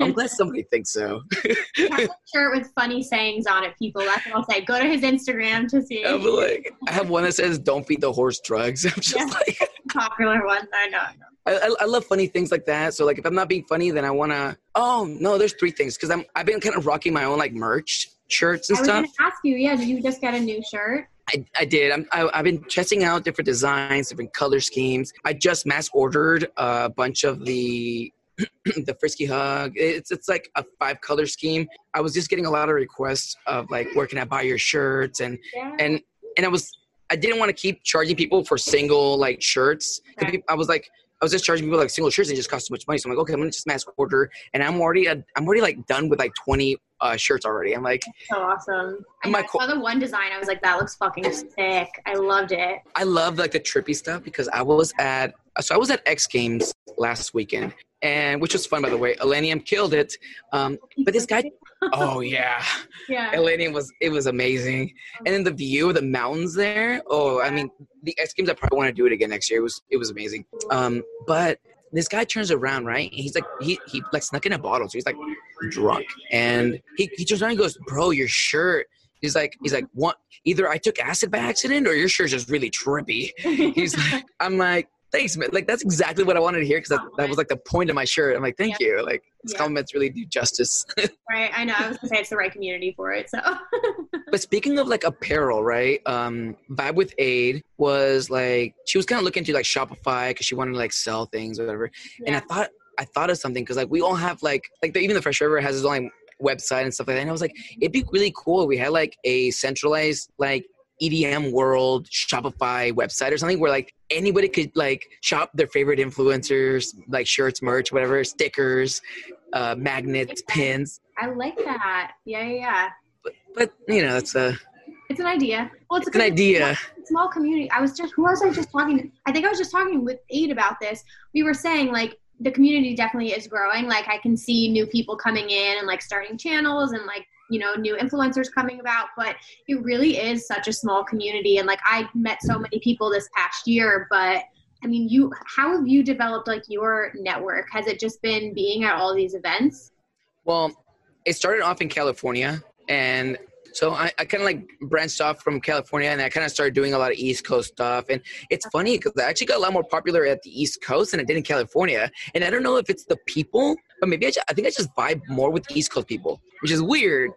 i'm 0.00 0.12
glad 0.12 0.28
somebody 0.28 0.62
thinks 0.70 0.92
so 0.92 1.22
shirt 1.74 2.54
with 2.54 2.70
funny 2.74 3.02
sayings 3.02 3.46
on 3.46 3.64
it, 3.64 3.72
people. 3.78 4.02
That's 4.02 4.26
what 4.26 4.34
I'll 4.34 4.44
say. 4.44 4.60
Go 4.62 4.78
to 4.78 4.84
his 4.86 5.00
Instagram 5.02 5.66
to 5.68 5.80
see 5.82 6.04
i'm 6.04 6.22
like 6.22 6.74
i 6.86 6.92
have 6.92 7.08
one 7.08 7.22
that 7.24 7.32
says 7.32 7.58
don't 7.58 7.86
feed 7.86 8.00
the 8.00 8.12
horse 8.12 8.40
drugs 8.40 8.84
i'm 8.84 8.92
just 9.00 9.16
Yeah. 9.16 9.24
like 9.24 9.58
popular 9.90 10.44
one 10.44 10.68
I 10.74 10.88
know. 10.88 11.00
I, 11.46 11.74
I, 11.80 11.84
love 11.86 12.04
funny 12.04 12.26
things 12.26 12.50
like 12.50 12.66
that 12.66 12.92
so 12.92 13.06
like 13.06 13.18
if 13.18 13.24
i'm 13.24 13.34
not 13.34 13.48
being 13.48 13.64
funny 13.64 13.90
then 13.90 14.04
i 14.04 14.10
want 14.10 14.32
to 14.32 14.54
oh 14.74 15.06
no 15.18 15.38
there's 15.38 15.54
three 15.54 15.70
things 15.70 15.96
because 15.96 16.10
i'm 16.10 16.24
i've 16.36 16.44
been 16.44 16.60
kind 16.60 16.76
of 16.76 16.86
rocking 16.86 17.14
my 17.14 17.24
own 17.24 17.38
like 17.38 17.54
merch 17.54 18.10
shirts 18.28 18.68
and 18.68 18.78
stuff. 18.78 18.88
I 18.90 19.00
was 19.00 19.10
stuff 19.10 19.18
going 19.18 19.30
to 19.30 19.34
ask 19.34 19.44
you, 19.44 19.56
yeah, 19.56 19.76
did 19.76 19.88
you 19.88 20.02
just 20.02 20.20
get 20.20 20.34
a 20.34 20.40
new 20.40 20.62
shirt? 20.62 21.08
I, 21.28 21.44
I 21.58 21.64
did. 21.64 21.92
I'm, 21.92 22.06
I, 22.12 22.28
I've 22.32 22.44
been 22.44 22.62
testing 22.64 23.04
out 23.04 23.24
different 23.24 23.46
designs, 23.46 24.08
different 24.08 24.32
color 24.32 24.60
schemes. 24.60 25.12
I 25.24 25.32
just 25.34 25.66
mass 25.66 25.90
ordered 25.92 26.48
a 26.56 26.88
bunch 26.88 27.24
of 27.24 27.44
the 27.44 28.12
the 28.64 28.96
frisky 29.00 29.26
hug. 29.26 29.72
It's 29.74 30.10
it's 30.10 30.28
like 30.28 30.50
a 30.56 30.64
five 30.78 31.00
color 31.00 31.26
scheme. 31.26 31.68
I 31.94 32.00
was 32.00 32.14
just 32.14 32.30
getting 32.30 32.46
a 32.46 32.50
lot 32.50 32.68
of 32.68 32.74
requests 32.76 33.36
of 33.46 33.70
like, 33.70 33.88
where 33.94 34.06
can 34.06 34.18
I 34.18 34.24
buy 34.24 34.42
your 34.42 34.58
shirts? 34.58 35.20
And 35.20 35.38
Yeah. 35.54 35.76
and 35.78 36.00
and 36.36 36.46
I 36.46 36.48
was 36.48 36.70
I 37.10 37.16
didn't 37.16 37.38
want 37.38 37.48
to 37.48 37.54
keep 37.54 37.82
charging 37.84 38.16
people 38.16 38.44
for 38.44 38.56
single 38.58 39.18
like 39.18 39.42
shirts 39.42 40.00
Okay. 40.22 40.42
I 40.48 40.54
was 40.54 40.68
like. 40.68 40.88
I 41.20 41.24
was 41.24 41.32
just 41.32 41.44
charging 41.44 41.66
people 41.66 41.80
like 41.80 41.90
single 41.90 42.10
shirts 42.10 42.28
and 42.28 42.36
it 42.36 42.38
just 42.38 42.48
cost 42.48 42.68
too 42.68 42.74
much 42.74 42.86
money. 42.86 42.96
So 42.98 43.10
I'm 43.10 43.16
like, 43.16 43.22
okay, 43.22 43.32
I'm 43.32 43.40
gonna 43.40 43.50
just 43.50 43.66
mass 43.66 43.84
order, 43.96 44.30
and 44.54 44.62
I'm 44.62 44.80
already, 44.80 45.08
I'm 45.08 45.24
already 45.36 45.60
like 45.60 45.84
done 45.88 46.08
with 46.08 46.20
like 46.20 46.32
20 46.44 46.76
uh, 47.00 47.16
shirts 47.16 47.44
already. 47.44 47.74
I'm 47.74 47.82
like, 47.82 48.02
so 48.30 48.38
awesome. 48.38 49.04
I, 49.24 49.28
My 49.28 49.40
I 49.40 49.46
saw 49.46 49.66
the 49.66 49.80
one 49.80 49.98
design. 49.98 50.32
I 50.32 50.38
was 50.38 50.48
like, 50.48 50.62
that 50.62 50.78
looks 50.78 50.96
fucking 50.96 51.30
sick. 51.32 51.88
I 52.06 52.14
loved 52.14 52.52
it. 52.52 52.80
I 52.94 53.04
love 53.04 53.38
like 53.38 53.52
the 53.52 53.60
trippy 53.60 53.94
stuff 53.94 54.22
because 54.22 54.48
I 54.48 54.62
was 54.62 54.92
at 54.98 55.34
so 55.60 55.74
I 55.74 55.78
was 55.78 55.90
at 55.90 56.02
X 56.06 56.26
Games 56.26 56.72
last 56.96 57.34
weekend 57.34 57.74
and 58.02 58.40
which 58.40 58.52
was 58.52 58.66
fun 58.66 58.82
by 58.82 58.90
the 58.90 58.96
way. 58.96 59.14
Illenium 59.16 59.64
killed 59.64 59.94
it. 59.94 60.14
Um, 60.52 60.78
but 61.04 61.12
this 61.14 61.26
guy, 61.26 61.50
oh 61.92 62.20
yeah, 62.20 62.62
yeah. 63.08 63.34
Illenium 63.34 63.72
was 63.72 63.92
it 64.00 64.10
was 64.10 64.26
amazing. 64.26 64.92
And 65.24 65.34
then 65.34 65.44
the 65.44 65.52
view 65.52 65.88
of 65.88 65.94
the 65.94 66.02
mountains 66.02 66.54
there. 66.54 67.02
Oh, 67.06 67.40
I 67.40 67.50
mean 67.50 67.70
the 68.02 68.16
X 68.18 68.32
Games. 68.32 68.48
I 68.48 68.54
probably 68.54 68.76
want 68.76 68.88
to 68.88 68.92
do 68.92 69.06
it 69.06 69.12
again 69.12 69.30
next 69.30 69.50
year. 69.50 69.60
It 69.60 69.64
was 69.64 69.82
it 69.90 69.96
was 69.96 70.10
amazing. 70.10 70.44
Um, 70.70 71.02
but 71.26 71.58
this 71.92 72.08
guy 72.08 72.24
turns 72.24 72.50
around 72.50 72.86
right. 72.86 73.10
And 73.10 73.20
he's 73.20 73.34
like 73.34 73.44
he 73.60 73.78
he 73.86 74.02
like 74.12 74.22
snuck 74.22 74.46
in 74.46 74.52
a 74.52 74.58
bottle, 74.58 74.88
so 74.88 74.96
he's 74.98 75.06
like 75.06 75.16
drunk, 75.70 76.06
and 76.30 76.80
he 76.96 77.10
he 77.16 77.24
turns 77.24 77.42
around 77.42 77.52
and 77.52 77.58
goes, 77.58 77.76
"Bro, 77.86 78.10
your 78.10 78.28
shirt." 78.28 78.86
He's 79.20 79.34
like, 79.34 79.56
he's 79.62 79.72
like, 79.72 79.86
what? 79.94 80.16
Either 80.44 80.68
I 80.68 80.78
took 80.78 81.00
acid 81.00 81.32
by 81.32 81.38
accident, 81.38 81.88
or 81.88 81.94
your 81.94 82.08
shirt's 82.08 82.30
just 82.30 82.48
really 82.48 82.70
trippy. 82.70 83.32
He's 83.38 83.96
like, 84.12 84.24
I'm 84.38 84.58
like, 84.58 84.88
thanks, 85.12 85.36
man. 85.36 85.48
Like 85.52 85.66
that's 85.66 85.82
exactly 85.82 86.24
what 86.24 86.36
I 86.36 86.40
wanted 86.40 86.60
to 86.60 86.66
hear 86.66 86.78
because 86.78 86.90
that, 86.90 87.02
that 87.16 87.28
was 87.28 87.38
like 87.38 87.48
the 87.48 87.56
point 87.56 87.90
of 87.90 87.96
my 87.96 88.04
shirt. 88.04 88.36
I'm 88.36 88.42
like, 88.42 88.56
thank 88.56 88.78
you. 88.80 89.02
Like 89.04 89.22
these 89.44 89.52
Yeah. 89.52 89.58
compliments 89.58 89.94
really 89.94 90.10
do 90.10 90.24
justice. 90.26 90.84
right. 91.30 91.50
I 91.54 91.64
know. 91.64 91.74
I 91.76 91.88
was 91.88 91.98
gonna 91.98 92.08
say 92.08 92.20
it's 92.20 92.30
the 92.30 92.36
right 92.36 92.52
community 92.52 92.92
for 92.96 93.12
it. 93.12 93.30
So 93.30 93.38
but 94.30 94.40
speaking 94.40 94.78
of 94.78 94.88
like 94.88 95.04
apparel, 95.04 95.62
right? 95.62 96.00
Um, 96.06 96.56
Vibe 96.70 96.94
with 96.94 97.14
Aid 97.18 97.62
was 97.78 98.30
like 98.30 98.74
she 98.86 98.98
was 98.98 99.06
kind 99.06 99.18
of 99.18 99.24
looking 99.24 99.44
to 99.44 99.52
like 99.52 99.64
Shopify 99.64 100.30
because 100.30 100.46
she 100.46 100.54
wanted 100.54 100.72
to 100.72 100.78
like 100.78 100.92
sell 100.92 101.26
things 101.26 101.58
or 101.58 101.64
whatever. 101.66 101.90
And 102.26 102.36
I 102.36 102.40
thought 102.40 102.70
I 102.98 103.04
thought 103.04 103.30
of 103.30 103.38
something 103.38 103.62
because 103.64 103.76
like 103.76 103.90
we 103.90 104.00
all 104.00 104.14
have 104.16 104.42
like 104.42 104.70
like 104.82 104.92
the, 104.92 105.00
even 105.00 105.14
the 105.14 105.22
Fresh 105.22 105.40
Raver 105.40 105.60
has 105.60 105.74
his 105.76 105.84
own 105.84 106.10
website 106.42 106.82
and 106.82 106.92
stuff 106.94 107.08
like 107.08 107.16
that. 107.16 107.20
And 107.22 107.30
I 107.30 107.32
was 107.32 107.40
like, 107.40 107.56
it'd 107.80 107.92
be 107.92 108.04
really 108.12 108.32
cool. 108.36 108.62
if 108.62 108.68
We 108.68 108.76
had 108.76 108.90
like 108.90 109.16
a 109.24 109.50
centralized 109.52 110.30
like 110.38 110.66
EDM 111.02 111.52
world 111.52 112.06
Shopify 112.06 112.92
website 112.92 113.32
or 113.32 113.38
something 113.38 113.60
where 113.60 113.70
like 113.70 113.94
anybody 114.10 114.48
could 114.48 114.70
like 114.74 115.06
shop 115.20 115.50
their 115.54 115.66
favorite 115.68 115.98
influencers, 115.98 116.94
like 117.08 117.26
shirts, 117.26 117.62
merch, 117.62 117.92
whatever, 117.92 118.22
stickers, 118.24 119.00
uh, 119.52 119.74
magnets, 119.78 120.42
pins. 120.48 121.00
I 121.16 121.26
like 121.26 121.56
that. 121.58 122.12
Yeah, 122.24 122.42
yeah, 122.42 122.88
yeah. 123.24 123.32
But 123.54 123.72
you 123.88 124.02
know, 124.02 124.16
it's 124.16 124.34
a 124.34 124.56
It's 125.10 125.20
an 125.20 125.26
idea. 125.26 125.70
Well, 125.90 125.98
it's, 125.98 126.08
it's 126.08 126.16
an 126.16 126.22
idea. 126.22 126.76
small 127.04 127.28
community. 127.28 127.70
I 127.70 127.80
was 127.80 127.92
just 127.92 128.12
who 128.14 128.22
was 128.22 128.42
I 128.42 128.50
just 128.52 128.70
talking? 128.70 129.10
I 129.26 129.32
think 129.32 129.46
I 129.46 129.48
was 129.48 129.58
just 129.58 129.70
talking 129.72 130.04
with 130.04 130.18
Aid 130.30 130.50
about 130.50 130.80
this. 130.80 131.04
We 131.34 131.42
were 131.42 131.54
saying 131.54 131.92
like 131.92 132.18
the 132.40 132.50
community 132.50 132.94
definitely 132.94 133.32
is 133.32 133.46
growing. 133.46 133.86
Like 133.86 134.06
I 134.08 134.18
can 134.18 134.36
see 134.36 134.70
new 134.70 134.86
people 134.86 135.16
coming 135.16 135.50
in 135.50 135.78
and 135.78 135.86
like 135.86 136.02
starting 136.02 136.36
channels 136.38 136.92
and 136.92 137.04
like 137.06 137.26
you 137.50 137.58
know 137.58 137.74
new 137.74 137.96
influencers 137.96 138.52
coming 138.52 138.80
about. 138.80 139.08
But 139.16 139.36
it 139.66 139.82
really 139.82 140.18
is 140.18 140.46
such 140.46 140.68
a 140.68 140.72
small 140.72 141.04
community. 141.04 141.58
And 141.58 141.66
like 141.66 141.80
I 141.84 142.08
met 142.14 142.42
so 142.42 142.58
many 142.58 142.78
people 142.80 143.10
this 143.10 143.28
past 143.34 143.66
year, 143.66 144.06
but. 144.10 144.42
I 144.80 144.86
mean, 144.86 145.08
you. 145.08 145.32
How 145.44 145.76
have 145.76 145.88
you 145.88 146.04
developed 146.04 146.46
like 146.46 146.62
your 146.68 147.10
network? 147.16 147.66
Has 147.72 147.88
it 147.88 147.98
just 147.98 148.22
been 148.22 148.54
being 148.54 148.84
at 148.84 148.94
all 148.94 149.12
these 149.12 149.34
events? 149.34 149.90
Well, 150.44 150.70
it 151.24 151.32
started 151.34 151.62
off 151.62 151.80
in 151.80 151.88
California, 151.88 152.62
and 152.88 153.36
so 153.72 153.92
I, 153.92 154.10
I 154.18 154.24
kind 154.24 154.42
of 154.42 154.46
like 154.46 154.68
branched 154.80 155.20
off 155.20 155.42
from 155.42 155.60
California, 155.60 156.10
and 156.10 156.20
I 156.20 156.28
kind 156.28 156.44
of 156.44 156.50
started 156.50 156.74
doing 156.74 156.94
a 156.94 156.98
lot 156.98 157.10
of 157.10 157.18
East 157.18 157.44
Coast 157.44 157.72
stuff. 157.72 158.06
And 158.08 158.20
it's 158.50 158.66
funny 158.68 158.98
because 158.98 159.12
I 159.18 159.28
actually 159.28 159.48
got 159.48 159.58
a 159.58 159.60
lot 159.60 159.72
more 159.72 159.84
popular 159.84 160.26
at 160.26 160.42
the 160.42 160.50
East 160.50 160.82
Coast 160.82 161.10
than 161.10 161.20
I 161.20 161.24
did 161.24 161.36
in 161.36 161.42
California. 161.42 162.10
And 162.34 162.44
I 162.44 162.50
don't 162.50 162.62
know 162.62 162.76
if 162.76 162.88
it's 162.90 163.04
the 163.04 163.16
people, 163.26 163.76
but 164.00 164.08
maybe 164.08 164.26
I, 164.26 164.30
just, 164.30 164.44
I 164.48 164.52
think 164.52 164.66
I 164.66 164.70
just 164.70 164.94
vibe 164.94 165.22
more 165.28 165.50
with 165.50 165.70
East 165.70 165.92
Coast 165.92 166.06
people, 166.06 166.40
which 166.60 166.70
is 166.70 166.82
weird. 166.82 167.30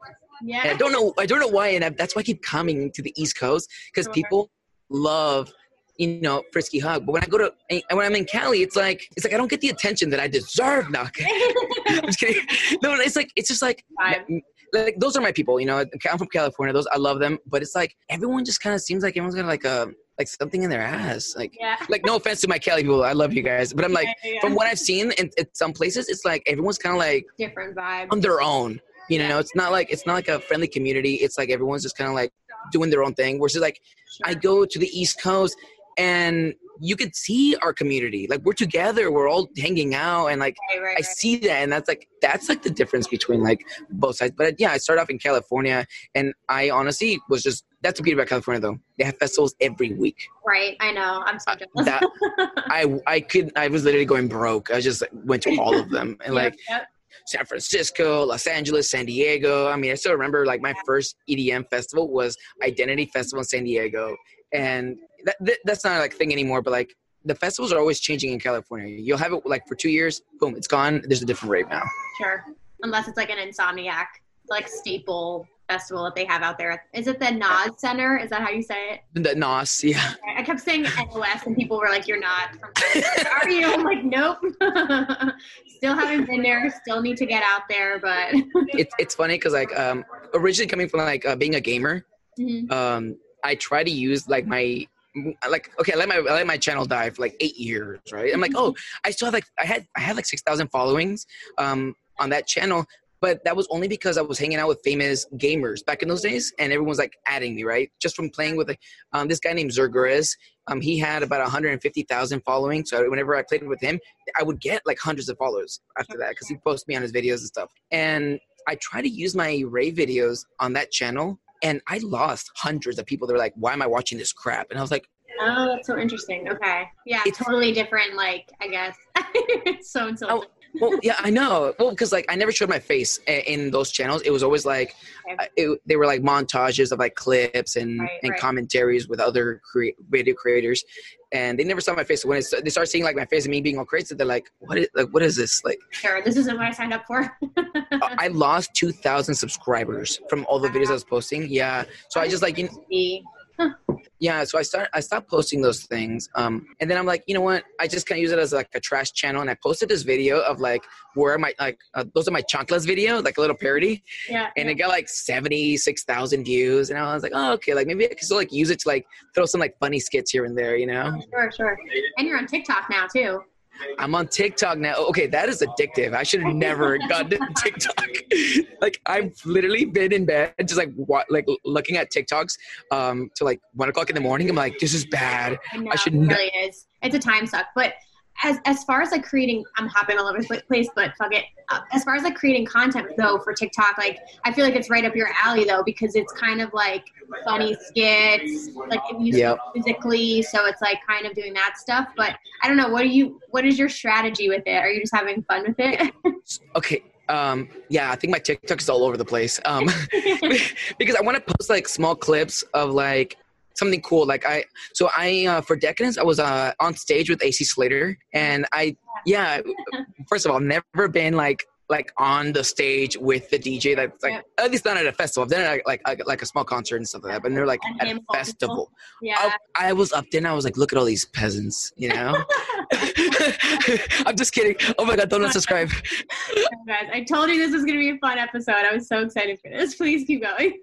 And 0.63 0.71
I 0.71 0.77
don't 0.77 0.91
know, 0.91 1.13
I 1.19 1.25
don't 1.25 1.39
know 1.39 1.47
why, 1.47 1.69
and 1.69 1.83
I, 1.83 1.89
that's 1.89 2.15
why 2.15 2.21
I 2.21 2.23
keep 2.23 2.41
coming 2.41 2.91
to 2.93 3.01
the 3.01 3.13
East 3.21 3.37
Coast 3.37 3.69
because 3.93 4.07
people 4.09 4.49
love. 4.89 5.51
You 5.97 6.19
know, 6.19 6.41
frisky 6.51 6.79
hug. 6.79 7.05
But 7.05 7.11
when 7.11 7.23
I 7.23 7.27
go 7.27 7.37
to 7.37 7.53
eh, 7.69 7.81
when 7.91 8.03
I'm 8.03 8.15
in 8.15 8.25
Cali, 8.25 8.63
it's 8.63 8.75
like 8.75 9.07
it's 9.15 9.23
like 9.23 9.35
I 9.35 9.37
don't 9.37 9.49
get 9.49 9.61
the 9.61 9.69
attention 9.69 10.09
that 10.11 10.19
I 10.19 10.27
deserve 10.27 10.89
now. 10.89 11.03
I'm 11.87 12.05
just 12.05 12.19
kidding. 12.19 12.41
No, 12.81 12.93
it's 12.93 13.15
like 13.15 13.29
it's 13.35 13.47
just 13.49 13.61
like 13.61 13.83
Vibe. 13.99 14.41
like 14.73 14.95
those 14.97 15.15
are 15.15 15.21
my 15.21 15.31
people. 15.31 15.59
You 15.59 15.67
know, 15.67 15.85
I'm 16.09 16.17
from 16.17 16.27
California. 16.29 16.73
Those 16.73 16.87
I 16.91 16.97
love 16.97 17.19
them, 17.19 17.37
but 17.45 17.61
it's 17.61 17.75
like 17.75 17.95
everyone 18.09 18.45
just 18.45 18.61
kind 18.61 18.73
of 18.73 18.81
seems 18.81 19.03
like 19.03 19.15
everyone's 19.15 19.35
got 19.35 19.45
like 19.45 19.65
a 19.65 19.91
like 20.21 20.27
something 20.27 20.61
in 20.61 20.69
their 20.69 20.81
ass. 20.81 21.33
Like 21.35 21.57
yeah. 21.59 21.77
like 21.89 22.05
no 22.05 22.15
offense 22.15 22.41
to 22.41 22.47
my 22.47 22.59
Kelly 22.59 22.83
people, 22.83 23.03
I 23.03 23.13
love 23.13 23.33
you 23.33 23.41
guys, 23.41 23.73
but 23.73 23.83
I'm 23.83 23.93
like 23.93 24.07
Yeah, 24.23 24.33
yeah, 24.33 24.39
from 24.39 24.53
what 24.53 24.67
I've 24.67 24.79
seen 24.79 25.11
in, 25.17 25.29
in 25.37 25.45
some 25.53 25.73
places, 25.73 26.09
it's 26.09 26.23
like 26.23 26.43
everyone's 26.45 26.77
kind 26.77 26.93
of 26.95 26.99
like 26.99 27.25
different 27.37 27.75
vibe. 27.75 28.07
on 28.11 28.19
their 28.21 28.41
own. 28.41 28.79
You 29.09 29.19
know, 29.19 29.39
it's 29.39 29.55
not 29.55 29.71
like 29.71 29.91
it's 29.91 30.05
not 30.05 30.13
like 30.13 30.27
a 30.27 30.39
friendly 30.39 30.67
community. 30.67 31.15
It's 31.15 31.37
like 31.37 31.49
everyone's 31.49 31.83
just 31.83 31.97
kind 31.97 32.07
of 32.07 32.15
like 32.15 32.31
doing 32.71 32.91
their 32.91 33.03
own 33.03 33.13
thing. 33.15 33.39
Versus 33.41 33.61
like 33.61 33.81
I 34.23 34.35
go 34.35 34.65
to 34.65 34.79
the 34.79 34.87
East 34.87 35.21
Coast 35.21 35.57
and 35.97 36.53
you 36.79 36.95
can 36.95 37.11
see 37.13 37.55
our 37.57 37.73
community. 37.73 38.27
Like 38.29 38.41
we're 38.41 38.53
together, 38.53 39.11
we're 39.11 39.27
all 39.27 39.49
hanging 39.57 39.95
out, 39.95 40.27
and 40.27 40.39
like 40.39 40.55
Right, 40.69 40.81
right, 40.81 40.97
I 40.99 41.01
see 41.01 41.37
that, 41.37 41.63
and 41.63 41.71
that's 41.71 41.87
like 41.87 42.07
that's 42.21 42.47
like 42.47 42.61
the 42.61 42.69
difference 42.69 43.07
between 43.07 43.41
like 43.41 43.65
both 43.89 44.17
sides. 44.17 44.33
But 44.37 44.59
yeah, 44.59 44.71
I 44.71 44.77
started 44.77 45.01
off 45.01 45.09
in 45.09 45.19
California, 45.19 45.85
and 46.15 46.33
I 46.47 46.69
honestly 46.69 47.19
was 47.27 47.41
just 47.41 47.65
that's 47.81 47.97
the 47.97 48.03
beauty 48.03 48.15
about 48.15 48.27
California 48.27 48.59
though. 48.59 48.79
They 48.97 49.05
have 49.05 49.17
festivals 49.17 49.55
every 49.59 49.93
week. 49.93 50.27
Right, 50.45 50.77
I 50.79 50.91
know. 50.91 51.23
I'm 51.25 51.39
so 51.39 51.53
jealous. 51.55 51.85
That 51.85 52.03
I 52.69 52.99
I 53.07 53.19
could 53.21 53.51
I 53.55 53.67
was 53.67 53.83
literally 53.83 54.05
going 54.05 54.27
broke. 54.27 54.71
I 54.71 54.79
just 54.79 55.03
went 55.13 55.43
to 55.43 55.57
all 55.57 55.77
of 55.77 55.89
them, 55.89 56.17
and 56.23 56.35
like 56.41 56.57
Yep. 56.69 56.87
San 57.27 57.45
Francisco, 57.45 58.25
Los 58.25 58.47
Angeles, 58.47 58.89
San 58.89 59.05
Diego. 59.05 59.67
I 59.67 59.75
mean, 59.75 59.91
I 59.91 59.95
still 59.95 60.13
remember 60.13 60.45
like 60.45 60.61
my 60.61 60.73
first 60.85 61.17
EDM 61.29 61.69
festival 61.69 62.09
was 62.09 62.37
Identity 62.63 63.05
Festival 63.05 63.41
in 63.41 63.45
San 63.45 63.63
Diego, 63.63 64.15
and 64.53 64.97
that, 65.25 65.35
that 65.41 65.57
that's 65.65 65.83
not 65.83 65.99
like 65.99 66.13
a 66.13 66.17
thing 66.17 66.31
anymore. 66.31 66.61
But 66.61 66.71
like 66.71 66.95
the 67.25 67.35
festivals 67.35 67.71
are 67.71 67.79
always 67.79 67.99
changing 67.99 68.31
in 68.31 68.39
California. 68.39 68.95
You'll 68.95 69.17
have 69.17 69.33
it 69.33 69.45
like 69.45 69.67
for 69.67 69.75
two 69.75 69.89
years, 69.89 70.21
boom, 70.39 70.55
it's 70.55 70.67
gone. 70.67 71.01
There's 71.05 71.21
a 71.21 71.25
different 71.25 71.51
rave 71.51 71.69
now. 71.69 71.83
Sure. 72.19 72.45
Unless 72.83 73.07
it's 73.07 73.17
like 73.17 73.29
an 73.29 73.37
insomniac, 73.37 74.07
like 74.49 74.67
staple 74.67 75.47
festival 75.71 76.03
that 76.03 76.15
they 76.15 76.25
have 76.25 76.41
out 76.41 76.57
there. 76.57 76.83
Is 76.93 77.07
it 77.07 77.17
the 77.19 77.31
Nas 77.31 77.71
Center? 77.77 78.17
Is 78.17 78.29
that 78.31 78.41
how 78.41 78.49
you 78.49 78.61
say 78.61 78.81
it? 78.93 78.99
The 79.13 79.35
NOS, 79.35 79.83
yeah. 79.83 80.13
I 80.37 80.43
kept 80.43 80.59
saying 80.59 80.83
NOS 80.83 81.45
and 81.45 81.55
people 81.55 81.77
were 81.77 81.89
like, 81.89 82.07
You're 82.07 82.19
not 82.19 82.55
from 82.55 82.71
Are 83.41 83.49
you? 83.49 83.71
I'm 83.73 83.83
like, 83.83 84.03
Nope. 84.03 84.39
still 85.77 85.95
haven't 85.95 86.25
been 86.27 86.43
there, 86.43 86.69
still 86.81 87.01
need 87.01 87.17
to 87.17 87.25
get 87.25 87.43
out 87.45 87.61
there, 87.69 87.99
but 87.99 88.33
It's 88.81 88.93
it's 88.99 89.15
funny 89.15 89.35
because 89.35 89.53
like 89.53 89.77
um 89.79 90.03
originally 90.33 90.67
coming 90.67 90.89
from 90.89 91.01
like 91.01 91.25
uh, 91.25 91.35
being 91.35 91.55
a 91.55 91.61
gamer, 91.61 92.05
Mhm. 92.39 92.71
um 92.71 93.17
I 93.43 93.55
try 93.55 93.83
to 93.83 93.91
use 93.91 94.27
like 94.27 94.45
my 94.45 94.85
like 95.49 95.71
okay 95.79 95.93
I 95.93 95.97
let 95.97 96.07
my 96.09 96.15
I 96.17 96.33
let 96.39 96.47
my 96.47 96.57
channel 96.57 96.85
die 96.85 97.09
for 97.09 97.21
like 97.21 97.35
eight 97.39 97.57
years 97.57 97.99
right 98.11 98.33
I'm 98.33 98.39
like 98.39 98.53
oh 98.55 98.73
I 99.03 99.11
still 99.11 99.25
have 99.27 99.33
like 99.33 99.45
I 99.59 99.65
had 99.65 99.85
I 99.97 100.01
had 100.07 100.15
like 100.15 100.25
six 100.25 100.41
thousand 100.41 100.67
followings 100.69 101.25
um 101.57 101.95
on 102.19 102.29
that 102.29 102.47
channel 102.47 102.85
but 103.21 103.43
that 103.45 103.55
was 103.55 103.67
only 103.69 103.87
because 103.87 104.17
I 104.17 104.21
was 104.21 104.37
hanging 104.39 104.57
out 104.57 104.67
with 104.67 104.81
famous 104.83 105.25
gamers 105.37 105.85
back 105.85 106.01
in 106.01 106.09
those 106.09 106.21
days 106.21 106.51
and 106.59 106.73
everyone 106.73 106.89
was 106.89 106.97
like 106.97 107.13
adding 107.27 107.55
me 107.55 107.63
right 107.63 107.89
just 108.01 108.15
from 108.15 108.29
playing 108.29 108.57
with 108.57 108.75
um 109.13 109.27
this 109.27 109.39
guy 109.39 109.53
named 109.53 109.71
Zergurez 109.71 110.35
um 110.67 110.81
he 110.81 110.97
had 110.97 111.23
about 111.23 111.41
150,000 111.41 112.41
following 112.41 112.83
so 112.85 113.09
whenever 113.09 113.35
I 113.35 113.43
played 113.43 113.65
with 113.67 113.79
him 113.81 113.99
I 114.39 114.43
would 114.43 114.59
get 114.59 114.81
like 114.85 114.99
hundreds 114.99 115.29
of 115.29 115.37
followers 115.37 115.79
after 115.97 116.17
that 116.17 116.29
because 116.31 116.47
he 116.47 116.57
posts 116.57 116.87
me 116.87 116.95
on 116.95 117.01
his 117.01 117.13
videos 117.13 117.39
and 117.39 117.47
stuff 117.47 117.71
and 117.91 118.39
I 118.67 118.75
try 118.75 119.01
to 119.01 119.09
use 119.09 119.35
my 119.35 119.63
Ray 119.67 119.91
videos 119.91 120.45
on 120.59 120.73
that 120.73 120.91
channel 120.91 121.39
and 121.63 121.81
I 121.87 121.99
lost 121.99 122.51
hundreds 122.57 122.97
of 122.99 123.05
people 123.05 123.27
They 123.27 123.33
were 123.33 123.39
like, 123.39 123.53
"Why 123.55 123.71
am 123.73 123.81
I 123.83 123.87
watching 123.87 124.17
this 124.17 124.33
crap?" 124.33 124.67
And 124.71 124.79
I 124.79 124.81
was 124.81 124.89
like, 124.91 125.07
Oh, 125.39 125.67
that's 125.75 125.87
so 125.87 125.97
interesting. 125.97 126.47
Okay. 126.49 126.83
Yeah, 127.05 127.21
It's- 127.25 127.37
totally 127.43 127.71
different, 127.71 128.15
like, 128.15 128.45
I 128.61 128.67
guess. 128.67 128.95
it's 129.35 129.91
so 129.95 130.07
insulting. 130.07 130.47
Oh, 130.47 130.60
"Well, 130.79 130.99
yeah, 131.03 131.15
I 131.19 131.29
know." 131.29 131.73
Well, 131.79 131.89
because 131.91 132.11
like 132.11 132.25
I 132.29 132.35
never 132.35 132.51
showed 132.51 132.69
my 132.69 132.79
face 132.79 133.19
in 133.27 133.71
those 133.71 133.91
channels. 133.91 134.21
It 134.23 134.31
was 134.31 134.43
always 134.43 134.65
like 134.65 134.95
Okay. 135.31 135.47
it, 135.55 135.79
they 135.85 135.95
were 135.95 136.05
like 136.05 136.21
montages 136.21 136.91
of 136.91 136.99
like 136.99 137.15
clips 137.15 137.75
and 137.75 137.99
Right, 137.99 138.09
and 138.23 138.31
right. 138.31 138.39
commentaries 138.39 139.07
with 139.07 139.19
other 139.19 139.61
crea- 139.71 139.95
video 140.09 140.33
creators, 140.33 140.83
and 141.31 141.57
they 141.59 141.63
never 141.63 141.79
saw 141.81 141.93
my 141.93 142.03
face. 142.03 142.23
So 142.23 142.29
when 142.29 142.39
it's, 142.39 142.49
they 142.49 142.69
start 142.69 142.89
seeing 142.89 143.03
like 143.03 143.15
my 143.15 143.25
face 143.25 143.45
and 143.45 143.51
me 143.51 143.61
being 143.61 143.77
all 143.77 143.85
crazy, 143.85 144.15
they're 144.15 144.25
like, 144.25 144.51
"What 144.59 144.77
is 144.77 144.87
like 144.95 145.09
what 145.09 145.23
is 145.23 145.35
this?" 145.35 145.63
Like 145.63 145.79
Sure, 145.91 146.21
this 146.23 146.35
isn't 146.37 146.57
what 146.57 146.65
I 146.65 146.71
signed 146.71 146.93
up 146.93 147.05
for. 147.05 147.37
I 148.01 148.27
lost 148.27 148.73
two 148.73 148.91
thousand 148.91 149.35
subscribers 149.35 150.19
from 150.29 150.45
all 150.49 150.59
the 150.59 150.69
videos 150.75 150.87
I 150.89 150.93
was 150.93 151.03
posting. 151.03 151.47
Yeah, 151.49 151.85
so 152.09 152.19
I 152.19 152.27
just 152.27 152.41
like 152.41 152.57
you 152.57 152.65
know, 152.65 153.21
See, 153.61 153.95
yeah 154.19 154.43
so 154.43 154.57
i 154.57 154.61
start 154.61 154.89
i 154.93 154.99
stopped 154.99 155.29
posting 155.29 155.61
those 155.61 155.83
things 155.83 156.29
um 156.35 156.65
and 156.79 156.89
then 156.89 156.97
i'm 156.97 157.05
like 157.05 157.23
you 157.27 157.33
know 157.33 157.41
what 157.41 157.63
i 157.79 157.87
just 157.87 158.05
kind 158.07 158.17
of 158.19 158.21
use 158.21 158.31
it 158.31 158.39
as 158.39 158.53
like 158.53 158.69
a 158.73 158.79
trash 158.79 159.11
channel 159.13 159.41
and 159.41 159.49
i 159.49 159.55
posted 159.63 159.89
this 159.89 160.03
video 160.03 160.39
of 160.41 160.59
like 160.59 160.83
where 161.15 161.37
my 161.37 161.53
like 161.59 161.79
uh, 161.93 162.03
those 162.13 162.27
are 162.27 162.31
my 162.31 162.41
chanclas 162.43 162.85
video 162.85 163.21
like 163.21 163.37
a 163.37 163.41
little 163.41 163.55
parody 163.55 164.03
yeah. 164.29 164.49
and 164.57 164.69
it 164.69 164.75
got 164.75 164.89
like 164.89 165.07
76,000 165.07 166.43
views 166.43 166.89
and 166.89 166.99
i 166.99 167.13
was 167.13 167.23
like 167.23 167.33
oh 167.35 167.53
okay 167.53 167.73
like 167.73 167.87
maybe 167.87 168.05
i 168.05 168.09
can 168.09 168.19
still 168.19 168.37
like 168.37 168.51
use 168.51 168.69
it 168.69 168.79
to 168.79 168.87
like 168.87 169.05
throw 169.33 169.45
some 169.45 169.59
like 169.59 169.77
funny 169.79 169.99
skits 169.99 170.31
here 170.31 170.45
and 170.45 170.57
there 170.57 170.75
you 170.75 170.85
know 170.85 171.21
Sure, 171.31 171.51
sure. 171.51 171.77
And 172.17 172.27
you're 172.27 172.37
on 172.37 172.47
TikTok 172.47 172.89
now 172.89 173.07
too. 173.07 173.43
I'm 173.99 174.15
on 174.15 174.27
tiktok 174.27 174.77
now 174.77 174.95
okay 174.95 175.27
that 175.27 175.49
is 175.49 175.61
addictive 175.61 176.13
i 176.13 176.23
should 176.23 176.41
have 176.41 176.53
never 176.53 176.97
gotten 177.09 177.29
to 177.29 177.39
tiktok 177.57 178.07
like 178.81 178.99
i've 179.05 179.33
literally 179.45 179.85
been 179.85 180.11
in 180.11 180.25
bed 180.25 180.53
just 180.61 180.77
like 180.77 180.91
wa- 180.95 181.23
like 181.29 181.47
looking 181.65 181.97
at 181.97 182.11
tiktoks 182.11 182.57
um 182.91 183.29
to 183.35 183.43
like 183.43 183.59
one 183.73 183.89
o'clock 183.89 184.09
in 184.09 184.15
the 184.15 184.21
morning 184.21 184.49
i'm 184.49 184.55
like 184.55 184.77
this 184.79 184.93
is 184.93 185.05
bad 185.05 185.57
I 185.73 185.77
know, 185.77 185.91
I 185.91 185.95
should 185.95 186.15
it 186.15 186.19
really 186.19 186.51
is. 186.67 186.85
It's 187.01 187.15
a 187.15 187.19
time 187.19 187.47
suck. 187.47 187.67
But 187.75 187.93
as 188.43 188.57
as 188.65 188.83
far 188.83 189.01
as 189.01 189.11
like 189.11 189.23
creating, 189.23 189.63
I'm 189.77 189.87
hopping 189.87 190.17
all 190.17 190.27
over 190.27 190.41
the 190.41 190.61
place, 190.67 190.89
but 190.95 191.13
fuck 191.17 191.33
it. 191.33 191.45
Uh, 191.69 191.81
as 191.91 192.03
far 192.03 192.15
as 192.15 192.23
like 192.23 192.35
creating 192.35 192.65
content 192.65 193.07
though 193.17 193.39
for 193.39 193.53
TikTok, 193.53 193.97
like 193.97 194.19
I 194.43 194.51
feel 194.51 194.65
like 194.65 194.75
it's 194.75 194.89
right 194.89 195.05
up 195.05 195.15
your 195.15 195.29
alley 195.43 195.63
though 195.63 195.83
because 195.83 196.15
it's 196.15 196.33
kind 196.33 196.61
of 196.61 196.73
like 196.73 197.05
funny 197.45 197.75
skits, 197.79 198.69
like 198.89 199.01
Yep. 199.19 199.57
musically, 199.73 200.41
so 200.41 200.65
it's 200.65 200.81
like 200.81 200.99
kind 201.07 201.25
of 201.25 201.33
doing 201.33 201.53
that 201.53 201.77
stuff. 201.77 202.09
But 202.17 202.35
I 202.63 202.67
don't 202.67 202.77
know. 202.77 202.89
What 202.89 203.03
do 203.03 203.09
you? 203.09 203.39
What 203.51 203.65
is 203.65 203.77
your 203.77 203.89
strategy 203.89 204.49
with 204.49 204.63
it? 204.65 204.75
Are 204.77 204.89
you 204.89 205.01
just 205.01 205.13
having 205.13 205.43
fun 205.43 205.63
with 205.67 205.75
it? 205.79 206.13
okay 206.75 207.03
um 207.29 207.69
yeah 207.87 208.11
i 208.11 208.15
think 208.15 208.31
my 208.31 208.39
tiktok 208.39 208.81
is 208.81 208.89
all 208.89 209.03
over 209.03 209.15
the 209.15 209.23
place 209.23 209.59
um 209.65 209.85
because 210.97 211.15
i 211.15 211.21
want 211.21 211.37
to 211.37 211.53
post 211.53 211.69
like 211.69 211.87
small 211.87 212.15
clips 212.15 212.63
of 212.73 212.91
like 212.91 213.37
something 213.75 214.01
cool 214.01 214.25
like 214.25 214.45
i 214.45 214.63
so 214.93 215.09
i 215.15 215.45
uh, 215.45 215.61
for 215.61 215.75
decadence 215.75 216.17
i 216.17 216.23
was 216.23 216.39
uh 216.39 216.71
on 216.79 216.93
stage 216.93 217.29
with 217.29 217.41
ac 217.43 217.63
slater 217.63 218.17
and 218.33 218.65
i 218.73 218.95
yeah 219.25 219.61
first 220.27 220.45
of 220.45 220.51
all 220.51 220.59
never 220.59 221.07
been 221.07 221.35
like 221.35 221.65
like 221.91 222.11
on 222.17 222.53
the 222.53 222.63
stage 222.63 223.17
with 223.17 223.49
the 223.49 223.59
DJ 223.59 223.95
that's 223.95 224.23
like 224.23 224.43
at 224.57 224.71
least 224.71 224.85
not 224.85 224.97
at 224.97 225.05
a 225.05 225.11
festival. 225.11 225.43
I've 225.43 225.49
done 225.51 225.79
like 225.85 226.01
like, 226.07 226.25
like 226.25 226.41
a 226.41 226.45
small 226.45 226.63
concert 226.63 226.95
and 226.97 227.07
stuff 227.07 227.23
like 227.23 227.33
that, 227.33 227.43
but 227.43 227.53
they're 227.53 227.67
like 227.67 227.81
And 227.83 228.01
at 228.01 228.17
a 228.17 228.21
festival. 228.33 228.91
yeah. 229.21 229.35
I, 229.75 229.89
I 229.89 229.93
was 229.93 230.13
up 230.13 230.25
there 230.31 230.39
and 230.39 230.47
I 230.47 230.53
was 230.53 230.63
like, 230.65 230.77
look 230.77 230.91
at 230.93 230.97
all 230.97 231.05
these 231.05 231.25
peasants, 231.25 231.91
you 231.97 232.09
know? 232.09 232.33
I'm 234.25 234.35
just 234.35 234.53
kidding. 234.53 234.75
Oh 234.97 235.05
my 235.05 235.15
god, 235.15 235.29
don't 235.29 235.41
unsubscribe. 235.41 235.91
Oh, 236.55 236.65
guys, 236.87 237.09
I 237.13 237.23
told 237.23 237.49
you 237.49 237.57
this 237.57 237.71
was 237.73 237.83
gonna 237.85 237.99
be 237.99 238.09
a 238.11 238.17
fun 238.17 238.37
episode. 238.37 238.73
I 238.89 238.93
was 238.93 239.07
so 239.07 239.19
excited 239.19 239.59
for 239.59 239.69
this. 239.69 239.95
Please 240.01 240.25
keep 240.25 240.41
going. 240.43 240.79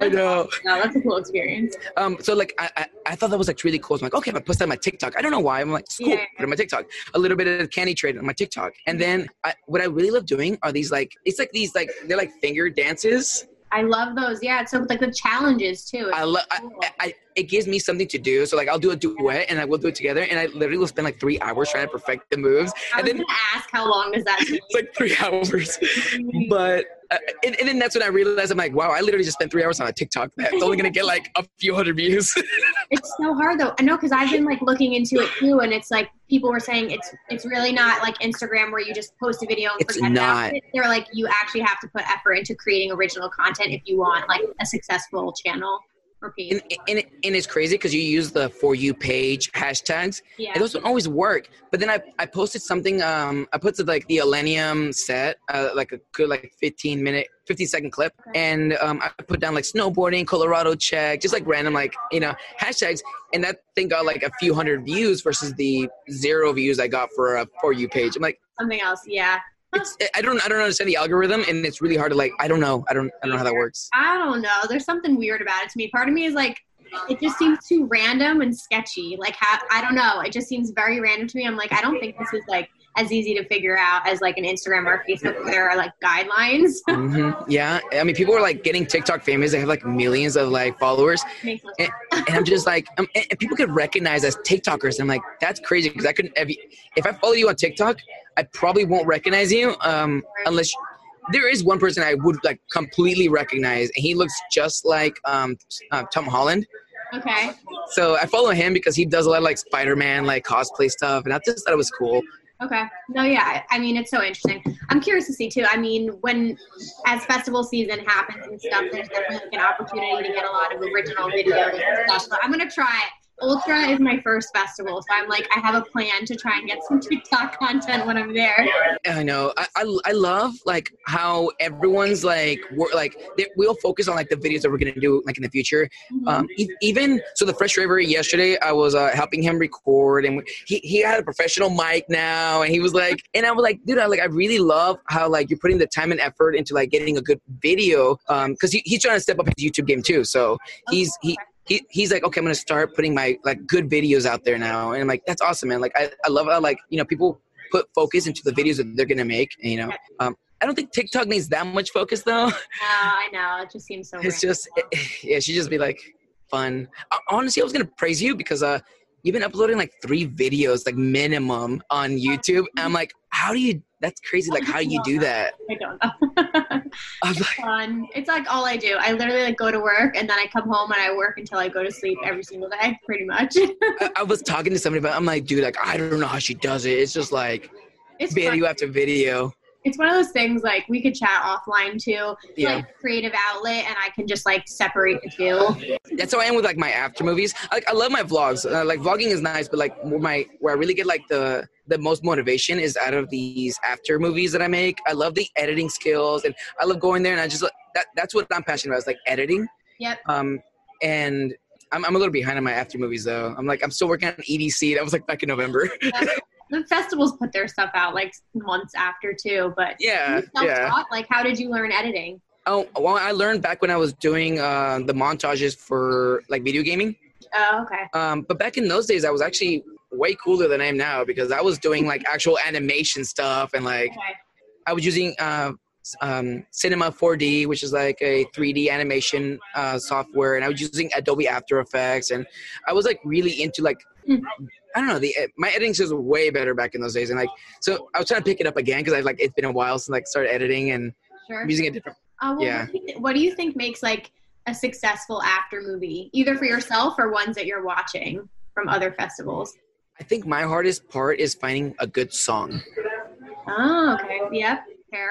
I 0.00 0.08
know. 0.08 0.48
No, 0.64 0.80
that's 0.82 0.96
a 0.96 1.00
cool 1.00 1.16
experience. 1.18 1.76
Um, 1.96 2.16
so 2.20 2.34
like 2.34 2.52
I, 2.58 2.70
I, 2.76 2.86
I 3.06 3.14
thought 3.16 3.30
that 3.30 3.38
was 3.38 3.46
like 3.48 3.62
really 3.64 3.78
cool. 3.78 3.96
So 3.98 4.02
I'm 4.02 4.06
like, 4.06 4.14
okay, 4.14 4.30
if 4.30 4.36
I 4.36 4.40
post 4.40 4.58
that 4.58 4.64
on 4.64 4.70
my 4.70 4.76
TikTok, 4.76 5.16
I 5.16 5.22
don't 5.22 5.30
know 5.30 5.40
why. 5.40 5.60
I'm 5.60 5.70
like, 5.70 5.84
it's 5.84 5.98
cool, 5.98 6.08
Yeah. 6.08 6.24
put 6.36 6.40
it 6.40 6.44
on 6.44 6.50
my 6.50 6.56
TikTok. 6.56 6.86
A 7.14 7.18
little 7.18 7.36
bit 7.36 7.60
of 7.60 7.70
candy 7.70 7.94
trade 7.94 8.18
on 8.18 8.26
my 8.26 8.32
TikTok. 8.32 8.72
And 8.86 9.00
then 9.00 9.28
I, 9.44 9.54
what 9.66 9.80
I 9.80 9.84
really 9.84 10.07
love 10.10 10.26
doing 10.26 10.58
are 10.62 10.72
these 10.72 10.90
like 10.90 11.12
it's 11.24 11.38
like 11.38 11.50
these 11.52 11.74
like 11.74 11.90
they're 12.06 12.16
like 12.16 12.32
finger 12.40 12.70
dances. 12.70 13.46
I 13.70 13.82
love 13.82 14.16
those. 14.16 14.42
Yeah, 14.42 14.62
it's 14.62 14.70
so 14.70 14.84
like 14.88 15.00
the 15.00 15.12
challenges 15.12 15.84
too. 15.84 16.10
I 16.12 16.24
love 16.24 16.44
I, 16.50 16.60
I, 17.00 17.14
it 17.38 17.44
gives 17.48 17.66
me 17.66 17.78
something 17.78 18.08
to 18.08 18.18
do. 18.18 18.44
So 18.46 18.56
like 18.56 18.68
I'll 18.68 18.78
do 18.78 18.90
a 18.90 18.96
duet 18.96 19.46
and 19.48 19.58
I 19.60 19.64
will 19.64 19.78
do 19.78 19.88
it 19.88 19.94
together. 19.94 20.22
And 20.22 20.38
I 20.38 20.46
literally 20.46 20.78
will 20.78 20.86
spend 20.88 21.04
like 21.04 21.20
three 21.20 21.38
hours 21.40 21.70
trying 21.70 21.86
to 21.86 21.90
perfect 21.92 22.30
the 22.30 22.36
moves. 22.36 22.72
I 22.94 22.98
And 22.98 23.04
was 23.04 23.12
then 23.12 23.22
gonna 23.22 23.38
ask 23.54 23.68
how 23.70 23.88
long 23.88 24.12
does 24.12 24.24
that 24.24 24.38
take? 24.40 24.60
it's 24.64 24.74
like 24.74 24.94
three 24.94 25.16
hours. 25.20 25.78
But 26.48 26.84
uh, 27.10 27.16
and, 27.42 27.56
and 27.58 27.66
then 27.66 27.78
that's 27.78 27.94
when 27.94 28.02
I 28.02 28.08
realized 28.08 28.52
I'm 28.52 28.58
like, 28.58 28.74
wow, 28.74 28.90
I 28.90 29.00
literally 29.00 29.24
just 29.24 29.38
spent 29.38 29.50
three 29.50 29.64
hours 29.64 29.80
on 29.80 29.88
a 29.88 29.92
TikTok 29.92 30.30
that's 30.36 30.62
only 30.62 30.76
gonna 30.76 30.90
get 30.90 31.06
like 31.06 31.30
a 31.36 31.44
few 31.58 31.74
hundred 31.74 31.96
views. 31.96 32.34
It's 32.90 33.12
so 33.20 33.34
hard 33.34 33.60
though. 33.60 33.74
I 33.78 33.82
know 33.82 33.96
because 33.96 34.12
I've 34.12 34.30
been 34.30 34.46
like 34.46 34.62
looking 34.62 34.94
into 34.94 35.16
it 35.16 35.28
too, 35.38 35.60
and 35.60 35.74
it's 35.74 35.90
like 35.90 36.08
people 36.30 36.50
were 36.50 36.58
saying 36.60 36.90
it's 36.90 37.14
it's 37.28 37.44
really 37.44 37.70
not 37.70 38.00
like 38.02 38.16
Instagram 38.20 38.72
where 38.72 38.80
you 38.80 38.94
just 38.94 39.12
post 39.18 39.42
a 39.42 39.46
video 39.46 39.72
and 39.72 39.80
It's 39.82 40.00
not. 40.00 40.54
it. 40.54 40.64
They're 40.72 40.88
like 40.88 41.06
you 41.12 41.26
actually 41.28 41.60
have 41.60 41.78
to 41.80 41.88
put 41.88 42.10
effort 42.10 42.32
into 42.34 42.54
creating 42.54 42.90
original 42.92 43.28
content 43.28 43.72
if 43.72 43.82
you 43.84 43.98
want 43.98 44.26
like 44.26 44.40
a 44.62 44.64
successful 44.64 45.34
channel 45.34 45.78
page. 46.36 46.52
and, 46.52 46.62
and, 46.88 46.98
and 47.24 47.36
it's 47.36 47.46
crazy 47.46 47.74
because 47.74 47.94
you 47.94 48.00
use 48.00 48.30
the 48.32 48.48
for 48.50 48.74
you 48.74 48.92
page 48.94 49.50
hashtags 49.52 50.22
Yeah. 50.36 50.52
and 50.52 50.60
those 50.62 50.72
don't 50.72 50.84
always 50.84 51.08
work 51.08 51.48
but 51.70 51.78
then 51.80 51.88
i, 51.90 52.00
I 52.18 52.26
posted 52.26 52.62
something 52.62 53.02
um 53.02 53.46
i 53.52 53.58
posted 53.58 53.86
like 53.86 54.06
the 54.08 54.18
Illenium 54.18 54.92
set 54.94 55.38
uh, 55.52 55.70
like 55.74 55.92
a 55.92 55.98
good 56.12 56.28
like 56.28 56.52
15 56.60 57.02
minute 57.02 57.28
15 57.46 57.66
second 57.66 57.90
clip 57.92 58.12
Okay. 58.28 58.40
and 58.52 58.74
um 58.78 59.00
i 59.02 59.08
put 59.22 59.40
down 59.40 59.54
like 59.54 59.64
snowboarding 59.64 60.26
colorado 60.26 60.74
check 60.74 61.20
just 61.20 61.32
like 61.32 61.46
random 61.46 61.72
like 61.74 61.94
you 62.10 62.20
know 62.20 62.34
hashtags 62.60 63.00
and 63.32 63.44
that 63.44 63.60
thing 63.74 63.88
got 63.88 64.04
like 64.04 64.22
a 64.22 64.30
few 64.40 64.54
hundred 64.54 64.84
views 64.84 65.20
versus 65.22 65.54
the 65.54 65.88
zero 66.10 66.52
views 66.52 66.80
i 66.80 66.88
got 66.88 67.08
for 67.14 67.36
a 67.36 67.46
for 67.60 67.72
you 67.72 67.88
page 67.88 68.16
i'm 68.16 68.22
like 68.22 68.40
Something 68.58 68.80
else. 68.80 69.02
Yeah. 69.06 69.38
It's 69.80 69.96
i 70.14 70.20
don't 70.20 70.44
i 70.44 70.48
don't 70.48 70.60
understand 70.60 70.88
the 70.88 70.96
algorithm 70.96 71.44
and 71.48 71.64
it's 71.64 71.80
really 71.80 71.96
hard 71.96 72.10
to 72.10 72.16
like 72.16 72.32
i 72.40 72.48
don't 72.48 72.60
know 72.60 72.84
i 72.88 72.94
don't 72.94 73.10
i 73.22 73.26
don't 73.26 73.32
know 73.32 73.38
how 73.38 73.44
that 73.44 73.54
works 73.54 73.88
I 73.94 74.16
don't 74.18 74.40
know. 74.42 74.60
There's 74.68 74.84
something 74.84 75.16
weird 75.16 75.42
about 75.42 75.64
it 75.64 75.70
to 75.70 75.78
me. 75.78 75.88
Part 75.88 76.08
of 76.08 76.14
me 76.14 76.24
is 76.24 76.34
like, 76.34 76.58
it 77.08 77.20
just 77.20 77.38
seems 77.38 77.58
too 77.66 77.86
random 77.86 78.40
and 78.40 78.56
sketchy. 78.56 79.16
Like, 79.18 79.36
how, 79.38 79.58
I 79.70 79.80
don't 79.80 79.94
know. 79.94 80.20
It 80.20 80.32
just 80.32 80.48
seems 80.48 80.70
very 80.70 81.00
random 81.00 81.28
to 81.28 81.36
me. 81.36 81.46
I'm 81.46 81.56
like, 81.56 81.72
I 81.72 81.80
don't 81.80 81.98
think 82.00 82.18
this 82.18 82.32
is 82.32 82.42
like 82.48 82.68
as 82.96 83.12
easy 83.12 83.34
to 83.34 83.44
figure 83.44 83.78
out 83.78 84.06
as 84.06 84.20
like 84.20 84.38
an 84.38 84.44
Instagram 84.44 84.86
or 84.86 85.04
Facebook 85.08 85.36
where 85.44 85.52
there 85.52 85.70
are 85.70 85.76
like 85.76 85.92
guidelines. 86.02 86.76
Mm-hmm. 86.88 87.50
Yeah, 87.50 87.80
I 87.92 88.02
mean, 88.04 88.14
people 88.14 88.34
are 88.34 88.40
like 88.40 88.64
getting 88.64 88.86
TikTok 88.86 89.22
famous. 89.22 89.52
They 89.52 89.60
have 89.60 89.68
like 89.68 89.84
millions 89.84 90.36
of 90.36 90.48
like 90.48 90.78
followers, 90.78 91.22
and, 91.42 91.60
and 91.78 91.90
I'm 92.28 92.44
just 92.44 92.66
like, 92.66 92.88
um, 92.98 93.06
and, 93.14 93.26
and 93.30 93.38
people 93.38 93.56
could 93.56 93.70
recognize 93.70 94.24
as 94.24 94.36
TikTokers. 94.38 95.00
I'm 95.00 95.06
like, 95.06 95.22
that's 95.40 95.60
crazy 95.60 95.88
because 95.88 96.06
I 96.06 96.12
couldn't. 96.12 96.32
If, 96.36 96.56
if 96.96 97.06
I 97.06 97.12
follow 97.12 97.34
you 97.34 97.48
on 97.48 97.54
TikTok, 97.54 97.98
I 98.36 98.42
probably 98.42 98.84
won't 98.84 99.06
recognize 99.06 99.52
you 99.52 99.76
um, 99.82 100.22
unless. 100.46 100.72
You, 100.72 100.80
there 101.30 101.46
is 101.46 101.62
one 101.62 101.78
person 101.78 102.02
I 102.02 102.14
would 102.14 102.42
like 102.42 102.58
completely 102.72 103.28
recognize, 103.28 103.90
and 103.94 104.02
he 104.02 104.14
looks 104.14 104.32
just 104.50 104.86
like 104.86 105.14
um, 105.26 105.58
uh, 105.92 106.04
Tom 106.12 106.24
Holland. 106.24 106.66
Okay. 107.14 107.50
So 107.90 108.16
I 108.16 108.26
follow 108.26 108.50
him 108.50 108.72
because 108.72 108.96
he 108.96 109.04
does 109.04 109.26
a 109.26 109.30
lot 109.30 109.38
of 109.38 109.42
like 109.42 109.58
Spider-Man 109.58 110.24
like 110.24 110.44
cosplay 110.44 110.90
stuff, 110.90 111.24
and 111.24 111.34
I 111.34 111.40
just 111.44 111.64
thought 111.64 111.74
it 111.74 111.76
was 111.76 111.90
cool. 111.90 112.22
Okay. 112.60 112.82
No, 113.08 113.22
yeah. 113.22 113.62
I 113.70 113.78
mean, 113.78 113.96
it's 113.96 114.10
so 114.10 114.22
interesting. 114.22 114.62
I'm 114.88 115.00
curious 115.00 115.26
to 115.28 115.32
see 115.32 115.48
too. 115.48 115.64
I 115.68 115.76
mean, 115.76 116.08
when 116.22 116.58
as 117.06 117.24
festival 117.24 117.62
season 117.62 118.00
happens 118.00 118.46
and 118.46 118.60
stuff, 118.60 118.84
there's 118.90 119.08
definitely 119.08 119.36
like 119.36 119.52
an 119.52 119.60
opportunity 119.60 120.28
to 120.28 120.34
get 120.34 120.44
a 120.44 120.50
lot 120.50 120.74
of 120.74 120.80
original 120.82 121.30
videos 121.30 121.80
I'm 122.42 122.50
gonna 122.50 122.68
try 122.70 123.02
it. 123.06 123.27
Ultra 123.40 123.88
is 123.88 124.00
my 124.00 124.20
first 124.20 124.52
festival, 124.54 125.00
so 125.00 125.08
I'm 125.14 125.28
like, 125.28 125.48
I 125.54 125.60
have 125.60 125.74
a 125.74 125.82
plan 125.82 126.24
to 126.26 126.34
try 126.34 126.58
and 126.58 126.66
get 126.66 126.82
some 126.84 127.00
TikTok 127.08 127.58
content 127.58 128.06
when 128.06 128.16
I'm 128.16 128.34
there. 128.34 128.68
I 129.06 129.22
know. 129.22 129.52
I, 129.56 129.66
I, 129.76 129.98
I 130.06 130.12
love 130.12 130.54
like 130.66 130.92
how 131.06 131.50
everyone's 131.60 132.24
like 132.24 132.60
we're 132.72 132.92
like 132.94 133.16
they, 133.36 133.46
we'll 133.56 133.76
focus 133.76 134.08
on 134.08 134.16
like 134.16 134.28
the 134.28 134.36
videos 134.36 134.62
that 134.62 134.70
we're 134.70 134.78
gonna 134.78 134.92
do 134.92 135.22
like 135.24 135.36
in 135.36 135.42
the 135.42 135.50
future. 135.50 135.88
Mm-hmm. 136.12 136.28
Um, 136.28 136.48
e- 136.56 136.68
even 136.82 137.20
so, 137.34 137.44
the 137.44 137.54
fresh 137.54 137.76
raver 137.76 138.00
yesterday, 138.00 138.58
I 138.58 138.72
was 138.72 138.94
uh, 138.94 139.10
helping 139.14 139.42
him 139.42 139.58
record, 139.58 140.24
and 140.24 140.42
he 140.66 140.78
he 140.78 141.00
had 141.00 141.20
a 141.20 141.22
professional 141.22 141.70
mic 141.70 142.08
now, 142.08 142.62
and 142.62 142.72
he 142.72 142.80
was 142.80 142.92
like, 142.92 143.22
and 143.34 143.46
I 143.46 143.52
was 143.52 143.62
like, 143.62 143.84
dude, 143.84 143.98
I 143.98 144.06
like 144.06 144.20
I 144.20 144.26
really 144.26 144.58
love 144.58 144.98
how 145.06 145.28
like 145.28 145.50
you're 145.50 145.58
putting 145.58 145.78
the 145.78 145.86
time 145.86 146.10
and 146.10 146.20
effort 146.20 146.56
into 146.56 146.74
like 146.74 146.90
getting 146.90 147.16
a 147.16 147.22
good 147.22 147.40
video, 147.60 148.18
um, 148.28 148.52
because 148.52 148.72
he, 148.72 148.82
he's 148.84 149.02
trying 149.02 149.16
to 149.16 149.20
step 149.20 149.38
up 149.38 149.46
his 149.46 149.64
YouTube 149.64 149.86
game 149.86 150.02
too. 150.02 150.24
So 150.24 150.58
he's 150.90 151.16
he 151.22 151.38
he, 151.68 151.86
he's 151.90 152.10
like, 152.10 152.24
okay, 152.24 152.40
I'm 152.40 152.44
gonna 152.44 152.54
start 152.54 152.94
putting 152.96 153.14
my 153.14 153.38
like 153.44 153.66
good 153.66 153.88
videos 153.88 154.24
out 154.24 154.42
there 154.44 154.58
now, 154.58 154.92
and 154.92 155.02
I'm 155.02 155.08
like, 155.08 155.22
that's 155.26 155.42
awesome, 155.42 155.68
man. 155.68 155.80
Like, 155.80 155.92
I, 155.96 156.10
I 156.24 156.30
love 156.30 156.46
how 156.46 156.60
like 156.60 156.78
you 156.88 156.98
know 156.98 157.04
people 157.04 157.40
put 157.70 157.86
focus 157.94 158.26
into 158.26 158.42
the 158.42 158.52
videos 158.52 158.78
that 158.78 158.96
they're 158.96 159.06
gonna 159.06 159.24
make, 159.24 159.54
and, 159.62 159.70
you 159.70 159.78
know. 159.78 159.90
Um, 160.18 160.34
I 160.60 160.66
don't 160.66 160.74
think 160.74 160.92
TikTok 160.92 161.28
needs 161.28 161.48
that 161.50 161.66
much 161.66 161.90
focus 161.90 162.22
though. 162.22 162.48
No, 162.48 162.52
I 162.82 163.28
know. 163.32 163.62
It 163.62 163.70
just 163.70 163.86
seems 163.86 164.08
so. 164.08 164.18
It's 164.20 164.40
just, 164.40 164.68
it, 164.76 165.22
yeah, 165.22 165.38
she 165.38 165.54
just 165.54 165.70
be 165.70 165.78
like 165.78 166.00
fun. 166.50 166.88
Honestly, 167.28 167.62
I 167.62 167.64
was 167.64 167.72
gonna 167.72 167.84
praise 167.84 168.20
you 168.20 168.34
because 168.34 168.62
uh, 168.62 168.80
you've 169.22 169.34
been 169.34 169.44
uploading 169.44 169.76
like 169.76 169.92
three 170.02 170.26
videos 170.26 170.86
like 170.86 170.96
minimum 170.96 171.82
on 171.90 172.12
YouTube, 172.12 172.64
and 172.76 172.86
I'm 172.86 172.92
like, 172.92 173.12
how 173.38 173.52
do 173.52 173.60
you 173.60 173.82
that's 174.00 174.20
crazy. 174.20 174.50
Like, 174.50 174.64
how 174.64 174.78
do 174.78 174.86
you 174.86 175.00
do 175.04 175.18
that? 175.28 175.54
I 175.70 175.74
don't 175.74 176.02
know. 176.02 176.10
it's 177.24 177.40
like, 177.40 177.48
fun. 177.56 178.06
It's 178.14 178.28
like 178.28 178.52
all 178.52 178.64
I 178.64 178.76
do. 178.76 178.96
I 178.98 179.12
literally 179.12 179.42
like 179.42 179.56
go 179.56 179.70
to 179.70 179.80
work 179.80 180.16
and 180.16 180.28
then 180.28 180.38
I 180.38 180.46
come 180.52 180.68
home 180.68 180.92
and 180.92 181.00
I 181.00 181.14
work 181.16 181.38
until 181.38 181.58
I 181.58 181.68
go 181.68 181.82
to 181.82 181.90
sleep 181.90 182.18
every 182.24 182.44
single 182.44 182.68
day, 182.68 182.96
pretty 183.06 183.24
much. 183.24 183.56
I, 183.56 184.10
I, 184.16 184.22
was 184.22 184.42
talking 184.42 184.72
to 184.72 184.78
somebody 184.78 185.02
but 185.02 185.12
I'm 185.12 185.24
like, 185.24 185.46
dude, 185.46 185.64
like 185.64 185.76
I 185.84 185.96
don't 185.96 186.20
know 186.20 186.26
how 186.26 186.38
she 186.38 186.54
does 186.54 186.84
it. 186.84 186.92
It's 186.92 187.12
just 187.12 187.32
like 187.32 187.70
it's 188.20 188.32
video 188.32 188.64
fun. 188.64 188.70
after 188.70 188.86
video 188.86 189.52
it's 189.88 189.98
one 189.98 190.08
of 190.08 190.14
those 190.14 190.30
things 190.30 190.62
like 190.62 190.84
we 190.88 191.00
could 191.02 191.14
chat 191.14 191.42
offline 191.42 192.02
too. 192.02 192.36
Yeah. 192.56 192.76
like 192.76 192.98
creative 192.98 193.32
outlet 193.34 193.84
and 193.86 193.96
I 193.98 194.10
can 194.10 194.26
just 194.26 194.44
like 194.44 194.68
separate 194.68 195.20
the 195.22 195.30
two. 195.30 195.98
That's 196.16 196.32
how 196.32 196.40
I 196.40 196.44
am 196.44 196.54
with 196.54 196.64
like 196.64 196.76
my 196.76 196.90
after 196.90 197.24
movies. 197.24 197.54
Like 197.72 197.88
I 197.88 197.92
love 197.92 198.12
my 198.12 198.22
vlogs. 198.22 198.70
Uh, 198.70 198.84
like 198.84 199.00
vlogging 199.00 199.28
is 199.28 199.40
nice, 199.40 199.68
but 199.68 199.78
like 199.78 199.96
where 200.04 200.18
my 200.18 200.46
where 200.60 200.74
I 200.74 200.78
really 200.78 200.94
get 200.94 201.06
like 201.06 201.26
the 201.28 201.66
the 201.86 201.98
most 201.98 202.22
motivation 202.22 202.78
is 202.78 202.96
out 202.98 203.14
of 203.14 203.30
these 203.30 203.78
after 203.82 204.18
movies 204.18 204.52
that 204.52 204.60
I 204.60 204.68
make. 204.68 204.98
I 205.06 205.12
love 205.12 205.34
the 205.34 205.48
editing 205.56 205.88
skills 205.88 206.44
and 206.44 206.54
I 206.78 206.84
love 206.84 207.00
going 207.00 207.22
there 207.22 207.32
and 207.32 207.40
I 207.40 207.48
just 207.48 207.64
that 207.94 208.06
that's 208.14 208.34
what 208.34 208.46
I'm 208.52 208.62
passionate 208.62 208.92
about 208.92 208.98
is 208.98 209.06
like 209.06 209.18
editing. 209.26 209.66
Yep. 209.98 210.18
Um 210.28 210.60
and 211.02 211.54
I'm, 211.90 212.04
I'm 212.04 212.14
a 212.14 212.18
little 212.18 212.32
behind 212.32 212.58
on 212.58 212.64
my 212.64 212.72
after 212.72 212.98
movies 212.98 213.24
though. 213.24 213.54
I'm 213.56 213.66
like 213.66 213.82
I'm 213.82 213.90
still 213.90 214.08
working 214.08 214.28
on 214.28 214.34
EDC. 214.34 214.96
That 214.96 215.04
was 215.04 215.14
like 215.14 215.26
back 215.26 215.42
in 215.42 215.48
November 215.48 215.88
the 216.70 216.84
festivals 216.84 217.36
put 217.36 217.52
their 217.52 217.68
stuff 217.68 217.90
out 217.94 218.14
like 218.14 218.34
months 218.54 218.94
after 218.94 219.34
too. 219.34 219.72
But 219.76 219.96
yeah, 219.98 220.40
yeah. 220.62 221.02
Like, 221.10 221.26
how 221.28 221.42
did 221.42 221.58
you 221.58 221.70
learn 221.70 221.92
editing? 221.92 222.40
Oh, 222.66 222.86
well, 222.96 223.16
I 223.16 223.30
learned 223.30 223.62
back 223.62 223.80
when 223.80 223.90
I 223.90 223.96
was 223.96 224.12
doing 224.12 224.58
uh, 224.60 225.00
the 225.04 225.14
montages 225.14 225.76
for 225.76 226.42
like 226.48 226.62
video 226.62 226.82
gaming. 226.82 227.16
Oh, 227.54 227.84
okay. 227.86 228.04
Um, 228.12 228.42
but 228.42 228.58
back 228.58 228.76
in 228.76 228.88
those 228.88 229.06
days, 229.06 229.24
I 229.24 229.30
was 229.30 229.40
actually 229.40 229.82
way 230.12 230.34
cooler 230.34 230.68
than 230.68 230.80
I 230.80 230.86
am 230.86 230.96
now 230.96 231.24
because 231.24 231.50
I 231.50 231.60
was 231.60 231.78
doing 231.78 232.06
like 232.06 232.24
actual 232.28 232.58
animation 232.66 233.24
stuff 233.24 233.70
and 233.74 233.84
like 233.84 234.10
okay. 234.10 234.34
I 234.86 234.92
was 234.92 235.04
using 235.04 235.34
uh, 235.38 235.72
um, 236.20 236.64
Cinema 236.70 237.10
4D, 237.10 237.66
which 237.66 237.82
is 237.82 237.92
like 237.92 238.18
a 238.20 238.44
3D 238.56 238.90
animation 238.90 239.58
uh, 239.74 239.98
software, 239.98 240.56
and 240.56 240.64
I 240.64 240.68
was 240.68 240.80
using 240.80 241.10
Adobe 241.16 241.48
After 241.48 241.80
Effects, 241.80 242.30
and 242.30 242.46
I 242.86 242.92
was 242.92 243.04
like 243.04 243.20
really 243.24 243.62
into 243.62 243.82
like 243.82 243.98
mm. 244.28 244.40
I 244.94 245.00
don't 245.00 245.08
know 245.08 245.18
the 245.18 245.34
my 245.56 245.68
editing 245.68 245.94
skills 245.94 246.12
were 246.12 246.20
way 246.20 246.50
better 246.50 246.74
back 246.74 246.94
in 246.94 247.00
those 247.00 247.14
days, 247.14 247.30
and 247.30 247.38
like 247.38 247.50
so 247.80 248.08
I 248.14 248.18
was 248.18 248.28
trying 248.28 248.40
to 248.40 248.44
pick 248.44 248.60
it 248.60 248.66
up 248.66 248.76
again 248.76 249.00
because 249.00 249.14
I 249.14 249.20
like 249.20 249.36
it's 249.38 249.54
been 249.54 249.64
a 249.64 249.72
while 249.72 249.98
since 249.98 250.10
like 250.10 250.26
started 250.26 250.52
editing 250.52 250.90
and 250.90 251.12
sure. 251.48 251.68
using 251.68 251.86
a 251.86 251.90
different. 251.90 252.18
Uh, 252.40 252.54
well, 252.56 252.66
yeah. 252.66 252.86
What 252.86 252.92
do, 252.92 253.14
what 253.20 253.34
do 253.34 253.40
you 253.40 253.54
think 253.54 253.76
makes 253.76 254.02
like 254.02 254.30
a 254.66 254.74
successful 254.74 255.42
after 255.42 255.80
movie, 255.80 256.30
either 256.32 256.56
for 256.56 256.64
yourself 256.64 257.14
or 257.18 257.30
ones 257.30 257.56
that 257.56 257.66
you're 257.66 257.84
watching 257.84 258.48
from 258.74 258.88
other 258.88 259.12
festivals? 259.12 259.74
I 260.20 260.24
think 260.24 260.46
my 260.46 260.62
hardest 260.62 261.08
part 261.08 261.38
is 261.38 261.54
finding 261.54 261.94
a 261.98 262.06
good 262.06 262.32
song. 262.34 262.82
Oh, 263.68 264.18
okay. 264.20 264.40
Yep. 264.50 264.84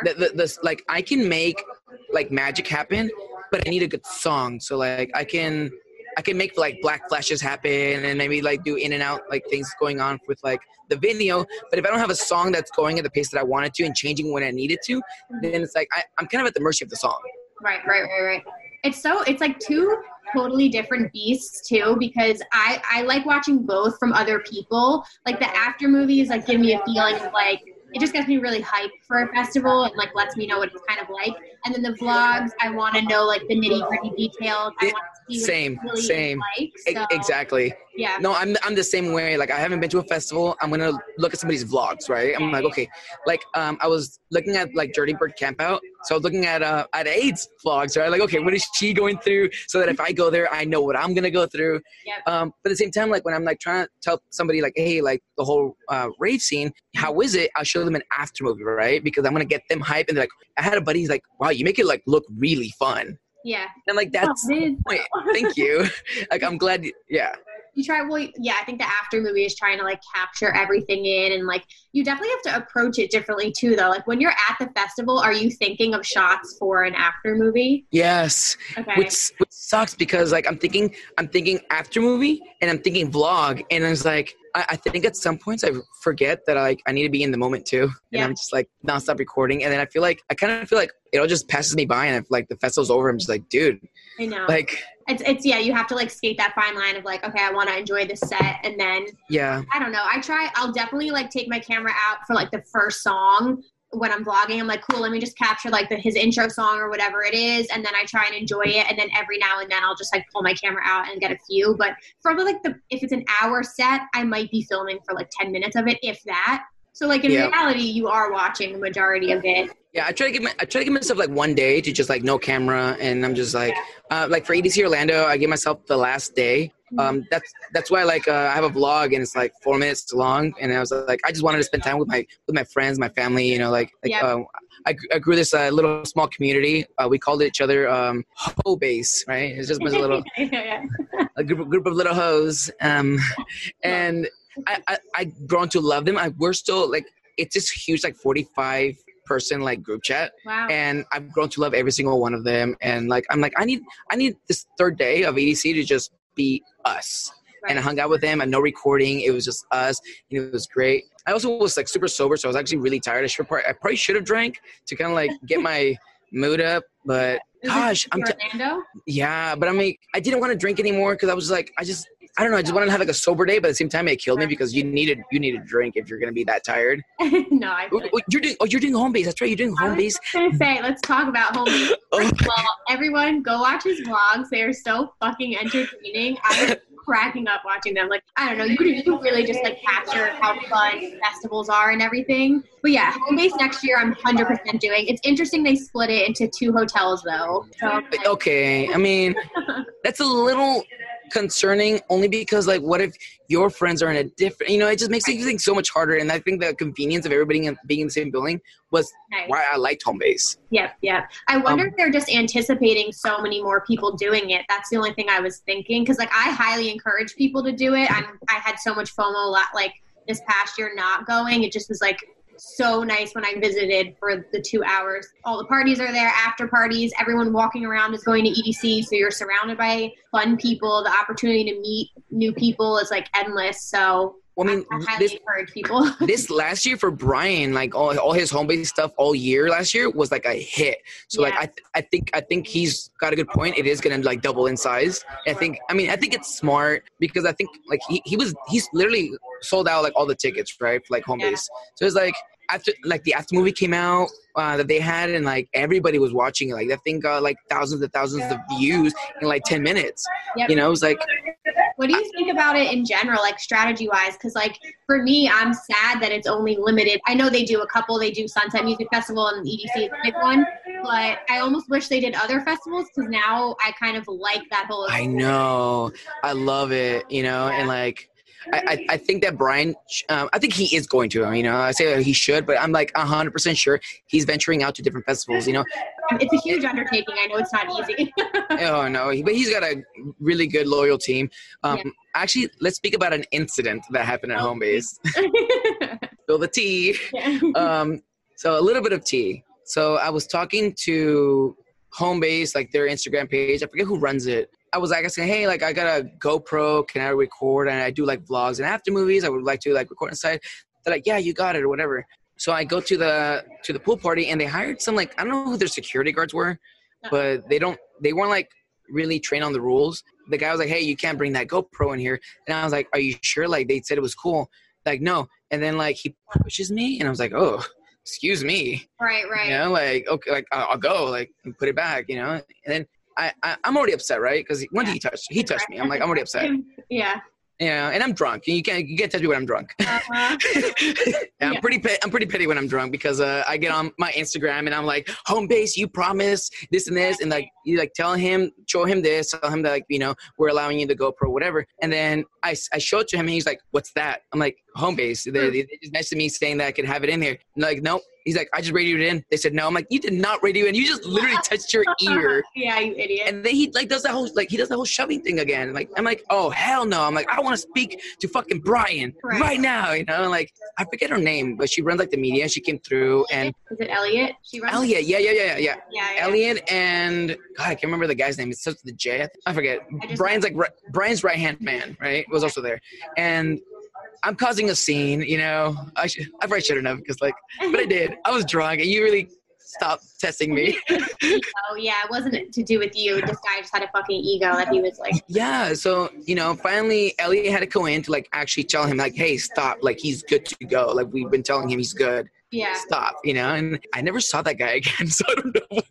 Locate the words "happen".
2.68-3.10, 7.42-8.04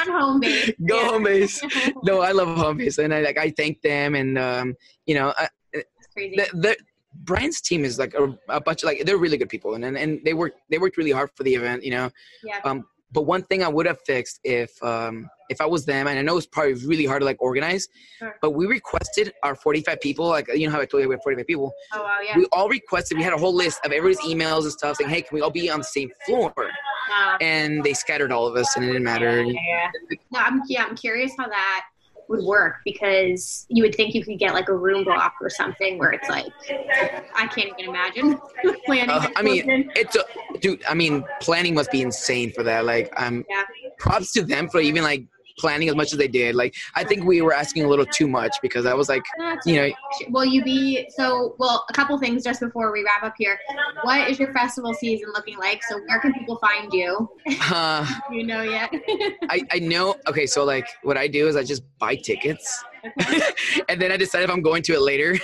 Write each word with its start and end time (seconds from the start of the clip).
on 0.00 0.20
home 0.20 0.40
base. 0.40 0.70
go 0.88 1.00
Yeah. 1.00 1.08
home 1.08 1.24
base. 1.24 1.62
No, 2.02 2.20
I 2.20 2.32
love 2.32 2.56
home 2.56 2.78
base, 2.78 2.98
and 2.98 3.12
I 3.12 3.20
like 3.20 3.38
I 3.38 3.50
thank 3.50 3.82
them, 3.82 4.14
and 4.14 4.38
um, 4.38 4.74
you 5.06 5.14
know, 5.14 5.32
I, 5.38 5.48
It's 5.72 6.06
crazy. 6.12 6.36
th- 6.36 6.50
th- 6.62 6.78
Brian's 7.24 7.60
team 7.62 7.84
is 7.84 7.98
like 7.98 8.14
a, 8.14 8.36
a 8.48 8.60
bunch 8.60 8.82
of 8.82 8.86
like 8.86 9.04
they're 9.04 9.16
really 9.18 9.36
good 9.38 9.48
people, 9.48 9.74
and, 9.74 9.84
and 9.84 9.96
and 9.96 10.20
they 10.24 10.34
worked 10.34 10.58
they 10.70 10.78
worked 10.78 10.96
really 10.96 11.12
hard 11.12 11.30
for 11.34 11.42
the 11.44 11.54
event, 11.54 11.82
you 11.84 11.90
know. 11.90 12.10
Yeah. 12.44 12.60
Um, 12.64 12.84
but 13.12 13.22
one 13.22 13.42
thing 13.42 13.62
I 13.62 13.68
would 13.68 13.86
have 13.86 13.98
fixed 14.06 14.40
if 14.44 14.70
um, 14.82 15.28
if 15.48 15.60
I 15.60 15.66
was 15.66 15.84
them, 15.84 16.06
and 16.06 16.18
I 16.18 16.22
know 16.22 16.36
it's 16.36 16.46
probably 16.46 16.74
really 16.86 17.06
hard 17.06 17.20
to 17.22 17.26
like 17.26 17.40
organize, 17.40 17.88
Sure. 18.18 18.36
but 18.42 18.50
we 18.52 18.66
requested 18.66 19.32
our 19.42 19.54
45 19.54 20.00
people, 20.00 20.26
like 20.28 20.48
you 20.54 20.66
know 20.66 20.72
how 20.72 20.80
I 20.80 20.86
told 20.86 21.02
you 21.02 21.08
we 21.08 21.14
have 21.14 21.22
45 21.22 21.46
people. 21.46 21.72
Oh 21.92 22.02
wow, 22.02 22.18
yeah. 22.24 22.36
We 22.36 22.46
all 22.52 22.68
requested. 22.68 23.16
We 23.18 23.24
had 23.24 23.32
a 23.32 23.38
whole 23.38 23.54
list 23.54 23.80
of 23.84 23.92
everybody's 23.92 24.20
emails 24.20 24.62
and 24.62 24.72
stuff 24.72 24.96
saying, 24.96 25.10
"Hey, 25.10 25.22
can 25.22 25.34
we 25.34 25.40
all 25.40 25.50
be 25.50 25.70
on 25.70 25.78
the 25.80 25.84
same 25.84 26.10
floor?" 26.26 26.52
And 27.40 27.82
they 27.84 27.92
scattered 27.94 28.32
all 28.32 28.46
of 28.46 28.56
us, 28.56 28.74
and 28.76 28.84
it 28.84 28.88
didn't 28.88 29.04
matter. 29.04 29.42
Yeah, 29.42 29.52
yeah. 29.68 29.90
No, 30.32 30.38
I'm 30.40 30.62
yeah, 30.68 30.84
I'm 30.84 30.96
curious 30.96 31.32
how 31.38 31.48
that 31.48 31.82
would 32.28 32.42
work 32.44 32.78
because 32.84 33.66
you 33.68 33.84
would 33.84 33.94
think 33.94 34.12
you 34.12 34.24
could 34.24 34.36
get 34.38 34.52
like 34.52 34.68
a 34.68 34.74
room 34.76 35.04
block 35.04 35.34
or 35.40 35.48
something 35.48 35.96
where 35.96 36.10
it's 36.10 36.28
like 36.28 36.46
I 37.36 37.46
can't 37.46 37.70
even 37.78 37.88
imagine 37.94 38.36
planning. 38.86 39.10
Uh, 39.10 39.28
I 39.36 39.42
mean, 39.42 39.90
it's 39.94 40.16
a 40.16 40.24
dude. 40.58 40.82
I 40.88 40.94
mean, 40.94 41.24
planning 41.40 41.74
must 41.74 41.90
be 41.92 42.02
insane 42.02 42.52
for 42.52 42.64
that. 42.64 42.84
Like, 42.84 43.12
um, 43.16 43.44
Yeah. 43.48 43.62
props 43.98 44.32
to 44.32 44.42
them 44.42 44.68
for 44.68 44.80
even 44.80 45.04
like 45.04 45.24
planning 45.58 45.88
as 45.88 45.94
much 45.94 46.12
as 46.12 46.18
they 46.18 46.28
did. 46.28 46.54
Like, 46.54 46.74
I 46.94 47.04
think 47.04 47.24
we 47.24 47.42
were 47.42 47.54
asking 47.54 47.84
a 47.84 47.88
little 47.88 48.06
too 48.06 48.28
much 48.28 48.56
because 48.62 48.86
I 48.86 48.94
was 48.94 49.08
like, 49.08 49.22
you 49.64 49.76
know, 49.76 49.90
Will 50.28 50.44
you 50.44 50.62
be 50.62 51.08
so? 51.10 51.54
Well, 51.58 51.84
a 51.88 51.92
couple 51.92 52.18
things 52.18 52.44
just 52.44 52.60
before 52.60 52.92
we 52.92 53.04
wrap 53.04 53.22
up 53.22 53.34
here. 53.38 53.58
What 54.02 54.30
is 54.30 54.38
your 54.38 54.52
festival 54.52 54.94
season 54.94 55.30
looking 55.34 55.58
like? 55.58 55.82
So 55.84 56.00
where 56.06 56.20
can 56.20 56.32
people 56.32 56.58
find 56.58 56.92
you? 56.92 57.28
uh, 57.70 58.06
you 58.30 58.44
know 58.44 58.62
yet? 58.62 58.90
I 59.48 59.62
I 59.72 59.78
know. 59.78 60.16
Okay, 60.28 60.46
so 60.46 60.64
like, 60.64 60.86
what 61.02 61.16
I 61.16 61.28
do 61.28 61.48
is 61.48 61.56
I 61.56 61.62
just 61.62 61.82
buy 61.98 62.16
tickets, 62.16 62.84
and 63.88 64.00
then 64.00 64.12
I 64.12 64.16
decide 64.16 64.42
if 64.42 64.50
I'm 64.50 64.62
going 64.62 64.82
to 64.84 64.94
it 64.94 65.00
later. 65.00 65.36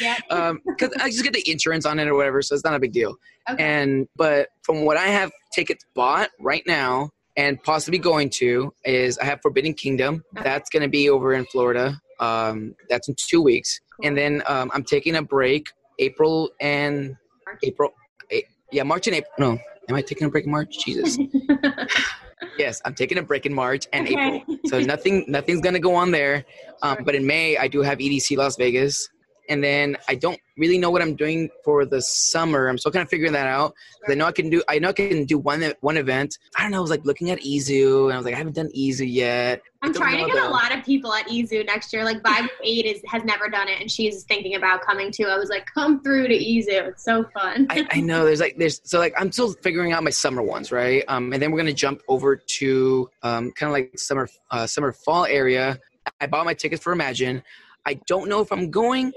yeah. 0.00 0.16
um, 0.30 0.60
because 0.66 0.90
I 1.00 1.10
just 1.10 1.22
get 1.24 1.32
the 1.32 1.48
insurance 1.50 1.86
on 1.86 1.98
it 1.98 2.08
or 2.08 2.14
whatever, 2.14 2.42
so 2.42 2.54
it's 2.54 2.64
not 2.64 2.74
a 2.74 2.78
big 2.78 2.92
deal. 2.92 3.16
Okay. 3.48 3.62
And 3.62 4.08
but 4.16 4.48
from 4.62 4.84
what 4.84 4.96
I 4.96 5.06
have 5.06 5.30
tickets 5.52 5.84
bought 5.94 6.30
right 6.40 6.62
now 6.66 7.10
and 7.36 7.62
possibly 7.62 7.98
going 7.98 8.30
to 8.30 8.72
is 8.84 9.18
I 9.18 9.24
have 9.24 9.40
Forbidden 9.42 9.74
Kingdom. 9.74 10.24
That's 10.42 10.70
going 10.70 10.82
to 10.82 10.88
be 10.88 11.08
over 11.08 11.32
in 11.34 11.44
Florida. 11.46 12.00
Um, 12.18 12.74
that's 12.88 13.08
in 13.08 13.14
two 13.16 13.40
weeks, 13.42 13.80
and 14.02 14.16
then 14.16 14.42
um, 14.46 14.70
I'm 14.74 14.84
taking 14.84 15.16
a 15.16 15.22
break 15.22 15.66
April 15.98 16.50
and 16.60 17.16
March. 17.46 17.58
April. 17.62 17.90
Yeah, 18.72 18.82
March 18.84 19.06
and 19.06 19.16
April. 19.16 19.32
No, 19.38 19.58
am 19.88 19.94
I 19.96 20.02
taking 20.02 20.26
a 20.26 20.30
break 20.30 20.44
in 20.44 20.50
March? 20.50 20.78
Jesus. 20.84 21.18
yes, 22.58 22.80
I'm 22.84 22.94
taking 22.94 23.18
a 23.18 23.22
break 23.22 23.46
in 23.46 23.54
March 23.54 23.86
and 23.92 24.06
Okay. 24.06 24.42
April. 24.44 24.56
So 24.66 24.80
nothing, 24.80 25.24
nothing's 25.28 25.60
gonna 25.60 25.80
go 25.80 25.94
on 25.94 26.10
there. 26.10 26.44
Um, 26.82 26.98
but 27.04 27.14
in 27.14 27.26
May, 27.26 27.56
I 27.56 27.68
do 27.68 27.80
have 27.82 27.98
EDC 27.98 28.36
Las 28.36 28.56
Vegas, 28.56 29.08
and 29.50 29.62
then 29.62 29.96
I 30.08 30.14
don't 30.14 30.40
really 30.56 30.78
know 30.78 30.90
what 30.90 31.02
I'm 31.02 31.16
doing 31.16 31.50
for 31.64 31.84
the 31.84 32.00
summer. 32.00 32.68
I'm 32.68 32.78
still 32.78 32.92
kind 32.92 33.02
of 33.02 33.10
figuring 33.10 33.32
that 33.32 33.48
out. 33.48 33.74
I 34.08 34.14
know 34.14 34.26
I 34.26 34.32
can 34.32 34.48
do, 34.48 34.62
I 34.68 34.78
know 34.78 34.90
I 34.90 34.92
can 34.92 35.24
do 35.24 35.38
one 35.38 35.62
one 35.80 35.96
event. 35.96 36.38
I 36.56 36.62
don't 36.62 36.70
know. 36.70 36.78
I 36.78 36.80
was 36.80 36.90
like 36.90 37.04
looking 37.04 37.30
at 37.30 37.40
EZoo, 37.40 38.04
and 38.04 38.12
I 38.14 38.16
was 38.16 38.24
like, 38.24 38.34
I 38.34 38.38
haven't 38.38 38.54
done 38.54 38.70
EZoo 38.74 39.12
yet. 39.12 39.60
I'm 39.82 39.92
trying 39.92 40.24
to 40.24 40.32
get 40.32 40.42
a 40.42 40.48
lot 40.48 40.76
of 40.76 40.84
people 40.84 41.12
at 41.12 41.26
EZoo 41.26 41.66
next 41.66 41.92
year. 41.92 42.04
Like 42.04 42.22
Vibe 42.22 42.48
Eight 42.64 42.86
is 42.86 43.02
has 43.06 43.24
never 43.24 43.48
done 43.48 43.68
it, 43.68 43.80
and 43.80 43.90
she's 43.90 44.22
thinking 44.22 44.54
about 44.54 44.82
coming 44.82 45.10
too. 45.10 45.26
I 45.26 45.36
was 45.36 45.50
like, 45.50 45.66
come 45.74 46.02
through 46.02 46.28
to 46.28 46.34
EZoo. 46.34 46.88
It's 46.88 47.04
so 47.04 47.24
fun. 47.34 47.66
I, 47.70 47.86
I 47.90 48.00
know 48.00 48.24
there's 48.24 48.40
like 48.40 48.56
there's 48.56 48.80
so 48.84 48.98
like 49.00 49.14
I'm 49.18 49.32
still 49.32 49.52
figuring 49.54 49.92
out 49.92 50.04
my 50.04 50.10
summer 50.10 50.42
ones, 50.42 50.70
right? 50.70 51.02
Um, 51.08 51.32
and 51.32 51.42
then 51.42 51.50
we're 51.50 51.58
gonna 51.58 51.72
jump 51.72 52.02
over 52.06 52.36
to 52.36 53.10
um, 53.22 53.50
kind 53.52 53.68
of 53.68 53.72
like 53.72 53.98
summer 53.98 54.28
uh, 54.52 54.66
summer 54.66 54.92
fall 54.92 55.24
area. 55.24 55.80
I 56.20 56.26
bought 56.26 56.44
my 56.44 56.54
tickets 56.54 56.82
for 56.82 56.92
Imagine. 56.92 57.42
I 57.86 57.94
don't 58.06 58.28
know 58.28 58.40
if 58.40 58.52
I'm 58.52 58.70
going, 58.70 59.12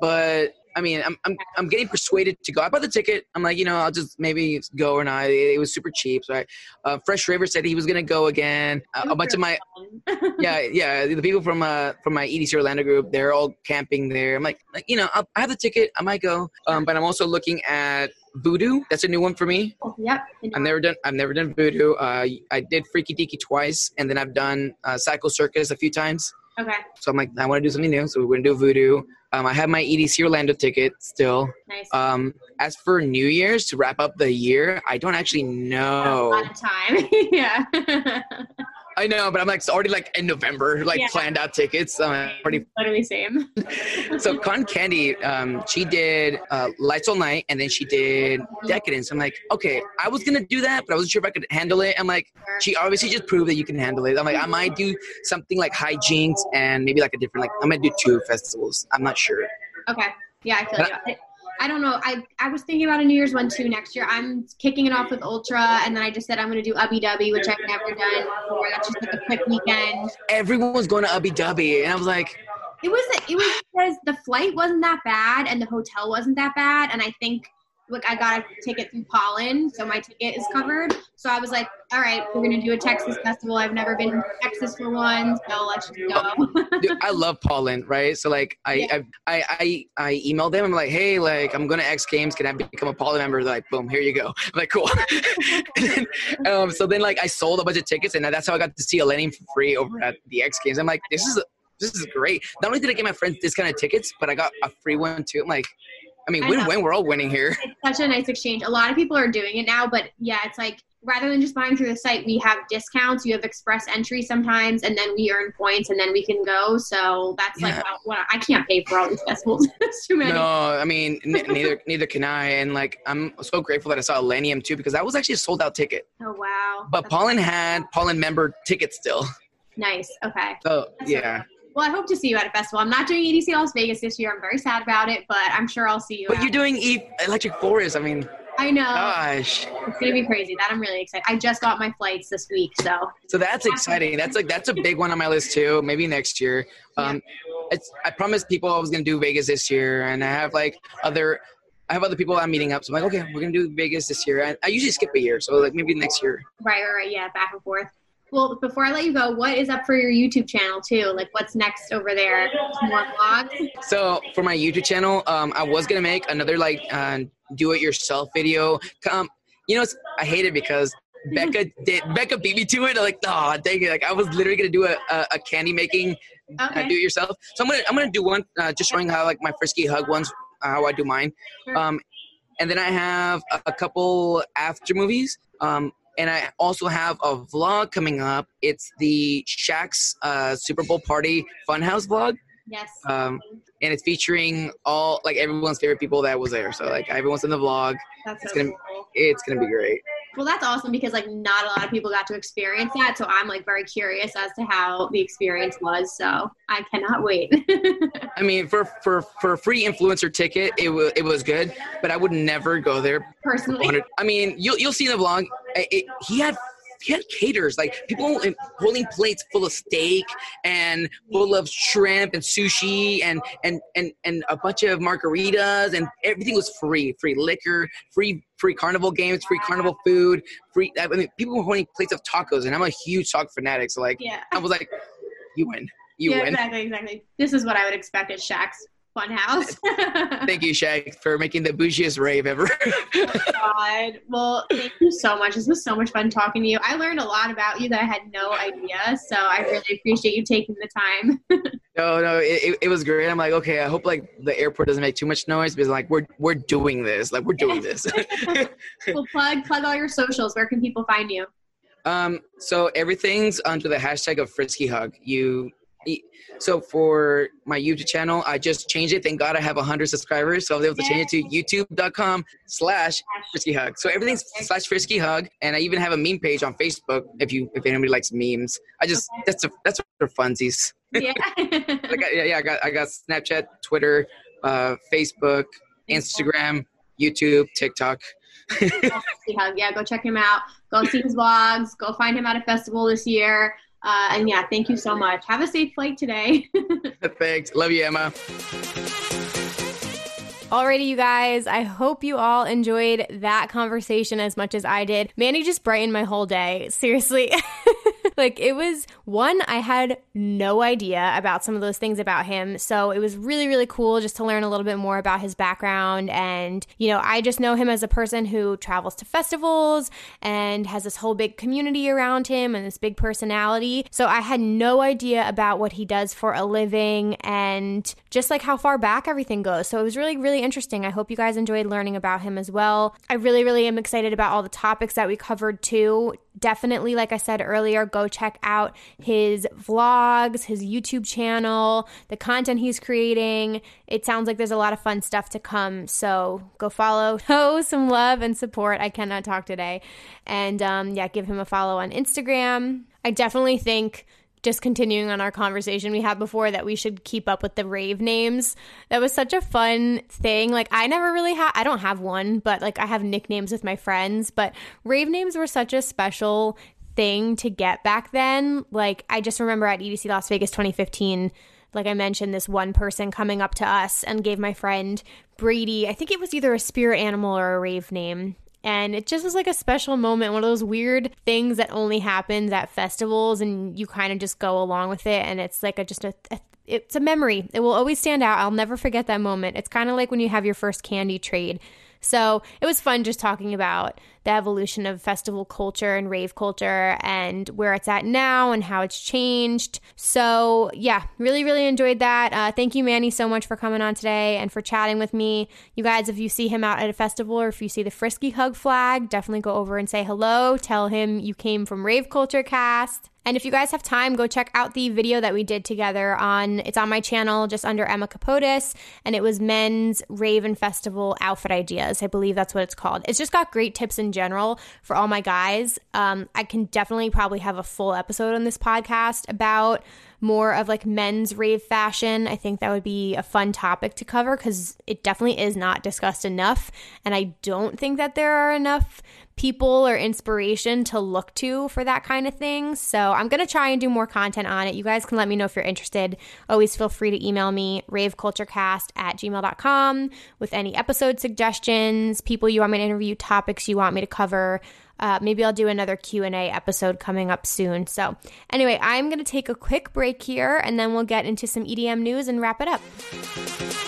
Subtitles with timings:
[0.00, 2.62] but I mean, I'm, I'm, I'm getting persuaded to go.
[2.62, 3.24] I bought the ticket.
[3.34, 5.24] I'm like, you know, I'll just maybe go or not.
[5.28, 6.24] It, it was super cheap.
[6.24, 6.46] So I,
[6.84, 8.82] uh, Fresh Raver said he was gonna go again.
[8.94, 9.58] Uh, a bunch of my
[10.38, 14.36] yeah, yeah, the people from uh from my EDC Orlando group, they're all camping there.
[14.36, 15.90] I'm like, like you know, I'll, I have the ticket.
[15.96, 16.48] I might go.
[16.68, 18.82] Um, but I'm also looking at Voodoo.
[18.88, 19.76] That's a new one for me.
[19.98, 20.22] yep.
[20.54, 20.94] I've never done.
[21.04, 21.94] I've never done Voodoo.
[21.94, 25.90] Uh, I did Freaky Deaky twice, and then I've done uh, Psycho Circus a few
[25.90, 26.32] times.
[26.58, 26.72] Okay.
[26.98, 28.06] So I'm like, I want to do something new.
[28.08, 29.02] So we're gonna do Voodoo.
[29.32, 31.50] Um, I have my EDC Orlando ticket still.
[31.68, 31.88] Nice.
[31.92, 36.28] Um, as for New Year's to wrap up the year, I don't actually know.
[36.28, 37.08] A lot of time.
[37.32, 37.64] yeah.
[38.98, 41.06] I know, but I'm like it's already like in November, like Yeah.
[41.12, 42.00] planned out tickets.
[42.00, 42.10] Um,
[42.42, 43.48] already Literally same.
[44.18, 49.12] so Con Candy, um, she did uh, Lights All Night, and then she did Decadence.
[49.12, 51.46] I'm like, okay, I was gonna do that, but I wasn't sure if I could
[51.50, 51.94] handle it.
[51.96, 52.26] I'm like,
[52.60, 54.18] she obviously just proved that you can handle it.
[54.18, 57.68] I'm like, I might do something like HiJinx and maybe like a different, like I'm
[57.70, 58.88] gonna do two festivals.
[58.90, 59.46] I'm not sure.
[59.88, 60.08] Okay.
[60.42, 61.14] Yeah, I feel But you.
[61.14, 61.16] I,
[61.60, 61.98] I don't know.
[62.02, 64.06] I, I was thinking about a New Year's one too next year.
[64.08, 66.74] I'm kicking it off with Ultra, and then I just said I'm going to do
[66.74, 68.68] Ubbi Dubbi, which I've never done before.
[68.70, 70.10] That's just like a quick weekend.
[70.28, 72.38] Everyone was going to Ubbi Dubbi, and I was like,
[72.82, 76.54] It was it was because the flight wasn't that bad and the hotel wasn't that
[76.54, 77.48] bad, and I think
[77.90, 80.94] look I got a ticket through Pollen, so my ticket is covered.
[81.16, 83.56] So I was like, all right, we're gonna do a Texas festival.
[83.56, 86.46] I've never been to Texas for one, so let's just go.
[86.80, 88.16] dude, I love Pollen, right?
[88.16, 88.98] So like, I, Yeah.
[89.26, 90.64] I, I, I, I emailed them.
[90.64, 92.34] I'm like, hey, like, I'm going to X Games.
[92.34, 93.42] Can I become a Pollen member?
[93.42, 94.26] They're like, boom, here you go.
[94.46, 94.88] I'm like, cool.
[95.76, 96.06] then,
[96.46, 98.76] um, so then like, I sold a bunch of tickets, and that's how I got
[98.76, 100.78] to see Illenium for free over at the X Games.
[100.78, 101.42] I'm like, this is
[101.80, 102.42] this is great.
[102.62, 105.24] Not only did I get my friends discounted tickets, but I got a free one
[105.24, 105.42] too.
[105.42, 105.66] I'm like,
[106.28, 106.82] I mean, win win.
[106.82, 107.56] We're all winning here.
[107.64, 108.62] it's such a nice exchange.
[108.62, 111.54] A lot of people are doing it now, but yeah, it's like rather than just
[111.54, 113.24] buying through the site, we have discounts.
[113.24, 116.76] You have express entry sometimes, and then we earn points, and then we can go.
[116.76, 117.82] So that's like Yeah.
[118.04, 119.66] what I can't pay for all these festivals.
[119.80, 120.32] it's too many.
[120.32, 122.44] No, I mean, n- neither neither can I.
[122.46, 125.38] And like, I'm so grateful that I saw Illenium too because that was actually a
[125.38, 126.06] sold out ticket.
[126.20, 126.86] Oh wow.
[126.90, 129.24] But That's Pollen had Pollen member tickets still.
[129.78, 130.10] nice.
[130.24, 130.56] Okay.
[130.62, 131.44] So That's yeah.
[131.74, 132.80] Well, I hope to see you at a festival.
[132.80, 134.32] I'm not doing EDC Las Vegas this year.
[134.32, 136.26] I'm very sad about it, but I'm sure I'll see you.
[136.28, 137.96] But you're doing e- Electric Forest.
[137.96, 139.66] I mean, I know gosh.
[139.86, 140.56] it's gonna be crazy.
[140.58, 141.24] That I'm really excited.
[141.28, 144.16] I just got my flights this week, so So that's exciting.
[144.16, 145.80] That's like that's a big one on my list too.
[145.82, 146.66] Maybe next year.
[146.96, 147.22] Um,
[147.70, 150.78] it's I promised people I was gonna do Vegas this year, and I have like
[151.04, 151.40] other.
[151.90, 154.08] I have other people I'm meeting up, so I'm like, okay, we're gonna do Vegas
[154.08, 154.44] this year.
[154.44, 156.42] I, I usually skip a year, so like maybe next year.
[156.62, 157.10] right, right, right.
[157.10, 157.86] Yeah, back and forth.
[158.30, 161.12] Well, before I let you go, what is up for your YouTube channel too?
[161.14, 162.50] Like, what's next over there?
[162.82, 163.68] More vlogs.
[163.82, 167.20] So for my YouTube channel, um, I was gonna make another like uh,
[167.54, 168.78] do-it-yourself video.
[169.10, 169.28] Um,
[169.66, 169.86] you know,
[170.18, 170.94] I hate it because
[171.32, 172.96] Becca did Becca beat me to it.
[172.96, 173.90] I'm like, oh, dang it!
[173.90, 176.16] Like I was literally gonna do a, a, a candy making
[176.58, 177.36] uh, do it yourself.
[177.54, 180.08] So I'm gonna I'm gonna do one uh, just showing how like my frisky hug
[180.08, 180.30] ones
[180.62, 181.32] how I do mine.
[181.74, 182.00] Um,
[182.60, 185.38] and then I have a, a couple after movies.
[185.60, 188.46] Um, and I also have a vlog coming up.
[188.60, 192.36] It's the Shaq's uh, Super Bowl party funhouse vlog.
[192.66, 192.90] Yes.
[193.08, 193.40] Um,
[193.80, 196.72] and it's featuring all like everyone's favorite people that was there.
[196.72, 197.94] So like everyone's in the vlog.
[198.26, 199.08] That's it's so gonna- cool.
[199.14, 200.02] It's gonna be great.
[200.38, 203.18] Well, that's awesome because like not a lot of people got to experience that.
[203.18, 206.16] So I'm like very curious as to how the experience was.
[206.16, 207.52] So I cannot wait.
[208.36, 212.12] I mean, for for for a free influencer ticket, it was it was good, but
[212.12, 213.34] I would never go there.
[213.42, 215.44] Personally, 100 I mean, you'll you'll see in the vlog.
[215.74, 216.56] It, it- he had
[217.00, 218.40] he had caterers like people
[218.78, 220.24] holding plates full of steak
[220.64, 226.08] and full of shrimp and sushi and and and and a bunch of margaritas and
[226.24, 230.42] everything was free free liquor free free carnival games free carnival food
[230.74, 233.90] free i mean people were holding plates of tacos and i'm a huge taco fanatic
[233.90, 234.42] so like yeah.
[234.52, 234.88] i was like
[235.56, 235.88] you win
[236.18, 237.24] you yeah, win exactly, exactly.
[237.38, 239.78] This is what I would expect at Shaq's Funhouse.
[240.46, 242.68] thank you Shaq, for making the bougiest rave ever
[243.14, 244.20] oh God.
[244.28, 245.54] Well, thank you so much.
[245.54, 246.78] This was so much fun talking to you.
[246.82, 249.16] I learned a lot about you that I had no idea.
[249.28, 251.40] So I really appreciate you taking the time.
[251.98, 253.28] No, no, it, it, was great.
[253.28, 256.08] I'm like, okay, I hope like the airport doesn't make too much noise because like
[256.08, 258.06] we're we're doing this, like we're doing this.
[259.08, 260.54] well, plug plug all your socials.
[260.54, 261.46] Where can people find you?
[262.04, 265.14] um, so everything's under the hashtag of Frisky Hug.
[265.20, 265.72] You,
[266.58, 269.22] so for my YouTube channel, I just changed it.
[269.22, 272.44] Thank God I have 100 subscribers, so I was able to change it to YouTube.com
[272.66, 273.98] slash Frisky Hug.
[273.98, 277.24] So everything's slash Frisky Hug, and I even have a meme page on Facebook.
[277.40, 279.42] If you if anybody likes memes, I just Okay.
[279.46, 280.92] that's a, that's for funsies.
[281.12, 281.32] Yeah.
[281.56, 284.26] I got, yeah, yeah, I got I got Snapchat, Twitter,
[284.62, 285.64] uh, Facebook,
[286.10, 286.84] Instagram,
[287.20, 288.20] YouTube, TikTok.
[289.76, 290.62] yeah, go check him out.
[290.90, 291.96] Go see his vlogs.
[291.96, 293.74] Go find him at a festival this year.
[294.02, 295.44] Uh, and yeah, thank you so much.
[295.46, 296.68] Have a safe flight today.
[297.38, 297.74] Thanks.
[297.74, 298.32] Love you, Emma.
[300.70, 301.66] Alrighty, you guys.
[301.66, 305.32] I hope you all enjoyed that conversation as much as I did.
[305.34, 306.90] Manny just brightened my whole day.
[306.90, 307.50] Seriously.
[308.36, 312.76] like, it was one, I had no idea about some of those things about him.
[312.76, 315.54] So it was really, really cool just to learn a little bit more about his
[315.54, 316.28] background.
[316.28, 320.10] And, you know, I just know him as a person who travels to festivals
[320.42, 324.06] and has this whole big community around him and this big personality.
[324.10, 328.60] So I had no idea about what he does for a living and just like
[328.60, 329.88] how far back everything goes.
[329.88, 331.04] So it was really, really interesting.
[331.04, 333.16] I hope you guys enjoyed learning about him as well.
[333.28, 336.34] I really, really am excited about all the topics that we covered too.
[336.58, 342.80] Definitely, like I said earlier, go check out his vlogs, his YouTube channel, the content
[342.80, 343.80] he's creating.
[344.06, 346.06] It sounds like there's a lot of fun stuff to come.
[346.06, 349.00] So go follow, show some love and support.
[349.00, 350.02] I cannot talk today.
[350.46, 353.04] And um, yeah, give him a follow on Instagram.
[353.24, 354.26] I definitely think
[354.62, 357.86] just continuing on our conversation we had before that we should keep up with the
[357.86, 358.76] rave names.
[359.08, 360.70] That was such a fun thing.
[360.70, 363.84] Like I never really have I don't have one, but like I have nicknames with
[363.84, 366.78] my friends, but rave names were such a special
[367.16, 368.84] thing to get back then.
[368.90, 371.52] Like I just remember at EDC Las Vegas 2015
[371.94, 375.22] like I mentioned, this one person coming up to us and gave my friend
[375.56, 378.56] Brady, I think it was either a spirit animal or a rave name.
[378.88, 382.20] And it just was like a special moment, one of those weird things that only
[382.20, 385.44] happens at festivals, and you kind of just go along with it.
[385.44, 387.68] And it's like a just a, a it's a memory.
[387.74, 388.58] It will always stand out.
[388.58, 389.76] I'll never forget that moment.
[389.76, 391.80] It's kind of like when you have your first candy trade.
[392.22, 397.18] So it was fun just talking about the evolution of festival culture and rave culture
[397.20, 400.00] and where it's at now and how it's changed.
[400.16, 402.54] So, yeah, really, really enjoyed that.
[402.54, 405.68] Uh, thank you, Manny, so much for coming on today and for chatting with me.
[405.96, 408.10] You guys, if you see him out at a festival or if you see the
[408.10, 410.78] Frisky Hug flag, definitely go over and say hello.
[410.78, 413.28] Tell him you came from Rave Culture Cast.
[413.48, 416.36] And if you guys have time, go check out the video that we did together
[416.36, 418.94] on it's on my channel just under Emma Kapotes
[419.24, 422.22] and it was men's Raven Festival outfit ideas.
[422.22, 423.24] I believe that's what it's called.
[423.26, 425.98] It's just got great tips in general for all my guys.
[426.14, 430.02] Um, I can definitely probably have a full episode on this podcast about
[430.40, 432.46] more of like men's rave fashion.
[432.46, 436.02] I think that would be a fun topic to cover because it definitely is not
[436.02, 436.90] discussed enough.
[437.24, 439.22] And I don't think that there are enough
[439.58, 442.94] people or inspiration to look to for that kind of thing.
[442.94, 444.94] So I'm going to try and do more content on it.
[444.94, 446.36] You guys can let me know if you're interested.
[446.68, 450.30] Always feel free to email me, raveculturecast at gmail.com
[450.60, 454.28] with any episode suggestions, people you want me to interview, topics you want me to
[454.28, 454.80] cover.
[455.18, 458.06] Uh, maybe I'll do another Q&A episode coming up soon.
[458.06, 458.36] So
[458.70, 461.84] anyway, I'm going to take a quick break here and then we'll get into some
[461.84, 464.07] EDM news and wrap it up.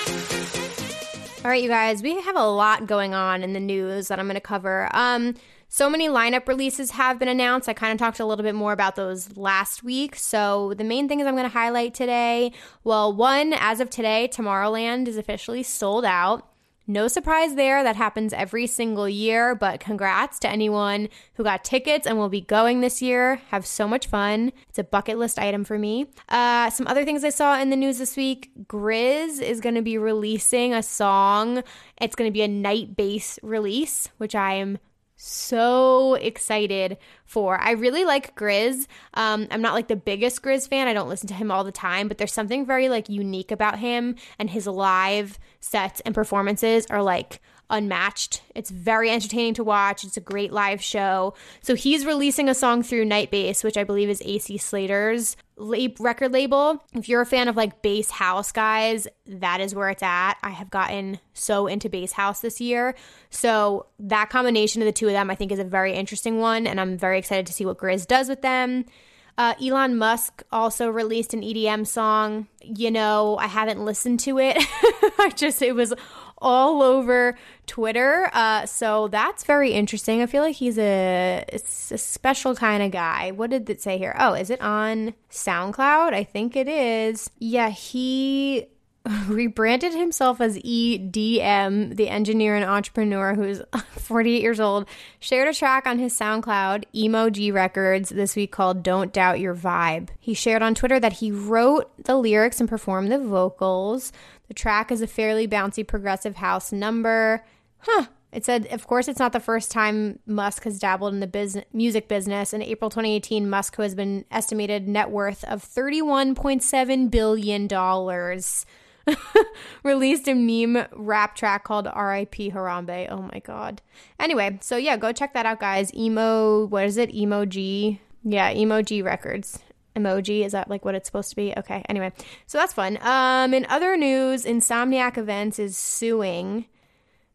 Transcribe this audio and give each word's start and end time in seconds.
All 1.42 1.50
right, 1.50 1.62
you 1.62 1.70
guys, 1.70 2.02
we 2.02 2.20
have 2.20 2.36
a 2.36 2.46
lot 2.46 2.86
going 2.86 3.14
on 3.14 3.42
in 3.42 3.54
the 3.54 3.60
news 3.60 4.08
that 4.08 4.18
I'm 4.18 4.26
going 4.26 4.34
to 4.34 4.42
cover. 4.42 4.90
Um, 4.92 5.34
So 5.68 5.88
many 5.88 6.06
lineup 6.08 6.46
releases 6.48 6.90
have 6.90 7.18
been 7.18 7.28
announced. 7.28 7.68
I 7.68 7.72
kind 7.72 7.92
of 7.92 7.98
talked 7.98 8.20
a 8.20 8.26
little 8.26 8.42
bit 8.42 8.54
more 8.56 8.72
about 8.72 8.96
those 8.96 9.36
last 9.36 9.82
week. 9.82 10.16
So, 10.16 10.74
the 10.74 10.84
main 10.84 11.08
things 11.08 11.24
I'm 11.24 11.34
going 11.34 11.44
to 11.44 11.48
highlight 11.48 11.94
today 11.94 12.52
well, 12.84 13.12
one, 13.12 13.54
as 13.54 13.80
of 13.80 13.88
today, 13.88 14.28
Tomorrowland 14.30 15.06
is 15.08 15.16
officially 15.16 15.62
sold 15.62 16.04
out. 16.04 16.49
No 16.90 17.06
surprise 17.06 17.54
there. 17.54 17.84
That 17.84 17.94
happens 17.94 18.32
every 18.32 18.66
single 18.66 19.08
year, 19.08 19.54
but 19.54 19.78
congrats 19.78 20.40
to 20.40 20.50
anyone 20.50 21.08
who 21.34 21.44
got 21.44 21.62
tickets 21.62 22.04
and 22.04 22.18
will 22.18 22.28
be 22.28 22.40
going 22.40 22.80
this 22.80 23.00
year. 23.00 23.36
Have 23.50 23.64
so 23.64 23.86
much 23.86 24.08
fun. 24.08 24.50
It's 24.68 24.80
a 24.80 24.82
bucket 24.82 25.16
list 25.16 25.38
item 25.38 25.62
for 25.62 25.78
me. 25.78 26.06
Uh, 26.28 26.68
some 26.70 26.88
other 26.88 27.04
things 27.04 27.22
I 27.22 27.30
saw 27.30 27.60
in 27.60 27.70
the 27.70 27.76
news 27.76 27.98
this 27.98 28.16
week 28.16 28.50
Grizz 28.66 29.40
is 29.40 29.60
going 29.60 29.76
to 29.76 29.82
be 29.82 29.98
releasing 29.98 30.74
a 30.74 30.82
song. 30.82 31.62
It's 32.00 32.16
going 32.16 32.28
to 32.28 32.34
be 32.34 32.42
a 32.42 32.48
night 32.48 32.96
bass 32.96 33.38
release, 33.44 34.08
which 34.18 34.34
I 34.34 34.54
am 34.54 34.78
so 35.20 36.14
excited 36.14 36.96
for. 37.24 37.60
I 37.60 37.72
really 37.72 38.04
like 38.04 38.34
Grizz. 38.34 38.86
Um, 39.14 39.46
I'm 39.50 39.60
not 39.60 39.74
like 39.74 39.88
the 39.88 39.96
biggest 39.96 40.42
Grizz 40.42 40.68
fan. 40.68 40.88
I 40.88 40.94
don't 40.94 41.08
listen 41.08 41.28
to 41.28 41.34
him 41.34 41.50
all 41.50 41.62
the 41.62 41.72
time, 41.72 42.08
but 42.08 42.18
there's 42.18 42.32
something 42.32 42.64
very 42.64 42.88
like 42.88 43.08
unique 43.08 43.52
about 43.52 43.78
him 43.78 44.16
and 44.38 44.48
his 44.48 44.66
live 44.66 45.38
sets 45.60 46.00
and 46.00 46.14
performances 46.14 46.86
are 46.90 47.02
like 47.02 47.40
unmatched. 47.70 48.42
It's 48.54 48.70
very 48.70 49.10
entertaining 49.10 49.54
to 49.54 49.64
watch. 49.64 50.04
It's 50.04 50.16
a 50.16 50.20
great 50.20 50.52
live 50.52 50.82
show. 50.82 51.34
So 51.62 51.74
he's 51.74 52.04
releasing 52.04 52.48
a 52.48 52.54
song 52.54 52.82
through 52.82 53.06
Nightbass, 53.06 53.64
which 53.64 53.76
I 53.76 53.84
believe 53.84 54.10
is 54.10 54.22
AC 54.24 54.58
Slater's 54.58 55.36
record 55.56 56.32
label. 56.32 56.82
If 56.94 57.08
you're 57.08 57.20
a 57.20 57.26
fan 57.26 57.48
of 57.48 57.56
like 57.56 57.82
bass 57.82 58.10
house 58.10 58.50
guys, 58.50 59.06
that 59.26 59.60
is 59.60 59.74
where 59.74 59.90
it's 59.90 60.02
at. 60.02 60.34
I 60.42 60.50
have 60.50 60.70
gotten 60.70 61.20
so 61.34 61.66
into 61.66 61.88
bass 61.88 62.12
house 62.12 62.40
this 62.40 62.60
year. 62.60 62.94
So 63.28 63.86
that 63.98 64.30
combination 64.30 64.82
of 64.82 64.86
the 64.86 64.92
two 64.92 65.06
of 65.06 65.12
them 65.12 65.30
I 65.30 65.34
think 65.34 65.52
is 65.52 65.58
a 65.58 65.64
very 65.64 65.92
interesting 65.92 66.38
one 66.38 66.66
and 66.66 66.80
I'm 66.80 66.96
very 66.96 67.18
excited 67.18 67.46
to 67.46 67.52
see 67.52 67.66
what 67.66 67.78
Grizz 67.78 68.06
does 68.06 68.28
with 68.28 68.42
them. 68.42 68.84
Uh, 69.38 69.54
Elon 69.62 69.96
Musk 69.96 70.42
also 70.52 70.90
released 70.90 71.32
an 71.32 71.40
EDM 71.40 71.86
song. 71.86 72.46
You 72.62 72.90
know, 72.90 73.38
I 73.38 73.46
haven't 73.46 73.82
listened 73.82 74.20
to 74.20 74.38
it. 74.38 74.56
I 75.18 75.32
just, 75.34 75.62
it 75.62 75.74
was 75.74 75.94
all 76.40 76.82
over 76.82 77.36
Twitter. 77.66 78.30
Uh, 78.32 78.66
so 78.66 79.08
that's 79.08 79.44
very 79.44 79.72
interesting. 79.72 80.22
I 80.22 80.26
feel 80.26 80.42
like 80.42 80.56
he's 80.56 80.78
a, 80.78 81.44
a 81.52 81.58
special 81.58 82.54
kind 82.54 82.82
of 82.82 82.90
guy. 82.90 83.30
What 83.30 83.50
did 83.50 83.68
it 83.68 83.80
say 83.82 83.98
here? 83.98 84.16
Oh, 84.18 84.34
is 84.34 84.50
it 84.50 84.60
on 84.60 85.14
SoundCloud? 85.30 86.12
I 86.12 86.24
think 86.24 86.56
it 86.56 86.68
is. 86.68 87.30
Yeah, 87.38 87.70
he 87.70 88.66
rebranded 89.28 89.94
himself 89.94 90.40
as 90.40 90.58
EDM, 90.58 91.96
the 91.96 92.08
engineer 92.08 92.54
and 92.54 92.64
entrepreneur 92.64 93.34
who's 93.34 93.62
48 93.96 94.42
years 94.42 94.60
old, 94.60 94.86
shared 95.18 95.48
a 95.48 95.54
track 95.54 95.86
on 95.86 95.98
his 95.98 96.18
SoundCloud, 96.18 96.84
Emoji 96.94 97.52
Records, 97.52 98.10
this 98.10 98.36
week 98.36 98.52
called 98.52 98.82
Don't 98.82 99.12
Doubt 99.12 99.40
Your 99.40 99.54
Vibe. 99.54 100.08
He 100.18 100.34
shared 100.34 100.62
on 100.62 100.74
Twitter 100.74 101.00
that 101.00 101.14
he 101.14 101.30
wrote 101.30 101.90
the 102.04 102.16
lyrics 102.16 102.60
and 102.60 102.68
performed 102.68 103.10
the 103.10 103.18
vocals. 103.18 104.12
The 104.50 104.54
track 104.54 104.90
is 104.90 105.00
a 105.00 105.06
fairly 105.06 105.46
bouncy 105.46 105.86
progressive 105.86 106.34
house 106.34 106.72
number. 106.72 107.44
Huh. 107.78 108.06
It 108.32 108.44
said, 108.44 108.66
of 108.72 108.84
course, 108.84 109.06
it's 109.06 109.20
not 109.20 109.32
the 109.32 109.38
first 109.38 109.70
time 109.70 110.18
Musk 110.26 110.64
has 110.64 110.80
dabbled 110.80 111.14
in 111.14 111.20
the 111.20 111.28
business, 111.28 111.66
music 111.72 112.08
business. 112.08 112.52
In 112.52 112.60
April 112.60 112.90
2018, 112.90 113.48
Musk, 113.48 113.76
who 113.76 113.82
has 113.82 113.94
been 113.94 114.24
estimated 114.28 114.88
net 114.88 115.08
worth 115.10 115.44
of 115.44 115.64
$31.7 115.64 117.10
billion, 117.12 117.68
released 119.84 120.26
a 120.26 120.34
meme 120.34 120.84
rap 120.96 121.36
track 121.36 121.62
called 121.62 121.86
R.I.P. 121.86 122.50
Harambe. 122.50 123.06
Oh 123.08 123.22
my 123.32 123.38
god. 123.44 123.80
Anyway, 124.18 124.58
so 124.60 124.76
yeah, 124.76 124.96
go 124.96 125.12
check 125.12 125.32
that 125.34 125.46
out, 125.46 125.60
guys. 125.60 125.94
Emo, 125.94 126.66
what 126.66 126.86
is 126.86 126.96
it? 126.96 127.14
Emoji. 127.14 128.00
Yeah, 128.24 128.52
Emoji 128.52 129.04
Records. 129.04 129.60
Emoji 130.00 130.44
is 130.44 130.52
that 130.52 130.68
like 130.68 130.84
what 130.84 130.94
it's 130.94 131.06
supposed 131.08 131.30
to 131.30 131.36
be? 131.36 131.52
Okay. 131.56 131.84
Anyway, 131.88 132.12
so 132.46 132.58
that's 132.58 132.72
fun. 132.72 132.98
Um, 133.02 133.54
in 133.54 133.66
other 133.66 133.96
news, 133.96 134.44
Insomniac 134.44 135.18
Events 135.18 135.58
is 135.58 135.76
suing 135.76 136.66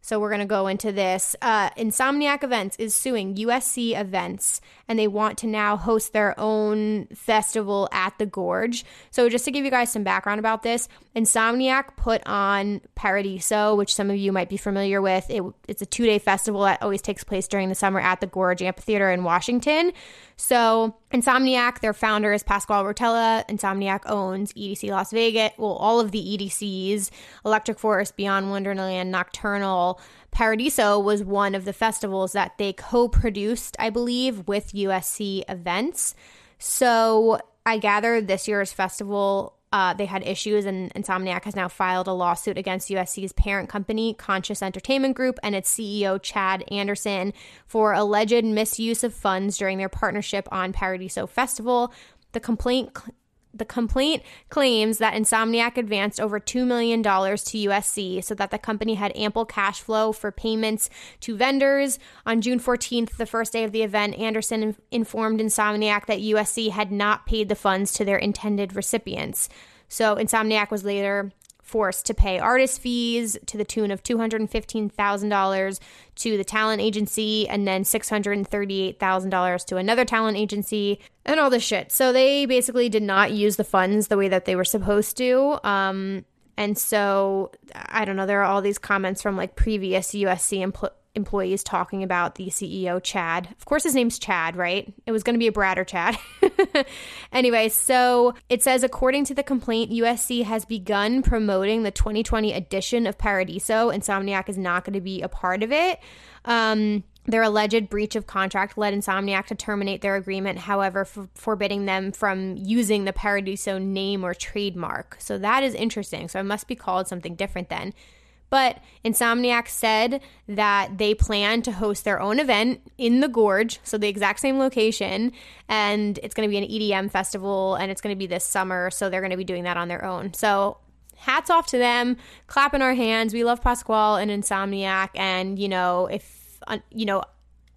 so 0.06 0.20
we're 0.20 0.30
going 0.30 0.40
to 0.40 0.46
go 0.46 0.68
into 0.68 0.92
this. 0.92 1.36
Uh, 1.42 1.72
Insomniac 1.72 2.44
Events 2.44 2.76
is 2.78 2.94
suing 2.94 3.34
USC 3.38 4.00
Events, 4.00 4.62
and 4.88 5.00
they 5.00 5.08
want 5.08 5.36
to 5.40 5.48
now 5.48 5.78
host 5.78 6.14
their 6.14 6.40
own 6.40 7.08
festival 7.08 7.90
at 7.92 8.16
the 8.20 8.28
Gorge. 8.28 8.86
So 9.10 9.30
just 9.30 9.46
to 9.46 9.52
give 9.52 9.66
you 9.66 9.72
guys 9.72 9.92
some 9.92 10.04
background 10.04 10.38
about 10.38 10.62
this, 10.62 10.88
Insomniac 11.16 11.96
put 11.98 12.22
on 12.28 12.82
Paradiso, 12.94 13.74
which 13.74 13.96
some 13.96 14.12
of 14.12 14.18
you 14.18 14.32
might 14.32 14.48
be 14.48 14.58
familiar 14.58 15.02
with. 15.02 15.28
It, 15.28 15.42
it's 15.68 15.82
a 15.82 15.88
two 15.88 16.06
day 16.06 16.20
festival 16.20 16.62
that 16.62 16.84
always 16.84 17.02
takes 17.02 17.24
place 17.24 17.48
during 17.48 17.70
the 17.70 17.76
summer 17.76 18.00
at 18.00 18.22
the 18.22 18.28
Gorge 18.28 18.62
Amphitheater 18.62 19.10
in 19.10 19.24
Washington. 19.24 19.92
So 20.38 20.96
Insomniac, 21.12 21.80
their 21.80 21.94
founder 21.94 22.34
is 22.34 22.44
Pasquale 22.44 22.84
Rotella. 22.84 23.48
Insomniac 23.48 24.02
owns 24.06 24.52
EDC 24.54 24.90
Las 24.90 25.12
Vegas, 25.12 25.54
well, 25.58 25.72
all 25.72 26.02
of 26.02 26.12
the 26.12 26.20
EDCs, 26.20 27.10
Electric 27.46 27.80
Forest, 27.80 28.18
Beyond 28.18 28.50
Wonderland, 28.50 29.12
Nocturnal. 29.12 29.95
Paradiso 30.32 31.00
was 31.00 31.24
one 31.24 31.56
of 31.56 31.66
the 31.66 31.74
festivals 31.74 32.34
that 32.34 32.58
they 32.58 32.74
co 32.74 33.08
produced, 33.08 33.76
I 33.80 33.90
believe, 33.90 34.48
with 34.48 34.74
USC 34.74 35.44
events. 35.50 36.16
So 36.58 37.40
I 37.66 37.78
gather 37.78 38.22
this 38.22 38.48
year's 38.48 38.74
festival 38.74 39.56
uh, 39.76 39.94
they 39.94 40.06
had 40.06 40.26
issues, 40.26 40.64
and 40.64 40.94
Insomniac 40.94 41.44
has 41.44 41.54
now 41.54 41.68
filed 41.68 42.08
a 42.08 42.14
lawsuit 42.14 42.58
against 42.58 42.88
USC's 42.88 43.34
parent 43.34 43.68
company, 43.68 44.14
Conscious 44.14 44.62
Entertainment 44.62 45.18
Group, 45.18 45.38
and 45.44 45.54
its 45.54 45.70
CEO, 45.78 46.18
Chad 46.22 46.64
Anderson, 46.72 47.34
for 47.68 47.92
alleged 47.92 48.46
misuse 48.46 49.04
of 49.04 49.14
funds 49.14 49.58
during 49.58 49.78
their 49.78 49.90
partnership 49.90 50.48
on 50.50 50.72
Paradiso 50.72 51.28
Festival. 51.28 51.92
The 52.32 52.40
complaint 52.40 52.98
the 53.58 53.66
complaint 53.66 54.24
claims 54.50 54.98
that 54.98 55.14
Insomniac 55.14 55.78
advanced 55.78 56.20
over 56.20 56.40
$2 56.40 56.66
million 56.66 57.02
to 57.02 57.10
USC 57.10 58.24
so 58.24 58.36
that 58.36 58.52
the 58.52 58.58
company 58.58 58.96
had 58.96 59.16
ample 59.16 59.46
cash 59.46 59.82
flow 59.82 60.12
for 60.12 60.32
payments 60.32 60.90
to 61.22 61.36
vendors. 61.36 62.00
On 62.26 62.42
June 62.42 62.60
14th, 62.60 63.18
the 63.18 63.26
first 63.26 63.54
day 63.54 63.64
of 63.64 63.72
the 63.72 63.84
event, 63.84 64.16
Anderson 64.16 64.76
informed 64.92 65.40
Insomniac 65.40 66.06
that 66.08 66.20
USC 66.20 66.72
had 66.72 66.92
not 66.92 67.26
paid 67.26 67.50
the 67.50 67.56
funds 67.56 67.94
to 67.94 68.06
their 68.06 68.18
intended 68.18 68.76
recipients. 68.76 69.50
So 69.88 70.16
Insomniac 70.16 70.72
was 70.72 70.84
later 70.84 71.32
forced 71.76 72.06
to 72.06 72.14
pay 72.14 72.40
artist 72.40 72.80
fees 72.80 73.38
to 73.48 73.58
the 73.58 73.66
tune 73.66 73.92
of 73.92 74.02
$215,000 74.02 75.80
to 76.16 76.38
the 76.38 76.44
talent 76.46 76.82
agency 76.82 77.50
and 77.50 77.68
then 77.68 77.84
$638,000 77.84 79.66
to 79.66 79.76
another 79.76 80.06
talent 80.06 80.38
agency 80.38 81.02
and 81.26 81.38
all 81.38 81.50
this 81.50 81.64
shit. 81.64 81.92
So 81.92 82.14
they 82.14 82.46
basically 82.46 82.88
did 82.88 83.04
not 83.04 83.34
use 83.34 83.58
the 83.58 83.66
funds 83.66 84.08
the 84.08 84.16
way 84.16 84.30
that 84.30 84.46
they 84.46 84.56
were 84.56 84.64
supposed 84.64 85.18
to. 85.18 85.60
Um, 85.68 86.24
and 86.56 86.78
so 86.78 87.52
I 87.76 88.06
don't 88.06 88.16
know, 88.16 88.26
there 88.26 88.40
are 88.42 88.46
all 88.46 88.62
these 88.62 88.78
comments 88.78 89.22
from 89.22 89.36
like 89.36 89.58
previous 89.58 90.14
USC 90.14 90.62
employees 90.62 90.96
employees 91.16 91.64
talking 91.64 92.04
about 92.04 92.36
the 92.36 92.48
CEO, 92.48 93.02
Chad. 93.02 93.50
Of 93.58 93.66
course, 93.66 93.84
his 93.84 93.96
name's 93.96 94.20
Chad, 94.20 94.56
right? 94.56 94.94
It 95.06 95.12
was 95.12 95.24
going 95.24 95.36
to 95.36 95.40
be 95.40 95.48
a 95.48 95.52
Brad 95.52 95.78
or 95.78 95.84
Chad. 95.84 96.18
anyway, 97.32 97.70
so 97.70 98.34
it 98.50 98.64
says 98.64 98.84
according 98.84 99.26
to 99.26 99.34
the 99.34 99.44
complaint, 99.44 99.92
USC 99.92 100.44
has 100.44 100.66
begun 100.66 101.24
promoting 101.24 101.84
the 101.84 101.92
2020 101.92 102.54
edition 102.54 103.08
of 103.08 103.18
Paradiso. 103.18 103.90
Insomniac 103.90 104.50
is 104.50 104.58
not 104.58 104.86
going 104.86 104.94
to 104.94 105.02
be 105.02 105.22
a 105.22 105.30
part 105.30 105.64
of 105.64 105.72
it. 105.72 106.00
Um, 106.46 107.04
their 107.28 107.42
alleged 107.42 107.90
breach 107.90 108.16
of 108.16 108.28
contract 108.28 108.78
led 108.78 108.94
Insomniac 108.94 109.48
to 109.48 109.56
terminate 109.56 110.02
their 110.02 110.16
agreement, 110.16 110.60
however, 110.60 111.02
f- 111.02 111.28
forbidding 111.34 111.86
them 111.86 112.12
from 112.12 112.56
using 112.56 113.06
the 113.06 113.14
Paradiso 113.14 113.80
name 113.80 114.24
or 114.24 114.34
trademark. 114.34 115.18
So 115.20 115.38
that 115.40 115.64
is 115.64 115.74
interesting. 115.74 116.28
So 116.28 116.40
it 116.40 116.44
must 116.44 116.68
be 116.68 116.76
called 116.76 117.08
something 117.08 117.36
different 117.36 117.70
then. 117.70 117.94
But 118.50 118.80
Insomniac 119.04 119.68
said 119.68 120.22
that 120.48 120.98
they 120.98 121.14
plan 121.14 121.62
to 121.64 121.72
host 121.72 122.06
their 122.06 122.20
own 122.20 122.40
event 122.40 122.82
in 122.98 123.20
the 123.20 123.28
Gorge, 123.28 123.80
so 123.84 123.98
the 123.98 124.08
exact 124.08 124.40
same 124.40 124.60
location, 124.60 125.32
and 125.68 126.20
it's 126.24 126.34
going 126.34 126.48
to 126.48 126.52
be 126.52 126.58
an 126.58 126.64
EDM 126.70 127.12
festival 127.12 127.76
and 127.76 127.92
it's 127.92 128.02
going 128.02 128.16
to 128.16 128.20
be 128.20 128.28
this 128.28 128.46
summer, 128.46 128.90
so 128.92 129.10
they're 129.10 129.22
going 129.22 129.32
to 129.32 129.38
be 129.38 129.44
doing 129.44 129.64
that 129.64 129.78
on 129.78 129.88
their 129.88 130.06
own. 130.06 130.34
So 130.34 130.78
hats 131.18 131.50
off 131.50 131.68
to 131.68 131.78
them, 131.78 132.18
clapping 132.48 132.82
our 132.82 132.94
hands. 132.94 133.34
We 133.34 133.44
love 133.44 133.62
Pasquale 133.62 134.22
and 134.22 134.32
Insomniac, 134.32 135.10
and 135.16 135.58
you 135.58 135.68
know, 135.68 136.08
if 136.08 136.60
uh, 136.68 136.80
you 136.92 137.06
know, 137.06 137.24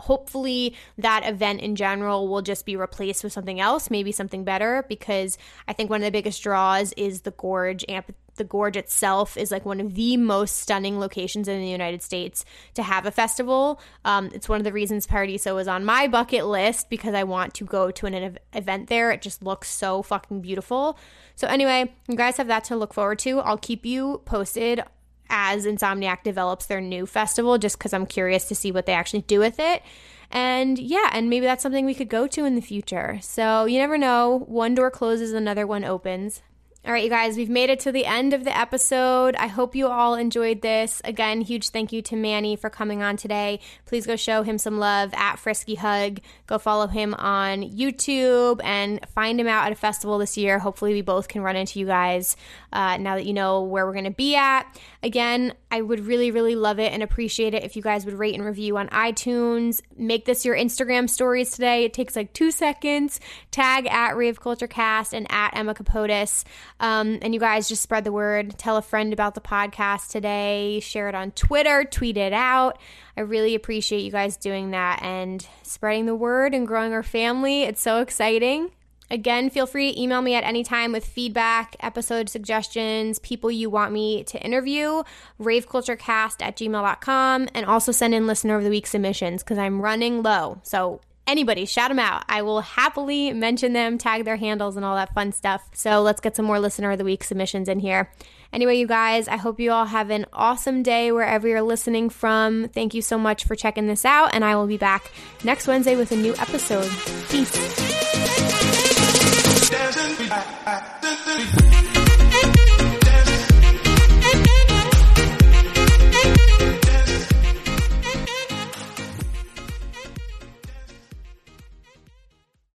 hopefully 0.01 0.75
that 0.97 1.27
event 1.27 1.61
in 1.61 1.77
general 1.77 2.29
will 2.29 2.43
just 2.43 2.65
be 2.67 2.77
replaced 2.77 3.25
with 3.25 3.33
something 3.33 3.61
else, 3.61 3.91
maybe 3.91 4.13
something 4.13 4.45
better, 4.45 4.85
because 4.89 5.39
I 5.67 5.73
think 5.73 5.91
one 5.91 6.01
of 6.01 6.05
the 6.05 6.11
biggest 6.11 6.43
draws 6.43 6.93
is 6.95 7.23
the 7.23 7.33
Gorge 7.33 7.85
amp 7.89 8.15
the 8.39 8.45
gorge 8.45 8.77
itself 8.77 9.37
is 9.37 9.51
like 9.51 9.67
one 9.67 9.81
of 9.81 9.95
the 9.95 10.17
most 10.17 10.57
stunning 10.57 10.99
locations 10.99 11.47
in 11.47 11.61
the 11.61 11.69
United 11.69 12.03
States 12.03 12.45
to 12.75 12.83
have 12.83 13.05
a 13.05 13.11
festival. 13.11 13.81
Um, 14.05 14.31
it's 14.33 14.49
one 14.49 14.61
of 14.61 14.65
the 14.65 14.73
reasons 14.73 15.07
Paradiso 15.07 15.55
was 15.55 15.69
on 15.69 15.85
my 15.85 16.09
bucket 16.09 16.47
list 16.47 16.89
because 16.89 17.15
I 17.15 17.25
want 17.25 17.53
to 17.55 17.65
go 17.65 17.91
to 17.91 18.07
an 18.07 18.15
ev- 18.15 18.39
event 18.55 18.89
there. 18.89 19.11
It 19.11 19.21
just 19.21 19.43
looks 19.43 19.69
so 19.69 20.03
fucking 20.03 20.41
beautiful. 20.41 20.99
So, 21.35 21.47
anyway, 21.47 21.93
you 22.09 22.17
guys 22.17 22.37
have 22.39 22.47
that 22.47 22.65
to 22.65 22.77
look 22.77 22.95
forward 22.95 23.19
to. 23.21 23.41
I'll 23.41 23.59
keep 23.59 23.85
you 23.85 24.23
posted 24.25 24.83
as 25.31 25.67
Insomniac 25.67 26.23
develops 26.23 26.67
their 26.67 26.81
new 26.81 27.07
festival 27.07 27.59
just 27.59 27.79
because 27.79 27.93
I'm 27.93 28.07
curious 28.07 28.47
to 28.49 28.55
see 28.55 28.73
what 28.73 28.87
they 28.87 28.93
actually 28.93 29.23
do 29.23 29.39
with 29.39 29.59
it. 29.59 29.83
And 30.31 30.79
yeah, 30.79 31.11
and 31.13 31.31
maybe 31.31 31.47
that's 31.47 31.63
something 31.63 31.87
we 31.87 31.95
could 31.95 32.09
go 32.09 32.27
to 32.27 32.45
in 32.45 32.55
the 32.55 32.61
future. 32.61 33.19
So 33.23 33.65
you 33.65 33.79
never 33.79 33.97
know. 33.97 34.45
One 34.47 34.75
door 34.75 34.91
closes, 34.91 35.33
another 35.33 35.67
one 35.67 35.85
opens. 35.85 36.43
All 36.87 36.93
right, 36.93 37.03
you 37.03 37.11
guys, 37.11 37.37
we've 37.37 37.51
made 37.51 37.71
it 37.71 37.81
to 37.81 37.93
the 37.93 38.07
end 38.07 38.33
of 38.33 38.45
the 38.45 38.57
episode. 38.57 39.35
I 39.37 39.49
hope 39.49 39.75
you 39.75 39.89
all 39.89 40.15
enjoyed 40.15 40.63
this. 40.63 41.03
Again, 41.05 41.41
huge 41.41 41.71
thank 41.71 41.93
you 41.93 42.01
to 42.03 42.17
Manny 42.17 42.55
for 42.55 42.71
coming 42.71 43.03
on 43.03 43.17
today. 43.17 43.59
Please 43.85 44.07
go 44.07 44.15
show 44.15 44.43
him 44.43 44.59
some 44.59 44.79
love 44.79 45.13
at 45.13 45.37
Frisky 45.37 45.75
Hug. 45.75 46.21
Go 46.47 46.57
follow 46.57 46.87
him 46.87 47.15
on 47.15 47.63
YouTube 47.63 48.61
and 48.65 49.07
find 49.09 49.41
him 49.41 49.49
out 49.49 49.67
at 49.67 49.73
a 49.73 49.75
festival 49.75 50.19
this 50.19 50.39
year. 50.39 50.61
Hopefully, 50.61 50.95
we 50.95 51.03
both 51.03 51.27
can 51.27 51.43
run 51.43 51.57
into 51.57 51.81
you 51.81 51.85
guys 51.85 52.37
uh, 52.73 52.97
now 52.97 53.17
that 53.17 53.27
you 53.27 53.35
know 53.35 53.65
where 53.65 53.85
we're 53.85 53.93
going 53.93 54.05
to 54.05 54.11
be 54.11 54.37
at. 54.37 54.65
Again, 55.03 55.55
I 55.71 55.81
would 55.81 56.07
really, 56.07 56.33
really 56.33 56.57
love 56.57 56.81
it 56.81 56.93
and 56.93 57.03
appreciate 57.03 57.55
it 57.55 57.63
if 57.63 57.77
you 57.77 57.83
guys 57.83 58.05
would 58.05 58.15
rate 58.15 58.35
and 58.35 58.45
review 58.45 58.77
on 58.79 58.89
iTunes. 58.89 59.81
Make 59.97 60.25
this 60.25 60.45
your 60.45 60.57
Instagram 60.57 61.09
stories 61.09 61.53
today. 61.53 61.85
It 61.85 61.93
takes 61.93 62.17
like 62.17 62.33
two 62.33 62.51
seconds. 62.51 63.21
Tag 63.53 63.87
at 63.87 64.17
Rave 64.17 64.41
Culture 64.41 64.67
Cast 64.67 65.15
and 65.15 65.27
at 65.31 65.57
Emma 65.57 65.75
Kapotes. 65.75 66.43
Um, 66.81 67.19
and 67.23 67.33
you 67.33 67.39
guys 67.39 67.69
just 67.69 67.83
spread 67.83 68.03
the 68.03 68.13
word. 68.13 68.59
Tell 68.59 68.77
a 68.77 68.83
friend 68.83 69.13
about 69.13 69.35
the 69.35 69.41
podcast 69.41 70.11
today. 70.11 70.81
Share 70.81 71.09
it 71.09 71.15
on 71.15 71.31
Twitter. 71.31 71.85
Tweet 71.85 72.17
it 72.17 72.33
out. 72.33 72.79
I 73.17 73.21
really 73.21 73.55
appreciate 73.55 74.01
you 74.01 74.11
guys 74.11 74.37
doing 74.37 74.73
that 74.73 75.01
and 75.03 75.47
spreading 75.63 76.07
the 76.07 76.15
word 76.15 76.55
and 76.55 76.67
growing 76.67 76.93
our 76.93 77.05
family. 77.05 77.63
It's 77.63 77.81
so 77.81 78.01
exciting. 78.01 78.71
Again, 79.11 79.51
feel 79.51 79.67
free 79.67 79.93
to 79.93 80.01
email 80.01 80.21
me 80.21 80.35
at 80.35 80.45
any 80.45 80.63
time 80.63 80.93
with 80.93 81.05
feedback, 81.05 81.77
episode 81.81 82.29
suggestions, 82.29 83.19
people 83.19 83.51
you 83.51 83.71
want 83.71 83.93
me 83.93 84.25
to 84.25 84.41
interview, 84.41 85.03
raveculturecast 85.41 86.43
at 86.43 86.57
gmail.com, 86.57 87.49
and 87.55 87.67
also 87.67 87.93
send 87.93 88.15
in 88.15 88.27
listener 88.27 88.57
of 88.57 88.65
the 88.65 88.71
week 88.71 88.87
submissions 88.87 89.43
because 89.43 89.59
I'm 89.59 89.81
running 89.81 90.23
low. 90.23 90.61
So 90.63 91.01
anybody, 91.27 91.65
shout 91.65 91.91
them 91.91 91.99
out. 91.99 92.25
I 92.29 92.43
will 92.43 92.61
happily 92.61 93.33
mention 93.33 93.73
them, 93.73 93.99
tag 93.99 94.25
their 94.25 94.37
handles, 94.37 94.77
and 94.77 94.85
all 94.85 94.97
that 94.97 95.15
fun 95.15 95.33
stuff. 95.33 95.69
So 95.73 96.03
let's 96.03 96.21
get 96.21 96.37
some 96.37 96.45
more 96.45 96.61
listener 96.61 96.91
of 96.91 96.99
the 96.99 97.05
week 97.05 97.25
submissions 97.25 97.69
in 97.69 97.81
here. 97.81 98.11
Anyway, 98.53 98.79
you 98.79 98.87
guys, 98.87 99.29
I 99.29 99.37
hope 99.37 99.61
you 99.61 99.71
all 99.71 99.85
have 99.85 100.11
an 100.11 100.25
awesome 100.33 100.83
day 100.83 101.13
wherever 101.13 101.47
you're 101.47 101.61
listening 101.63 102.09
from. 102.09 102.69
Thank 102.69 102.95
you 102.95 103.03
so 103.03 103.19
much 103.19 103.45
for 103.45 103.55
checking 103.55 103.87
this 103.87 104.05
out, 104.07 104.35
and 104.35 104.45
I 104.45 104.57
will 104.57 104.67
be 104.67 104.79
back 104.79 105.11
next 105.45 105.67
Wednesday 105.67 105.97
with 105.97 106.13
a 106.13 106.17
new 106.17 106.35
episode. 106.37 106.91
Peace. 107.29 108.48
Dancing. 110.29 111.88